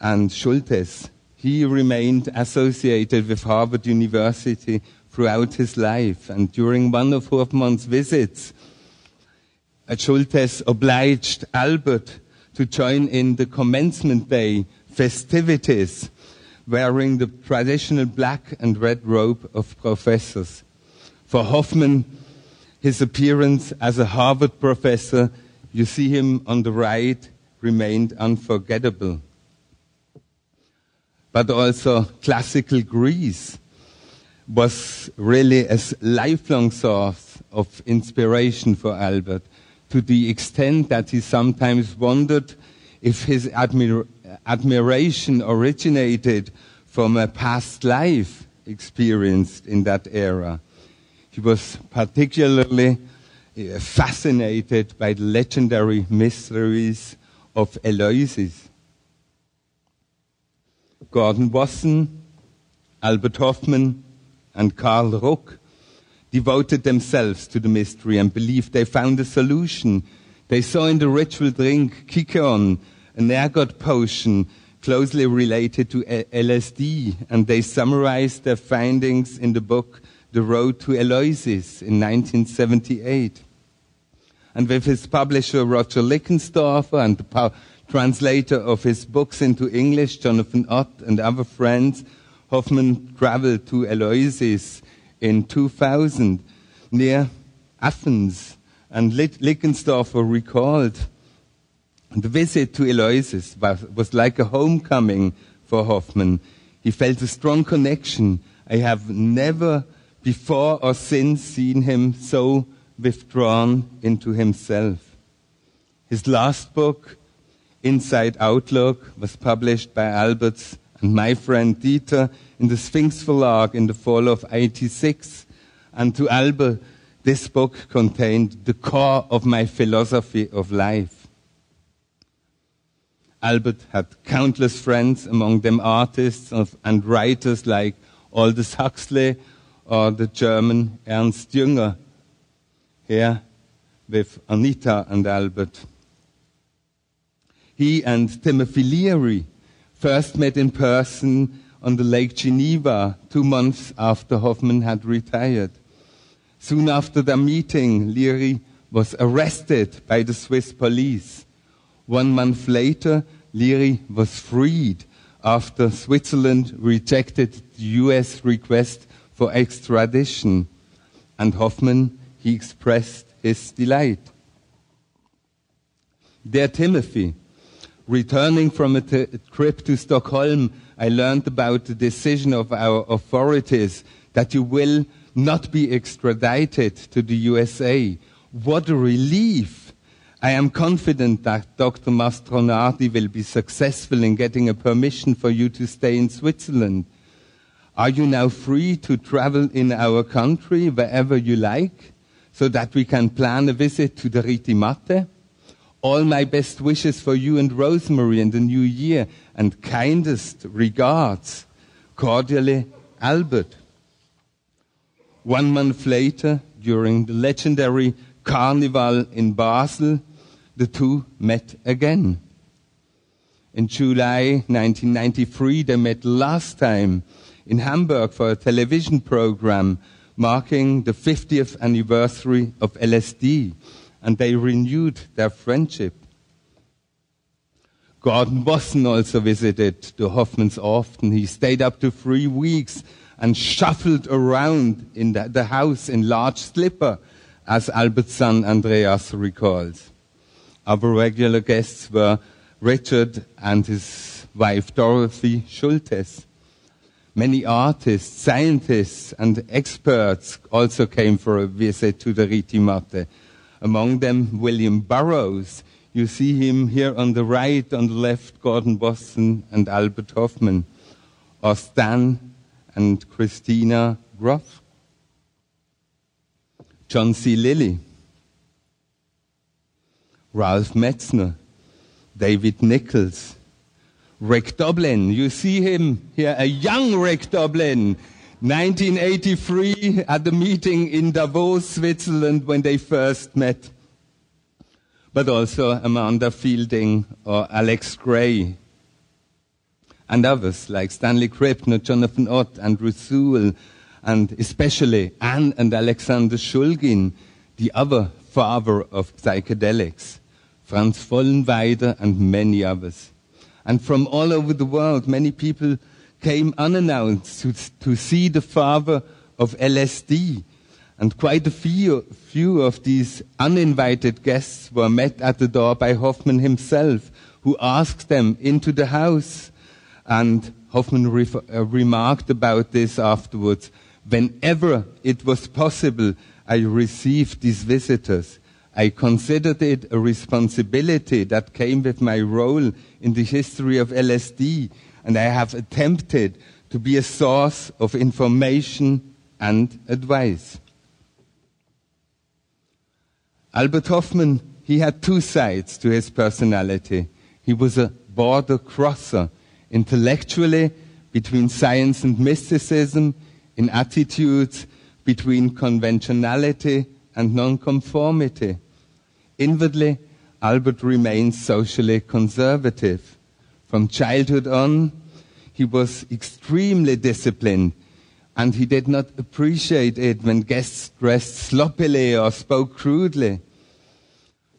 And 0.00 0.30
Schultes, 0.30 1.10
he 1.36 1.64
remained 1.64 2.30
associated 2.34 3.28
with 3.28 3.42
Harvard 3.42 3.86
University 3.86 4.80
throughout 5.10 5.54
his 5.54 5.76
life, 5.76 6.30
and 6.30 6.50
during 6.52 6.92
one 6.92 7.12
of 7.12 7.26
Hofmann's 7.26 7.84
visits, 7.84 8.52
uh, 9.88 9.94
Schultes 9.94 10.62
obliged 10.66 11.44
Albert 11.52 12.20
to 12.54 12.64
join 12.64 13.08
in 13.08 13.36
the 13.36 13.46
commencement 13.46 14.28
day 14.28 14.66
festivities 14.92 16.10
wearing 16.68 17.18
the 17.18 17.26
traditional 17.26 18.04
black 18.04 18.54
and 18.60 18.78
red 18.78 19.04
robe 19.04 19.50
of 19.54 19.76
professors. 19.80 20.62
For 21.26 21.42
Hofmann, 21.42 22.04
his 22.80 23.00
appearance 23.00 23.72
as 23.80 23.98
a 23.98 24.04
Harvard 24.04 24.60
professor, 24.60 25.32
you 25.72 25.84
see 25.84 26.08
him 26.08 26.42
on 26.46 26.62
the 26.62 26.72
right, 26.72 27.28
remained 27.60 28.12
unforgettable. 28.14 29.20
But 31.32 31.50
also 31.50 32.04
classical 32.22 32.82
Greece 32.82 33.58
was 34.46 35.10
really 35.16 35.66
a 35.66 35.78
lifelong 36.00 36.70
source 36.70 37.42
of 37.52 37.82
inspiration 37.86 38.74
for 38.74 38.94
Albert 38.94 39.42
to 39.90 40.00
the 40.00 40.30
extent 40.30 40.88
that 40.88 41.10
he 41.10 41.20
sometimes 41.20 41.96
wondered 41.96 42.54
if 43.00 43.24
his 43.24 43.48
admir- 43.48 44.06
admiration 44.46 45.42
originated 45.42 46.50
from 46.86 47.16
a 47.16 47.28
past 47.28 47.84
life 47.84 48.46
experienced 48.66 49.66
in 49.66 49.84
that 49.84 50.06
era. 50.10 50.60
He 51.30 51.40
was 51.40 51.78
particularly 51.90 52.98
Uh, 53.58 53.80
fascinated 53.80 54.96
by 54.98 55.12
the 55.12 55.22
legendary 55.22 56.06
mysteries 56.08 57.16
of 57.56 57.76
Eleusis. 57.82 58.68
Gordon 61.10 61.50
Wasson, 61.50 62.22
Albert 63.02 63.36
Hofmann, 63.38 64.04
and 64.54 64.76
Carl 64.76 65.10
Ruck 65.18 65.58
devoted 66.30 66.84
themselves 66.84 67.48
to 67.48 67.58
the 67.58 67.68
mystery 67.68 68.18
and 68.18 68.32
believed 68.32 68.72
they 68.72 68.84
found 68.84 69.18
a 69.18 69.24
solution. 69.24 70.04
They 70.46 70.62
saw 70.62 70.86
in 70.86 71.00
the 71.00 71.08
ritual 71.08 71.50
drink 71.50 72.06
Kykeon, 72.06 72.78
an 73.16 73.32
ergot 73.32 73.80
potion 73.80 74.46
closely 74.82 75.26
related 75.26 75.90
to 75.90 76.04
LSD, 76.04 77.26
and 77.28 77.48
they 77.48 77.62
summarized 77.62 78.44
their 78.44 78.54
findings 78.54 79.36
in 79.36 79.52
the 79.52 79.60
book 79.60 80.00
The 80.30 80.42
Road 80.42 80.78
to 80.80 80.92
Eleusis 80.92 81.82
in 81.82 81.98
1978. 81.98 83.46
And 84.58 84.68
with 84.68 84.86
his 84.86 85.06
publisher 85.06 85.64
Roger 85.64 86.02
Liggenstorfer 86.02 87.04
and 87.04 87.16
the 87.16 87.52
translator 87.86 88.56
of 88.56 88.82
his 88.82 89.04
books 89.04 89.40
into 89.40 89.70
English, 89.70 90.16
Jonathan 90.16 90.66
Ott, 90.68 90.90
and 91.06 91.20
other 91.20 91.44
friends, 91.44 92.04
Hofmann 92.50 93.14
traveled 93.16 93.68
to 93.68 93.86
Eleusis 93.86 94.82
in 95.20 95.44
2000 95.44 96.42
near 96.90 97.30
Athens. 97.80 98.56
And 98.90 99.12
Liggenstorfer 99.12 100.28
recalled 100.28 101.06
the 102.10 102.28
visit 102.28 102.74
to 102.74 102.82
Eleusis 102.82 103.56
was, 103.56 103.84
was 103.84 104.12
like 104.12 104.40
a 104.40 104.44
homecoming 104.46 105.34
for 105.66 105.84
Hofmann. 105.84 106.40
He 106.80 106.90
felt 106.90 107.22
a 107.22 107.28
strong 107.28 107.62
connection. 107.62 108.42
I 108.68 108.78
have 108.78 109.08
never 109.08 109.84
before 110.24 110.80
or 110.82 110.94
since 110.94 111.44
seen 111.44 111.82
him 111.82 112.12
so 112.12 112.66
withdrawn 112.98 113.98
into 114.02 114.30
himself. 114.30 115.16
His 116.08 116.26
last 116.26 116.74
book, 116.74 117.16
Insight 117.82 118.36
Outlook, 118.40 119.12
was 119.18 119.36
published 119.36 119.94
by 119.94 120.04
Albert's 120.04 120.78
and 121.00 121.14
my 121.14 121.34
friend 121.34 121.78
Dieter 121.78 122.30
in 122.58 122.68
the 122.68 122.76
Sphinx 122.76 123.22
Verlag 123.22 123.74
in 123.74 123.86
the 123.86 123.94
fall 123.94 124.28
of 124.28 124.44
86. 124.50 125.46
And 125.92 126.14
to 126.16 126.28
Albert, 126.28 126.82
this 127.22 127.46
book 127.46 127.88
contained 127.88 128.64
the 128.64 128.74
core 128.74 129.26
of 129.30 129.44
my 129.44 129.66
philosophy 129.66 130.48
of 130.50 130.72
life. 130.72 131.28
Albert 133.40 133.84
had 133.92 134.06
countless 134.24 134.80
friends, 134.80 135.26
among 135.26 135.60
them 135.60 135.78
artists 135.80 136.52
and 136.84 137.04
writers 137.04 137.66
like 137.66 137.94
Aldous 138.32 138.74
Huxley 138.74 139.36
or 139.84 140.10
the 140.10 140.26
German 140.26 140.98
Ernst 141.06 141.52
Jünger, 141.52 141.96
here 143.08 143.40
with 144.06 144.38
Anita 144.50 145.06
and 145.08 145.26
Albert. 145.26 145.86
He 147.74 148.04
and 148.04 148.42
Timothy 148.42 148.82
Leary 148.82 149.46
first 149.94 150.36
met 150.36 150.58
in 150.58 150.70
person 150.70 151.64
on 151.82 151.96
the 151.96 152.04
Lake 152.04 152.36
Geneva 152.36 153.16
two 153.30 153.42
months 153.42 153.94
after 153.96 154.36
Hofmann 154.36 154.82
had 154.82 155.06
retired. 155.06 155.70
Soon 156.58 156.90
after 156.90 157.22
their 157.22 157.38
meeting, 157.38 158.12
Leary 158.12 158.60
was 158.90 159.14
arrested 159.18 160.02
by 160.06 160.22
the 160.22 160.34
Swiss 160.34 160.72
police. 160.72 161.46
One 162.04 162.30
month 162.30 162.68
later, 162.68 163.24
Leary 163.54 164.02
was 164.12 164.38
freed 164.38 165.04
after 165.42 165.90
Switzerland 165.90 166.74
rejected 166.76 167.54
the 167.54 167.84
US 168.02 168.44
request 168.44 169.06
for 169.32 169.50
extradition. 169.52 170.68
And 171.38 171.54
Hofmann, 171.54 172.18
he 172.48 172.54
expressed 172.54 173.26
his 173.42 173.72
delight. 173.72 174.30
Dear 176.48 176.68
Timothy, 176.68 177.34
returning 178.06 178.70
from 178.70 178.96
a 178.96 179.02
t- 179.02 179.26
trip 179.52 179.84
to 179.84 179.96
Stockholm, 179.96 180.72
I 180.96 181.08
learned 181.10 181.46
about 181.46 181.84
the 181.84 181.94
decision 181.94 182.54
of 182.54 182.72
our 182.72 183.04
authorities 183.08 184.02
that 184.32 184.54
you 184.54 184.62
will 184.62 185.04
not 185.34 185.70
be 185.70 185.92
extradited 185.92 186.96
to 187.12 187.20
the 187.20 187.36
USA. 187.36 188.18
What 188.52 188.88
a 188.88 188.96
relief! 188.96 189.92
I 190.40 190.52
am 190.52 190.70
confident 190.70 191.42
that 191.42 191.76
Dr. 191.76 192.10
Mastronardi 192.10 193.12
will 193.12 193.28
be 193.28 193.42
successful 193.42 194.22
in 194.22 194.36
getting 194.36 194.68
a 194.68 194.74
permission 194.74 195.34
for 195.34 195.50
you 195.50 195.68
to 195.70 195.86
stay 195.86 196.16
in 196.16 196.30
Switzerland. 196.30 197.04
Are 197.94 198.08
you 198.08 198.26
now 198.26 198.48
free 198.48 198.96
to 198.98 199.18
travel 199.18 199.68
in 199.74 199.92
our 199.92 200.22
country 200.22 200.88
wherever 200.88 201.36
you 201.36 201.56
like 201.56 202.14
so 202.58 202.66
that 202.66 202.92
we 202.92 203.04
can 203.04 203.30
plan 203.30 203.68
a 203.68 203.72
visit 203.72 204.16
to 204.16 204.28
the 204.28 204.42
Rittimatte? 204.42 205.28
All 206.02 206.24
my 206.24 206.42
best 206.42 206.80
wishes 206.80 207.20
for 207.20 207.36
you 207.36 207.56
and 207.56 207.72
Rosemary 207.72 208.40
in 208.40 208.50
the 208.50 208.58
new 208.58 208.80
year 208.80 209.28
and 209.54 209.80
kindest 209.80 210.66
regards. 210.68 211.66
Cordially, 212.16 212.84
Albert. 213.20 213.76
One 215.44 215.70
month 215.70 216.04
later, 216.04 216.60
during 216.82 217.26
the 217.26 217.32
legendary 217.32 218.14
carnival 218.42 219.24
in 219.30 219.52
Basel, 219.52 220.20
the 220.76 220.88
two 220.88 221.26
met 221.38 221.76
again. 221.84 222.40
In 223.72 223.86
July 223.86 224.64
1993, 224.66 225.84
they 225.84 225.94
met 225.94 226.24
last 226.24 226.80
time 226.80 227.22
in 227.68 227.78
Hamburg 227.78 228.32
for 228.32 228.50
a 228.50 228.56
television 228.56 229.20
program 229.20 230.00
marking 230.38 231.02
the 231.02 231.12
50th 231.12 231.78
anniversary 231.80 232.72
of 232.80 232.92
LSD 232.94 233.74
and 234.22 234.38
they 234.38 234.54
renewed 234.54 235.20
their 235.34 235.50
friendship. 235.50 236.14
Gordon 238.20 238.64
Wasson 238.64 239.06
also 239.06 239.40
visited 239.40 240.02
the 240.16 240.30
Hofmanns 240.30 240.78
often. 240.78 241.32
He 241.32 241.46
stayed 241.46 241.82
up 241.82 242.00
to 242.00 242.10
three 242.10 242.46
weeks 242.46 243.02
and 243.38 243.56
shuffled 243.56 244.26
around 244.28 245.10
in 245.14 245.32
the, 245.32 245.48
the 245.48 245.64
house 245.64 246.08
in 246.08 246.28
large 246.28 246.58
slipper, 246.58 247.18
as 247.66 247.88
Albert's 247.90 248.32
son 248.32 248.64
Andreas 248.64 249.32
recalls. 249.32 250.10
Other 250.86 251.10
regular 251.10 251.60
guests 251.60 252.10
were 252.10 252.38
Richard 252.80 253.44
and 253.58 253.86
his 253.86 254.46
wife 254.54 254.94
Dorothy 254.94 255.60
Schultes. 255.62 256.44
Many 257.38 257.64
artists, 257.64 258.36
scientists, 258.36 259.32
and 259.34 259.64
experts 259.68 260.58
also 260.72 261.06
came 261.06 261.38
for 261.38 261.58
a 261.58 261.68
visit 261.68 262.18
to 262.18 262.32
the 262.32 262.48
Rittimatte 262.48 263.28
among 263.80 264.18
them 264.18 264.58
William 264.58 264.98
Burroughs. 264.98 265.84
You 266.12 266.26
see 266.26 266.56
him 266.56 266.88
here 266.88 267.14
on 267.16 267.34
the 267.34 267.44
right, 267.44 267.92
on 267.94 268.08
the 268.08 268.14
left, 268.14 268.60
Gordon 268.60 268.98
Wasson 268.98 269.62
and 269.70 269.88
Albert 269.88 270.32
Hofmann, 270.32 270.84
or 271.62 271.76
Stan 271.76 272.54
and 272.96 273.30
Christina 273.30 274.18
Grof, 274.36 274.82
John 277.06 277.34
C. 277.34 277.54
Lilly, 277.54 278.00
Ralph 280.52 280.92
Metzner, 280.94 281.54
David 282.36 282.82
Nichols, 282.82 283.54
Rick 284.40 284.76
Doblin. 284.76 285.32
You 285.32 285.50
see 285.50 285.80
him 285.80 286.30
here, 286.36 286.54
a 286.58 286.64
young 286.64 287.16
Rick 287.16 287.50
Doblin, 287.50 288.16
1983 288.60 290.24
at 290.28 290.44
the 290.44 290.52
meeting 290.52 291.08
in 291.08 291.32
Davos, 291.32 291.88
Switzerland, 291.88 292.66
when 292.66 292.82
they 292.82 292.98
first 292.98 293.56
met. 293.56 293.90
But 295.32 295.48
also 295.48 295.90
Amanda 295.90 296.50
Feilding 296.50 297.24
or 297.44 297.66
Alex 297.70 298.16
Gray. 298.16 298.76
And 300.28 300.46
others 300.46 300.88
like 300.88 301.10
Stanley 301.10 301.48
Krippner, 301.48 302.02
Jonathan 302.02 302.48
Ott, 302.48 302.78
Andrew 302.78 303.10
Sewell, 303.10 303.72
and 304.22 304.52
especially 304.52 305.32
Anne 305.40 305.74
and 305.78 305.92
Alexander 305.94 306.56
Shulgin, 306.56 307.32
the 307.76 307.90
other 307.94 308.30
father 308.50 309.02
of 309.02 309.34
psychedelics, 309.36 310.38
Franz 310.84 311.18
Vollenweider, 311.24 312.18
and 312.20 312.38
many 312.38 312.84
others. 312.84 313.30
And 313.88 314.02
from 314.02 314.26
all 314.26 314.52
over 314.52 314.74
the 314.74 314.84
world, 314.84 315.26
many 315.26 315.50
people 315.50 315.96
came 316.42 316.74
unannounced 316.76 317.62
to, 317.62 317.72
to 318.00 318.16
see 318.16 318.48
the 318.48 318.60
father 318.60 319.22
of 319.58 319.74
LSD. 319.78 320.62
And 321.18 321.34
quite 321.38 321.66
a 321.66 321.70
few, 321.70 322.20
few 322.20 322.82
of 322.82 323.02
these 323.02 323.42
uninvited 323.58 324.42
guests 324.42 324.92
were 324.92 325.08
met 325.08 325.40
at 325.40 325.58
the 325.58 325.66
door 325.66 325.96
by 325.96 326.12
Hofmann 326.12 326.58
himself, 326.58 327.30
who 327.62 327.78
asked 327.80 328.28
them 328.28 328.58
into 328.60 328.92
the 328.92 329.06
house. 329.06 329.72
And 330.26 330.74
Hofmann 330.90 331.30
re- 331.30 331.46
uh, 331.72 331.86
remarked 331.86 332.50
about 332.50 332.92
this 332.92 333.18
afterwards. 333.18 333.90
Whenever 334.28 335.06
it 335.24 335.46
was 335.46 335.66
possible, 335.66 336.34
I 336.66 336.76
received 336.80 337.62
these 337.62 337.84
visitors. 337.84 338.58
I 338.98 339.10
considered 339.10 339.80
it 339.80 340.12
a 340.12 340.18
responsibility 340.18 341.44
that 341.44 341.72
came 341.72 342.02
with 342.02 342.20
my 342.20 342.40
role 342.40 342.90
in 343.20 343.32
the 343.32 343.44
history 343.44 343.96
of 343.96 344.08
LSD, 344.08 344.90
and 345.24 345.38
I 345.38 345.44
have 345.44 345.72
attempted 345.72 346.58
to 346.90 346.98
be 346.98 347.16
a 347.16 347.22
source 347.22 347.92
of 348.00 348.16
information 348.16 349.36
and 349.60 350.00
advice. 350.08 350.80
Albert 353.72 354.08
Hofmann, 354.08 354.60
he 354.82 354.98
had 354.98 355.22
two 355.22 355.40
sides 355.40 355.96
to 355.98 356.10
his 356.10 356.28
personality. 356.28 357.28
He 357.62 357.74
was 357.74 357.98
a 357.98 358.08
border 358.08 358.78
crosser, 358.78 359.48
intellectually 359.92 360.90
between 361.30 361.68
science 361.68 362.24
and 362.24 362.36
mysticism, 362.40 363.36
in 363.76 363.90
attitudes 363.90 364.88
between 365.22 365.76
conventionality 365.76 367.06
and 367.36 367.54
nonconformity. 367.54 368.76
Inwardly, 369.58 370.18
Albert 370.62 371.02
remained 371.02 371.54
socially 371.54 372.20
conservative. 372.20 373.36
From 373.86 374.08
childhood 374.08 374.66
on, 374.66 375.12
he 375.72 375.84
was 375.84 376.26
extremely 376.30 377.16
disciplined, 377.16 377.92
and 378.56 378.74
he 378.74 378.86
did 378.86 379.08
not 379.08 379.26
appreciate 379.36 380.18
it 380.18 380.42
when 380.42 380.60
guests 380.60 381.10
dressed 381.18 381.56
sloppily 381.56 382.36
or 382.36 382.50
spoke 382.50 382.96
crudely. 382.96 383.60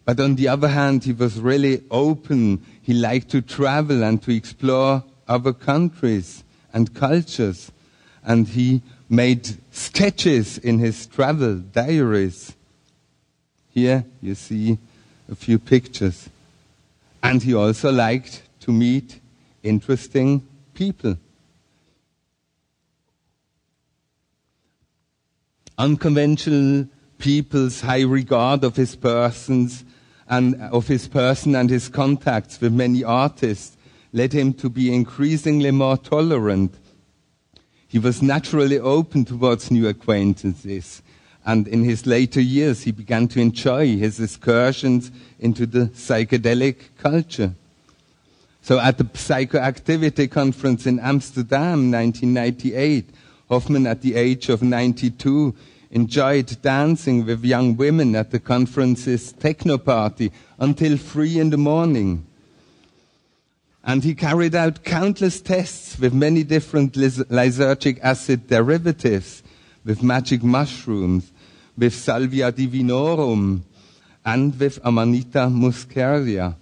But 0.06 0.20
on 0.20 0.36
the 0.36 0.48
other 0.48 0.70
hand, 0.70 1.04
he 1.04 1.14
was 1.14 1.40
really 1.40 1.84
open. 1.92 2.66
He 2.82 2.94
liked 2.94 3.30
to 3.30 3.42
travel 3.42 4.04
and 4.04 4.22
to 4.24 4.36
explore 4.36 5.04
other 5.28 5.54
countries 5.54 6.44
and 6.74 6.94
cultures. 6.94 7.72
And 8.24 8.48
he 8.48 8.82
made 9.08 9.58
sketches 9.72 10.58
in 10.58 10.80
his 10.80 11.06
travel 11.06 11.56
diaries. 11.58 12.56
Here 13.74 14.06
you 14.22 14.36
see 14.36 14.78
a 15.32 15.36
few 15.36 15.60
pictures. 15.60 16.30
And 17.22 17.44
he 17.44 17.54
also 17.54 17.92
liked 17.92 18.44
to 18.62 18.72
meet 18.72 19.20
interesting 19.64 20.48
people. 20.74 21.18
Unconventional 25.78 26.88
people's 27.18 27.82
high 27.82 28.02
regard 28.02 28.64
of 28.64 28.76
his 28.76 28.96
persons 28.96 29.84
and 30.28 30.56
of 30.56 30.88
his 30.88 31.08
person 31.08 31.56
and 31.56 31.70
his 31.70 31.90
contacts 31.90 32.60
with 32.60 32.74
many 32.74 33.04
artists 33.04 33.78
led 34.12 34.34
him 34.34 34.54
to 34.54 34.70
be 34.70 34.94
increasingly 34.94 35.72
more 35.72 35.98
tolerant. 35.98 36.74
He 37.88 38.00
was 38.00 38.22
naturally 38.22 38.80
open 38.80 39.26
towards 39.26 39.72
new 39.72 39.88
acquaintances 39.88 41.02
and 41.46 41.68
in 41.68 41.84
his 41.84 42.06
later 42.06 42.42
years, 42.42 42.84
he 42.84 42.92
began 42.92 43.28
to 43.30 43.40
enjoy 43.40 43.98
his 43.98 44.20
excursions 44.20 45.12
into 45.40 45.66
the 45.66 45.88
psychedelic 45.88 46.78
culture. 46.98 47.54
So 48.62 48.80
at 48.80 48.98
the 48.98 49.06
Psychoactivity 49.06 50.30
Conference 50.30 50.86
in 50.86 51.00
Amsterdam, 51.00 51.92
1998, 51.92 53.10
Hofmann, 53.50 53.88
at 53.88 54.02
the 54.02 54.16
age 54.16 54.50
of 54.50 54.62
92, 54.62 55.56
enjoyed 55.92 56.62
dancing 56.62 57.26
with 57.26 57.44
young 57.44 57.76
women 57.76 58.16
at 58.16 58.32
the 58.32 58.40
conference's 58.40 59.32
techno 59.32 59.78
party 59.78 60.32
until 60.60 60.98
three 60.98 61.40
in 61.40 61.50
the 61.50 61.58
morning. 61.58 62.26
And 63.84 64.04
he 64.04 64.14
carried 64.14 64.54
out 64.54 64.84
countless 64.84 65.42
tests 65.42 65.98
with 65.98 66.14
many 66.14 66.44
different 66.44 66.94
lysergic 66.94 68.00
acid 68.04 68.48
derivatives 68.48 69.42
with 69.84 70.04
magic 70.04 70.44
mushrooms, 70.44 71.32
with 71.78 71.94
Salvia 71.94 72.52
divinorum, 72.52 73.62
and 74.26 74.60
with 74.60 74.80
Amanita 74.84 75.48
muscaria. 75.50 76.56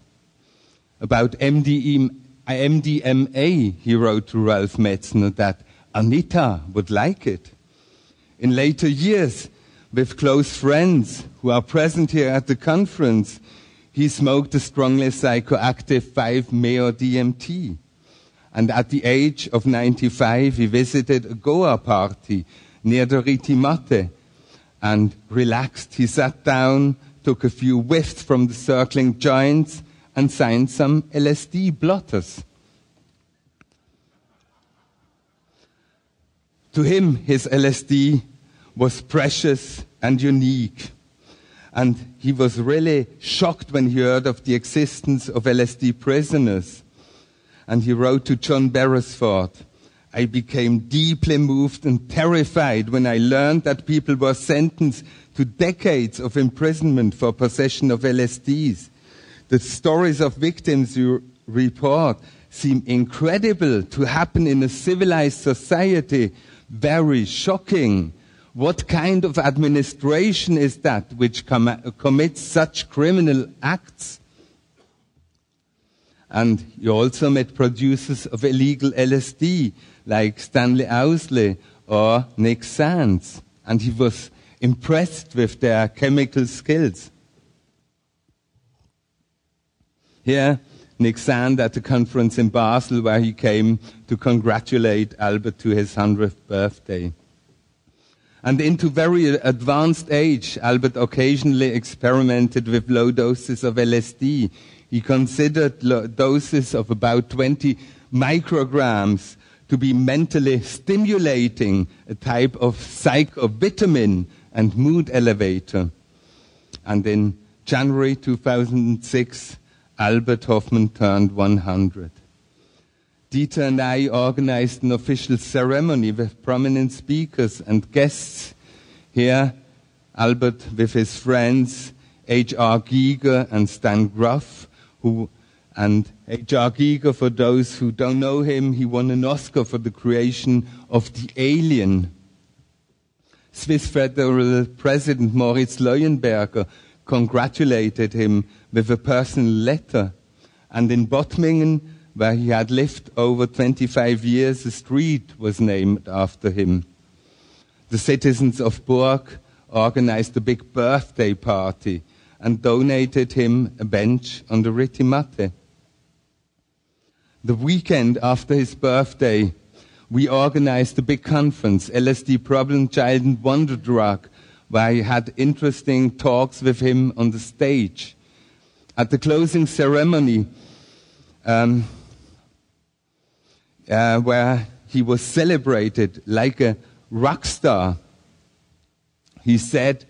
About 1.01 1.31
MDMA, 1.33 2.13
he 3.75 3.95
wrote 3.95 4.27
to 4.27 4.37
Ralph 4.39 4.77
Metzner 4.77 5.35
that 5.35 5.61
Anita 5.93 6.61
would 6.73 6.89
like 6.89 7.27
it. 7.27 7.51
In 8.39 8.55
later 8.55 8.87
years, 8.87 9.49
with 9.91 10.17
close 10.17 10.55
friends 10.55 11.25
who 11.41 11.49
are 11.49 11.61
present 11.61 12.11
here 12.11 12.29
at 12.29 12.47
the 12.47 12.55
conference, 12.55 13.39
he 13.91 14.07
smoked 14.07 14.51
the 14.51 14.59
strongly 14.59 15.07
psychoactive 15.07 16.03
5-meo 16.03 16.91
DMT. 16.91 17.77
And 18.53 18.69
at 18.69 18.89
the 18.89 19.03
age 19.03 19.49
of 19.49 19.65
95, 19.65 20.57
he 20.57 20.67
visited 20.67 21.25
a 21.25 21.33
Goa 21.33 21.77
party 21.77 22.45
near 22.87 23.05
the 23.05 23.21
Rittimatte 23.21 24.09
and 24.81 25.13
relaxed. 25.29 25.95
He 25.95 26.07
sat 26.07 26.43
down, 26.43 26.95
took 27.23 27.43
a 27.43 27.49
few 27.49 27.81
whiffs 27.81 28.23
from 28.23 28.47
the 28.47 28.53
circling 28.53 29.19
joints, 29.19 29.83
and 30.15 30.31
signed 30.31 30.71
some 30.71 31.03
LSD 31.03 31.77
blotters. 31.79 32.43
To 36.73 36.81
him, 36.83 37.17
his 37.17 37.47
LSD 37.47 38.23
was 38.75 39.01
precious 39.01 39.83
and 40.01 40.21
unique. 40.21 40.91
And 41.73 42.15
he 42.19 42.31
was 42.31 42.59
really 42.59 43.07
shocked 43.19 43.71
when 43.71 43.89
he 43.89 44.01
heard 44.01 44.25
of 44.25 44.43
the 44.43 44.55
existence 44.55 45.27
of 45.27 45.43
LSD 45.43 45.99
prisoners. 45.99 46.83
And 47.67 47.83
he 47.83 47.93
wrote 47.93 48.25
to 48.25 48.35
John 48.35 48.69
Beresford 48.69 49.51
I 50.17 50.25
became 50.25 50.79
deeply 50.79 51.37
moved 51.37 51.85
and 51.85 52.09
terrified 52.09 52.89
when 52.89 53.05
I 53.05 53.19
learned 53.19 53.65
that 53.65 53.85
people 53.85 54.15
were 54.15 54.33
sentenced 54.33 55.05
to 55.35 55.45
decades 55.45 56.19
of 56.19 56.35
imprisonment 56.35 57.13
for 57.13 57.31
possession 57.31 57.91
of 57.91 57.99
LSDs. 57.99 58.89
The 59.49 59.59
stories 59.59 60.19
of 60.19 60.33
victims 60.33 60.97
you 60.97 61.21
report 61.45 62.17
seem 62.49 62.81
incredible 62.87 63.83
to 63.83 64.01
happen 64.05 64.47
in 64.47 64.63
a 64.63 64.69
civilized 64.69 65.39
society, 65.39 66.33
very 66.67 67.23
shocking. 67.23 68.11
What 68.53 68.87
kind 68.87 69.23
of 69.23 69.37
administration 69.37 70.57
is 70.57 70.77
that 70.77 71.13
which 71.13 71.45
com- 71.45 71.93
commits 71.99 72.41
such 72.41 72.89
criminal 72.89 73.45
acts? 73.61 74.19
And 76.31 76.73
you 76.75 76.89
also 76.89 77.29
met 77.29 77.53
producers 77.53 78.25
of 78.25 78.43
illegal 78.43 78.89
LSD 78.93 79.73
like 80.07 80.39
Stanley 80.39 80.87
Owsley 80.87 81.57
or 81.85 82.25
Nick 82.37 82.63
Sands. 82.63 83.43
and 83.67 83.81
he 83.81 83.91
was 83.91 84.31
impressed 84.61 85.35
with 85.35 85.59
their 85.59 85.87
chemical 85.89 86.47
skills. 86.47 87.11
Here, 90.23 90.59
Nick 90.97 91.17
Sand 91.17 91.59
at 91.59 91.73
the 91.73 91.81
conference 91.81 92.39
in 92.39 92.49
Basel 92.49 93.01
where 93.01 93.19
he 93.19 93.33
came 93.33 93.79
to 94.07 94.17
congratulate 94.17 95.13
Albert 95.19 95.59
to 95.59 95.69
his 95.69 95.95
100th 95.95 96.37
birthday. 96.47 97.13
And 98.41 98.61
into 98.61 98.89
very 98.89 99.27
advanced 99.27 100.09
age, 100.09 100.57
Albert 100.61 100.95
occasionally 100.95 101.67
experimented 101.67 102.67
with 102.67 102.89
low 102.89 103.11
doses 103.11 103.63
of 103.63 103.75
LSD. 103.75 104.49
He 104.89 105.01
considered 105.01 105.79
doses 106.15 106.73
of 106.73 106.89
about 106.89 107.29
20 107.29 107.77
micrograms 108.13 109.35
to 109.69 109.77
be 109.77 109.93
mentally 109.93 110.61
stimulating, 110.61 111.87
a 112.07 112.15
type 112.15 112.55
of 112.57 112.77
psychovitamin 112.77 114.25
and 114.53 114.75
mood 114.75 115.09
elevator. 115.11 115.91
And 116.85 117.05
in 117.05 117.37
January 117.65 118.15
2006, 118.15 119.57
Albert 119.99 120.45
Hofmann 120.45 120.89
turned 120.89 121.33
100. 121.33 122.11
Dieter 123.29 123.67
and 123.67 123.81
I 123.81 124.07
organized 124.07 124.83
an 124.83 124.93
official 124.93 125.37
ceremony 125.37 126.13
with 126.13 126.41
prominent 126.43 126.93
speakers 126.93 127.59
and 127.59 127.91
guests. 127.91 128.53
Here, 129.11 129.53
Albert 130.15 130.65
with 130.75 130.93
his 130.93 131.17
friends, 131.17 131.91
H.R. 132.27 132.79
Giger 132.79 133.51
and 133.51 133.69
Stan 133.69 134.07
Grof, 134.07 134.67
who, 135.01 135.29
and 135.75 136.09
H.R. 136.29 136.71
Giger, 136.71 137.15
for 137.15 137.29
those 137.29 137.79
who 137.79 137.89
don't 137.89 138.19
know 138.19 138.41
him, 138.41 138.73
he 138.73 138.83
won 138.83 139.11
an 139.11 139.23
Oscar 139.23 139.63
for 139.63 139.77
the 139.77 139.91
creation 139.91 140.67
of 140.89 141.13
The 141.13 141.29
Alien. 141.37 142.13
Swiss 143.53 143.87
Federal 143.87 144.65
President 144.65 145.33
Moritz 145.33 145.77
Leuenberger 145.77 146.67
congratulated 147.05 148.11
him 148.11 148.43
with 148.73 148.91
a 148.91 148.97
personal 148.97 149.49
letter. 149.49 150.13
And 150.69 150.91
in 150.91 151.07
Bottmingen, 151.07 151.79
where 152.13 152.33
he 152.33 152.49
had 152.49 152.71
lived 152.71 153.09
over 153.15 153.47
25 153.47 154.25
years, 154.25 154.65
a 154.65 154.71
street 154.71 155.39
was 155.39 155.61
named 155.61 156.09
after 156.09 156.51
him. 156.51 156.83
The 157.87 157.97
citizens 157.97 158.59
of 158.59 158.85
Burg 158.85 159.39
organized 159.69 160.35
a 160.35 160.41
big 160.41 160.73
birthday 160.73 161.33
party 161.33 162.03
and 162.37 162.61
donated 162.61 163.31
him 163.31 163.75
a 163.79 163.85
bench 163.85 164.43
on 164.49 164.63
the 164.63 164.71
Rittimatte. 164.71 165.53
The 167.43 167.55
weekend 167.55 168.17
after 168.23 168.55
his 168.55 168.73
birthday, 168.73 169.53
we 170.09 170.27
organized 170.27 170.97
a 170.97 171.03
big 171.03 171.23
conference, 171.23 171.89
LSD 171.89 172.43
Problem 172.43 172.87
Child 172.87 173.21
and 173.21 173.43
Wonder 173.43 173.75
Drug, 173.75 174.27
where 174.69 174.83
I 174.83 175.01
had 175.01 175.33
interesting 175.37 176.11
talks 176.11 176.61
with 176.61 176.79
him 176.79 177.13
on 177.15 177.31
the 177.31 177.39
stage. 177.39 178.17
At 178.97 179.11
the 179.11 179.19
closing 179.19 179.67
ceremony, 179.67 180.47
um, 181.45 181.85
uh, 183.89 184.19
where 184.19 184.67
he 184.87 185.01
was 185.01 185.21
celebrated 185.21 186.23
like 186.25 186.59
a 186.59 186.75
rock 187.11 187.45
star. 187.45 187.97
He 189.43 189.57
said, 189.57 190.05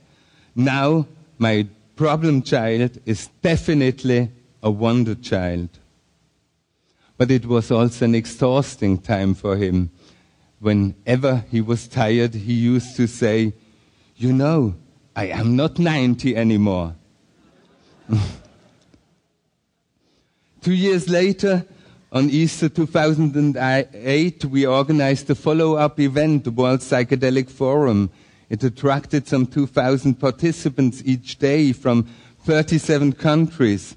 Now 0.56 1.08
my 1.38 1.68
problem 1.96 2.42
child 2.42 3.00
is 3.06 3.28
definitely 3.42 4.32
a 4.64 4.72
wonder 4.72 5.16
child. 5.16 5.70
But 7.18 7.32
it 7.32 7.46
was 7.46 7.72
also 7.72 8.06
an 8.06 8.16
exhausting 8.16 9.00
time 9.00 9.34
for 9.34 9.58
him. 9.58 9.90
Whenever 10.60 11.46
he 11.50 11.62
was 11.62 11.88
tired, 11.88 12.36
he 12.36 12.54
used 12.54 12.96
to 12.98 13.08
say, 13.08 13.54
You 14.16 14.34
know, 14.34 14.76
I 15.16 15.28
am 15.28 15.56
not 15.56 15.80
90 15.80 16.36
anymore. 16.36 16.96
Two 20.62 20.74
years 20.74 21.10
later, 21.10 21.66
on 22.12 22.30
Easter 22.30 22.70
2008, 22.70 24.46
we 24.46 24.66
organized 24.66 25.30
a 25.30 25.36
follow-up 25.36 26.00
event, 26.00 26.44
the 26.44 26.52
World 26.52 26.80
Psychedelic 26.80 27.50
Forum. 27.50 28.10
It 28.50 28.64
attracted 28.64 29.28
some 29.28 29.46
2,000 29.46 30.16
participants 30.16 31.02
each 31.06 31.38
day 31.38 31.74
from 31.74 32.08
37 32.44 33.14
countries. 33.14 33.96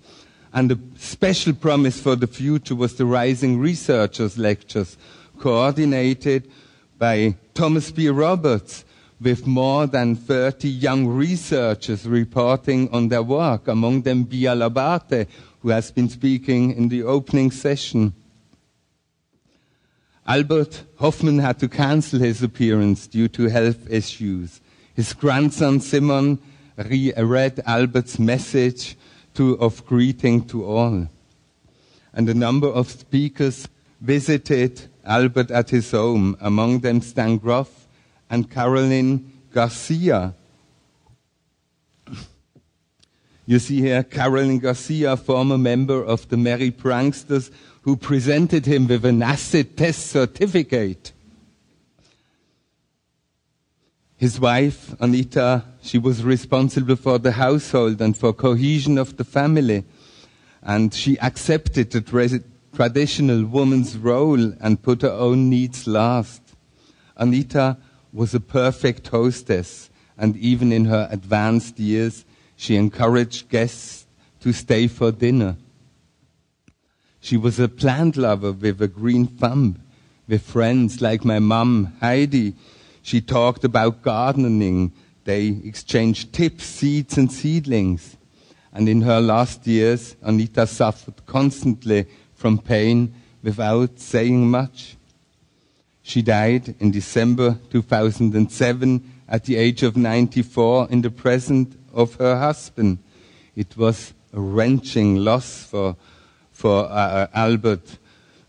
And 0.53 0.72
a 0.72 0.78
special 0.98 1.53
promise 1.53 2.01
for 2.01 2.16
the 2.16 2.26
future 2.26 2.74
was 2.74 2.96
the 2.96 3.07
Rising 3.07 3.59
Researchers 3.61 4.36
Lectures, 4.36 4.96
coordinated 5.38 6.51
by 6.98 7.36
Thomas 7.55 7.90
B. 7.92 8.09
Roberts, 8.09 8.84
with 9.20 9.46
more 9.46 9.86
than 9.86 10.16
30 10.16 10.68
young 10.68 11.07
researchers 11.07 12.07
reporting 12.07 12.88
on 12.90 13.09
their 13.09 13.22
work, 13.22 13.68
among 13.68 14.03
them 14.03 14.24
Bia 14.24 14.55
Labate, 14.55 15.28
who 15.61 15.68
has 15.68 15.90
been 15.90 16.09
speaking 16.09 16.72
in 16.72 16.88
the 16.88 17.03
opening 17.03 17.51
session. 17.51 18.14
Albert 20.26 20.84
Hofmann 20.98 21.38
had 21.38 21.59
to 21.61 21.68
cancel 21.68 22.18
his 22.18 22.42
appearance 22.42 23.07
due 23.07 23.28
to 23.28 23.48
health 23.48 23.90
issues. 23.90 24.61
His 24.94 25.12
grandson 25.12 25.80
Simon 25.80 26.38
re- 26.76 27.12
read 27.16 27.61
Albert's 27.66 28.18
message 28.18 28.96
to, 29.41 29.59
of 29.59 29.86
greeting 29.86 30.45
to 30.45 30.66
all. 30.66 31.09
And 32.12 32.28
a 32.28 32.34
number 32.34 32.66
of 32.68 32.91
speakers 32.91 33.68
visited 33.99 34.82
Albert 35.03 35.51
at 35.51 35.70
his 35.70 35.93
home, 35.93 36.36
among 36.43 36.80
them 36.80 37.01
Stan 37.01 37.38
Grof 37.38 37.88
and 38.28 38.51
Carolyn 38.51 39.32
Garcia, 39.51 40.34
you 43.47 43.59
see 43.59 43.80
here 43.80 44.03
Carolyn 44.03 44.59
Garcia, 44.59 45.16
former 45.16 45.57
member 45.57 46.05
of 46.05 46.28
the 46.28 46.36
Merry 46.36 46.70
Pranksters, 46.70 47.51
who 47.80 47.97
presented 47.97 48.66
him 48.66 48.86
with 48.88 49.07
an 49.07 49.22
acid 49.22 49.74
test 49.74 50.09
certificate. 50.09 51.12
His 54.20 54.38
wife, 54.38 54.94
Anita, 55.00 55.64
she 55.80 55.96
was 55.96 56.22
responsible 56.22 56.96
for 56.96 57.18
the 57.18 57.32
household 57.32 58.02
and 58.02 58.14
for 58.14 58.34
cohesion 58.34 58.98
of 58.98 59.16
the 59.16 59.24
family. 59.24 59.82
And 60.62 60.92
she 60.92 61.18
accepted 61.20 61.90
the 61.90 62.02
tra- 62.02 62.42
traditional 62.74 63.46
woman's 63.46 63.96
role 63.96 64.52
and 64.60 64.82
put 64.82 65.00
her 65.00 65.10
own 65.10 65.48
needs 65.48 65.86
last. 65.86 66.42
Anita 67.16 67.78
was 68.12 68.34
a 68.34 68.40
perfect 68.40 69.08
hostess, 69.08 69.88
and 70.18 70.36
even 70.36 70.70
in 70.70 70.84
her 70.84 71.08
advanced 71.10 71.80
years, 71.80 72.26
she 72.56 72.76
encouraged 72.76 73.48
guests 73.48 74.04
to 74.40 74.52
stay 74.52 74.86
for 74.86 75.12
dinner. 75.12 75.56
She 77.20 77.38
was 77.38 77.58
a 77.58 77.70
plant 77.70 78.18
lover 78.18 78.52
with 78.52 78.82
a 78.82 78.88
green 78.88 79.26
thumb. 79.26 79.78
With 80.28 80.42
friends 80.42 81.00
like 81.00 81.24
my 81.24 81.38
mum, 81.38 81.94
Heidi, 82.00 82.54
she 83.11 83.20
talked 83.20 83.64
about 83.64 84.02
gardening. 84.02 84.92
They 85.24 85.48
exchanged 85.64 86.32
tips, 86.32 86.62
seeds, 86.62 87.18
and 87.18 87.32
seedlings. 87.32 88.16
And 88.72 88.88
in 88.88 89.00
her 89.00 89.20
last 89.20 89.66
years, 89.66 90.14
Anita 90.22 90.64
suffered 90.64 91.26
constantly 91.26 92.06
from 92.36 92.58
pain 92.58 93.12
without 93.42 93.98
saying 93.98 94.48
much. 94.48 94.96
She 96.04 96.22
died 96.22 96.76
in 96.78 96.92
December 96.92 97.58
2007 97.70 99.12
at 99.28 99.44
the 99.44 99.56
age 99.56 99.82
of 99.82 99.96
94 99.96 100.86
in 100.90 101.02
the 101.02 101.11
presence 101.11 101.76
of 101.92 102.14
her 102.14 102.38
husband. 102.38 102.98
It 103.56 103.76
was 103.76 104.14
a 104.32 104.40
wrenching 104.40 105.16
loss 105.16 105.64
for, 105.64 105.96
for 106.52 106.84
uh, 106.88 107.26
Albert, 107.34 107.98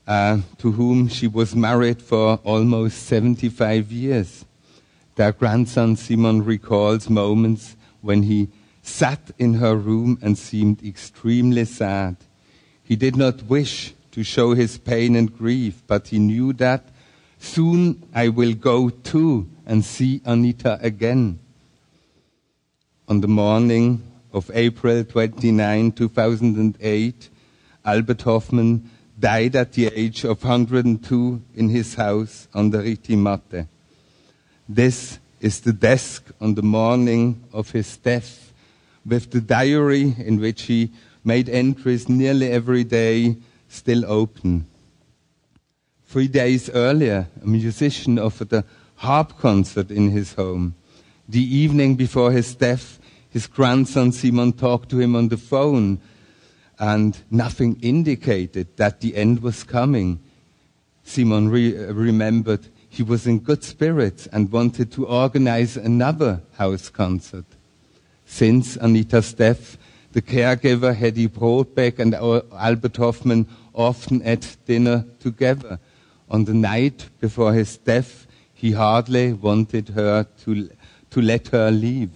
uh, 0.06 0.38
to 0.60 0.72
whom 0.72 1.08
she 1.08 1.26
was 1.26 1.56
married 1.56 2.00
for 2.00 2.36
almost 2.44 3.08
75 3.08 3.92
years. 3.92 4.46
Their 5.16 5.32
grandson 5.34 5.96
Simon 5.96 6.44
recalls 6.44 7.10
moments 7.10 7.76
when 8.02 8.24
he 8.24 8.50
sat 8.82 9.32
in 9.38 9.56
her 9.56 9.76
room 9.76 10.18
and 10.22 10.38
seemed 10.38 10.84
extremely 10.84 11.66
sad. 11.66 12.18
He 12.84 12.96
did 12.96 13.16
not 13.16 13.44
wish 13.44 13.94
to 14.12 14.24
show 14.24 14.54
his 14.54 14.78
pain 14.78 15.16
and 15.16 15.36
grief, 15.38 15.84
but 15.88 16.08
he 16.08 16.20
knew 16.20 16.54
that 16.54 16.90
soon 17.40 18.04
I 18.14 18.30
will 18.30 18.54
go 18.54 18.90
too 18.90 19.50
and 19.66 19.84
see 19.84 20.22
Anita 20.26 20.80
again. 20.82 21.40
On 23.08 23.22
the 23.22 23.28
morning 23.28 24.02
of 24.34 24.50
April 24.54 25.04
29, 25.04 25.92
2008, 25.92 27.30
Albert 27.84 28.22
Hofmann 28.22 28.90
died 29.20 29.56
at 29.56 29.74
the 29.74 29.88
age 29.88 30.24
of 30.24 30.44
102 30.44 31.42
in 31.56 31.70
his 31.70 31.96
house 31.96 32.48
on 32.54 32.70
the 32.70 32.80
Rittimatte. 32.80 33.68
This 34.70 35.20
is 35.40 35.62
the 35.62 35.74
desk 35.74 36.32
on 36.40 36.56
the 36.56 36.62
morning 36.62 37.44
of 37.52 37.72
his 37.72 37.98
death, 37.98 38.54
with 39.06 39.32
the 39.32 39.42
diary 39.42 40.16
in 40.18 40.40
which 40.40 40.64
he 40.64 40.92
made 41.24 41.50
entries 41.50 42.08
nearly 42.08 42.52
every 42.52 42.84
day 42.84 43.38
still 43.68 44.06
open. 44.06 44.68
Three 46.06 46.28
days 46.28 46.70
earlier, 46.70 47.28
a 47.42 47.48
musician 47.48 48.20
offered 48.20 48.54
a 48.54 48.66
harp 48.96 49.38
concert 49.40 49.90
in 49.90 50.12
his 50.12 50.34
home. 50.34 50.76
The 51.28 51.42
evening 51.42 51.96
before 51.96 52.32
his 52.32 52.54
death, 52.54 53.00
his 53.30 53.48
grandson 53.48 54.12
Simon 54.12 54.54
talked 54.54 54.90
to 54.90 55.00
him 55.00 55.16
on 55.16 55.30
the 55.30 55.38
phone, 55.38 56.00
and 56.78 57.18
nothing 57.32 57.80
indicated 57.82 58.76
that 58.78 59.00
the 59.00 59.16
end 59.16 59.42
was 59.42 59.64
coming. 59.64 60.20
Simon 61.04 61.50
re- 61.50 61.78
uh, 61.78 61.94
remembered 61.94 62.68
he 62.92 63.04
was 63.04 63.26
in 63.26 63.40
good 63.40 63.64
spirits 63.64 64.28
and 64.34 64.52
wanted 64.52 64.92
to 64.92 65.08
organize 65.08 65.78
another 65.78 66.42
house 66.58 66.90
concert. 66.90 67.46
Since 68.26 68.76
Anita's 68.76 69.34
death, 69.34 69.78
the 70.12 70.22
caregiver 70.22 70.94
Hedy 70.94 71.30
Brodbeck 71.30 72.00
and 72.00 72.14
Albert 72.14 72.98
Hofmann 72.98 73.48
often 73.74 74.22
ate 74.26 74.58
dinner 74.66 75.06
together. 75.22 75.80
On 76.30 76.44
the 76.44 76.54
night 76.54 77.08
before 77.22 77.54
his 77.54 77.78
death, 77.78 78.28
he 78.54 78.74
hardly 78.74 79.32
wanted 79.32 79.88
her 79.90 80.26
to, 80.44 80.70
to 81.12 81.22
let 81.22 81.48
her 81.48 81.72
leave. 81.72 82.12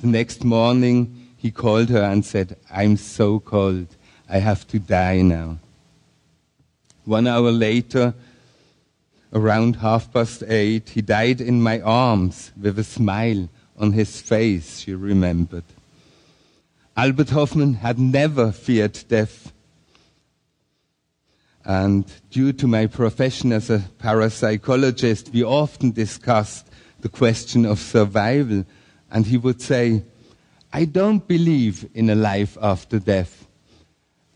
The 0.00 0.08
next 0.08 0.44
morning, 0.44 1.30
he 1.38 1.50
called 1.50 1.88
her 1.88 2.02
and 2.02 2.22
said, 2.22 2.58
I'm 2.70 2.98
so 2.98 3.40
cold. 3.40 3.86
I 4.28 4.40
have 4.40 4.68
to 4.68 4.78
die 4.78 5.22
now. 5.22 5.58
One 7.06 7.26
hour 7.26 7.50
later, 7.50 8.12
around 9.34 9.76
half 9.76 10.12
past 10.12 10.44
eight, 10.46 10.90
he 10.90 11.02
died 11.02 11.40
in 11.40 11.60
my 11.60 11.80
arms 11.80 12.52
with 12.60 12.78
a 12.78 12.84
smile 12.84 13.48
on 13.76 13.92
his 13.92 14.20
face, 14.20 14.78
she 14.78 14.94
remembered. 14.94 15.64
Albert 16.96 17.30
Hofmann 17.30 17.74
had 17.74 17.98
never 17.98 18.52
feared 18.52 19.04
death. 19.08 19.52
And 21.64 22.04
due 22.30 22.52
to 22.52 22.68
my 22.68 22.86
profession 22.86 23.50
as 23.52 23.68
a 23.70 23.82
parapsychologist, 23.98 25.32
we 25.32 25.42
often 25.42 25.90
discussed 25.90 26.68
the 27.00 27.08
question 27.08 27.66
of 27.66 27.80
survival. 27.80 28.64
And 29.10 29.26
he 29.26 29.36
would 29.36 29.60
say, 29.60 30.02
I 30.72 30.84
don't 30.84 31.26
believe 31.26 31.88
in 31.94 32.10
a 32.10 32.14
life 32.14 32.56
after 32.60 33.00
death. 33.00 33.46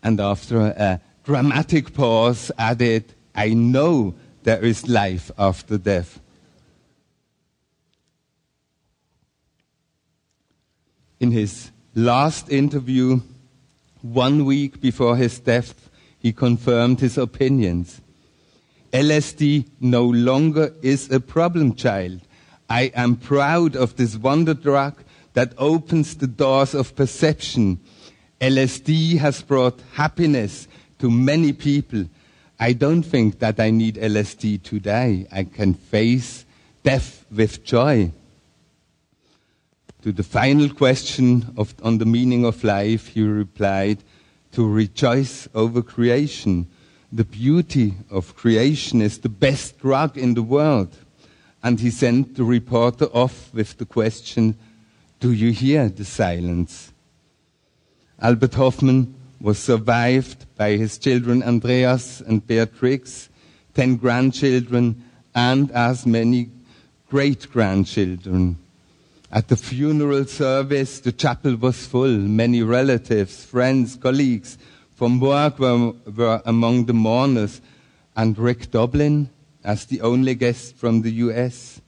And 0.03 0.19
after 0.19 0.59
a 0.59 0.99
dramatic 1.23 1.93
pause, 1.93 2.51
added, 2.57 3.05
I 3.35 3.49
know 3.49 4.15
there 4.43 4.63
is 4.63 4.87
life 4.87 5.31
after 5.37 5.77
death. 5.77 6.19
In 11.19 11.31
his 11.31 11.71
last 11.95 12.49
interview, 12.49 13.19
one 14.01 14.45
week 14.45 14.79
before 14.79 15.17
his 15.17 15.39
death, 15.39 15.89
he 16.17 16.31
confirmed 16.31 16.99
his 16.99 17.17
opinions. 17.17 18.01
LSD 18.93 19.67
no 19.79 20.05
longer 20.05 20.73
is 20.81 21.11
a 21.11 21.19
problem 21.19 21.75
child. 21.75 22.21
I 22.69 22.91
am 22.95 23.15
proud 23.17 23.75
of 23.75 23.95
this 23.95 24.15
wonder 24.15 24.53
drug 24.53 25.03
that 25.33 25.53
opens 25.57 26.15
the 26.15 26.27
doors 26.27 26.73
of 26.73 26.95
perception. 26.95 27.79
LSD 28.41 29.17
has 29.17 29.41
brought 29.41 29.81
happiness 29.93 30.67
to 30.99 31.09
many 31.09 31.53
people. 31.53 32.05
I 32.59 32.73
don't 32.73 33.03
think 33.03 33.39
that 33.39 33.59
I 33.59 33.69
need 33.69 33.95
LSD 33.95 34.63
today. 34.63 35.27
I 35.31 35.45
can 35.45 35.73
face 35.73 36.45
death 36.83 37.25
with 37.31 37.63
joy. 37.63 38.11
To 40.01 40.11
the 40.11 40.23
final 40.23 40.69
question 40.69 41.53
of, 41.55 41.73
on 41.83 41.99
the 41.99 42.05
meaning 42.05 42.45
of 42.45 42.63
life, 42.63 43.07
he 43.07 43.21
replied, 43.21 43.99
to 44.51 44.67
rejoice 44.67 45.47
over 45.55 45.81
creation. 45.81 46.67
The 47.13 47.23
beauty 47.23 47.93
of 48.09 48.35
creation 48.35 49.01
is 49.01 49.19
the 49.19 49.29
best 49.29 49.79
drug 49.79 50.17
in 50.17 50.33
the 50.33 50.43
world. 50.43 50.95
And 51.63 51.79
he 51.79 51.91
sent 51.91 52.35
the 52.35 52.43
reporter 52.43 53.05
off 53.05 53.53
with 53.53 53.77
the 53.77 53.85
question, 53.85 54.57
Do 55.19 55.31
you 55.31 55.51
hear 55.51 55.87
the 55.87 56.05
silence? 56.05 56.91
Albert 58.21 58.55
Hofmann 58.55 59.15
was 59.41 59.57
survived 59.59 60.45
by 60.57 60.71
his 60.71 60.97
children 60.97 61.43
Andreas 61.43 62.21
and 62.21 62.45
Beatrix, 62.45 63.29
ten 63.73 63.95
grandchildren, 63.95 65.03
and 65.33 65.71
as 65.71 66.05
many 66.05 66.49
great 67.09 67.51
grandchildren. 67.51 68.57
At 69.31 69.47
the 69.47 69.55
funeral 69.55 70.25
service, 70.25 70.99
the 70.99 71.11
chapel 71.11 71.55
was 71.55 71.85
full. 71.85 72.09
Many 72.09 72.63
relatives, 72.63 73.45
friends, 73.45 73.95
colleagues 73.95 74.57
from 74.95 75.19
work 75.19 75.59
were, 75.59 75.93
were 76.15 76.41
among 76.45 76.85
the 76.85 76.93
mourners, 76.93 77.61
and 78.15 78.37
Rick 78.37 78.71
Doblin 78.71 79.29
as 79.63 79.85
the 79.85 80.01
only 80.01 80.35
guest 80.35 80.75
from 80.75 81.01
the 81.01 81.11
US. 81.11 81.79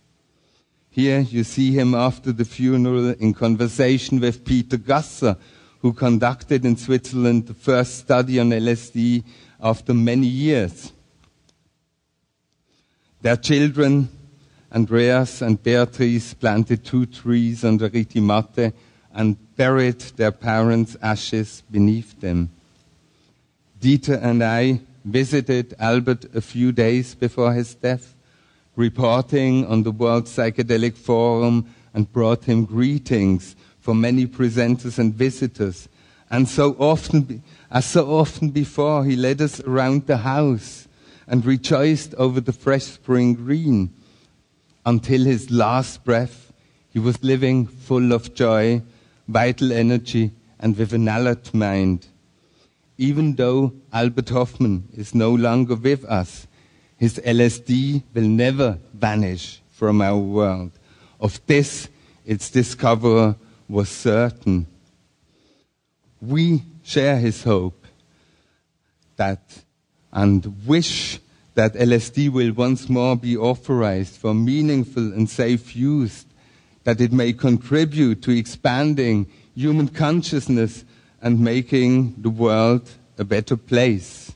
Here 0.89 1.21
you 1.21 1.43
see 1.43 1.71
him 1.71 1.95
after 1.95 2.31
the 2.31 2.45
funeral 2.45 3.09
in 3.11 3.33
conversation 3.33 4.19
with 4.19 4.45
Peter 4.45 4.77
Gasser, 4.77 5.37
who 5.81 5.93
conducted 5.93 6.65
in 6.65 6.77
Switzerland 6.77 7.47
the 7.47 7.53
first 7.53 7.97
study 7.97 8.39
on 8.39 8.49
LSD 8.49 9.23
after 9.61 9.93
many 9.93 10.27
years. 10.27 10.91
Their 13.21 13.37
children 13.37 14.09
Andreas 14.73 15.41
and 15.41 15.61
Beatrice 15.61 16.33
planted 16.33 16.85
two 16.85 17.05
trees 17.05 17.65
under 17.65 17.89
Rittimatte 17.89 18.71
and 19.13 19.55
buried 19.57 19.99
their 20.15 20.31
parents' 20.31 20.95
ashes 21.01 21.61
beneath 21.69 22.17
them. 22.21 22.49
Dieter 23.81 24.21
and 24.21 24.41
I 24.41 24.79
visited 25.03 25.75
Albert 25.77 26.33
a 26.33 26.39
few 26.39 26.71
days 26.71 27.15
before 27.15 27.53
his 27.53 27.75
death, 27.75 28.15
reporting 28.77 29.65
on 29.65 29.83
the 29.83 29.91
World 29.91 30.25
Psychedelic 30.25 30.95
Forum 30.95 31.65
and 31.93 32.11
brought 32.11 32.45
him 32.45 32.63
greetings 32.63 33.57
from 33.81 33.99
many 33.99 34.25
presenters 34.25 34.97
and 34.99 35.13
visitors. 35.13 35.89
And 36.29 36.47
so 36.47 36.75
often, 36.79 37.43
as 37.69 37.85
so 37.85 38.09
often 38.09 38.49
before, 38.49 39.03
he 39.03 39.15
led 39.15 39.41
us 39.41 39.59
around 39.59 40.07
the 40.07 40.17
house 40.17 40.87
and 41.27 41.45
rejoiced 41.45 42.13
over 42.15 42.39
the 42.39 42.53
fresh 42.53 42.83
spring 42.83 43.33
green 43.33 43.93
until 44.85 45.23
his 45.23 45.51
last 45.51 46.03
breath, 46.03 46.51
he 46.89 46.99
was 46.99 47.23
living 47.23 47.67
full 47.67 48.11
of 48.11 48.33
joy, 48.33 48.81
vital 49.27 49.71
energy, 49.71 50.31
and 50.59 50.77
with 50.77 50.93
an 50.93 51.07
alert 51.07 51.53
mind. 51.53 52.07
Even 52.97 53.35
though 53.35 53.73
Albert 53.93 54.29
Hofmann 54.29 54.87
is 54.93 55.15
no 55.15 55.31
longer 55.31 55.75
with 55.75 56.05
us, 56.05 56.47
his 56.97 57.19
LSD 57.25 58.03
will 58.13 58.27
never 58.27 58.77
vanish 58.93 59.61
from 59.71 60.01
our 60.01 60.17
world. 60.17 60.71
Of 61.19 61.39
this, 61.47 61.87
its 62.25 62.49
discoverer 62.49 63.35
was 63.71 63.89
certain. 63.89 64.67
We 66.21 66.63
share 66.83 67.17
his 67.17 67.43
hope 67.43 67.85
that 69.15 69.63
and 70.11 70.67
wish 70.67 71.19
that 71.55 71.73
LSD 71.73 72.29
will 72.29 72.51
once 72.53 72.89
more 72.89 73.15
be 73.15 73.37
authorized 73.37 74.17
for 74.17 74.33
meaningful 74.33 75.13
and 75.13 75.29
safe 75.29 75.75
use, 75.75 76.25
that 76.83 76.99
it 76.99 77.11
may 77.11 77.33
contribute 77.33 78.21
to 78.23 78.31
expanding 78.31 79.27
human 79.55 79.87
consciousness 79.87 80.83
and 81.21 81.39
making 81.39 82.15
the 82.17 82.29
world 82.29 82.89
a 83.17 83.23
better 83.23 83.55
place. 83.55 84.30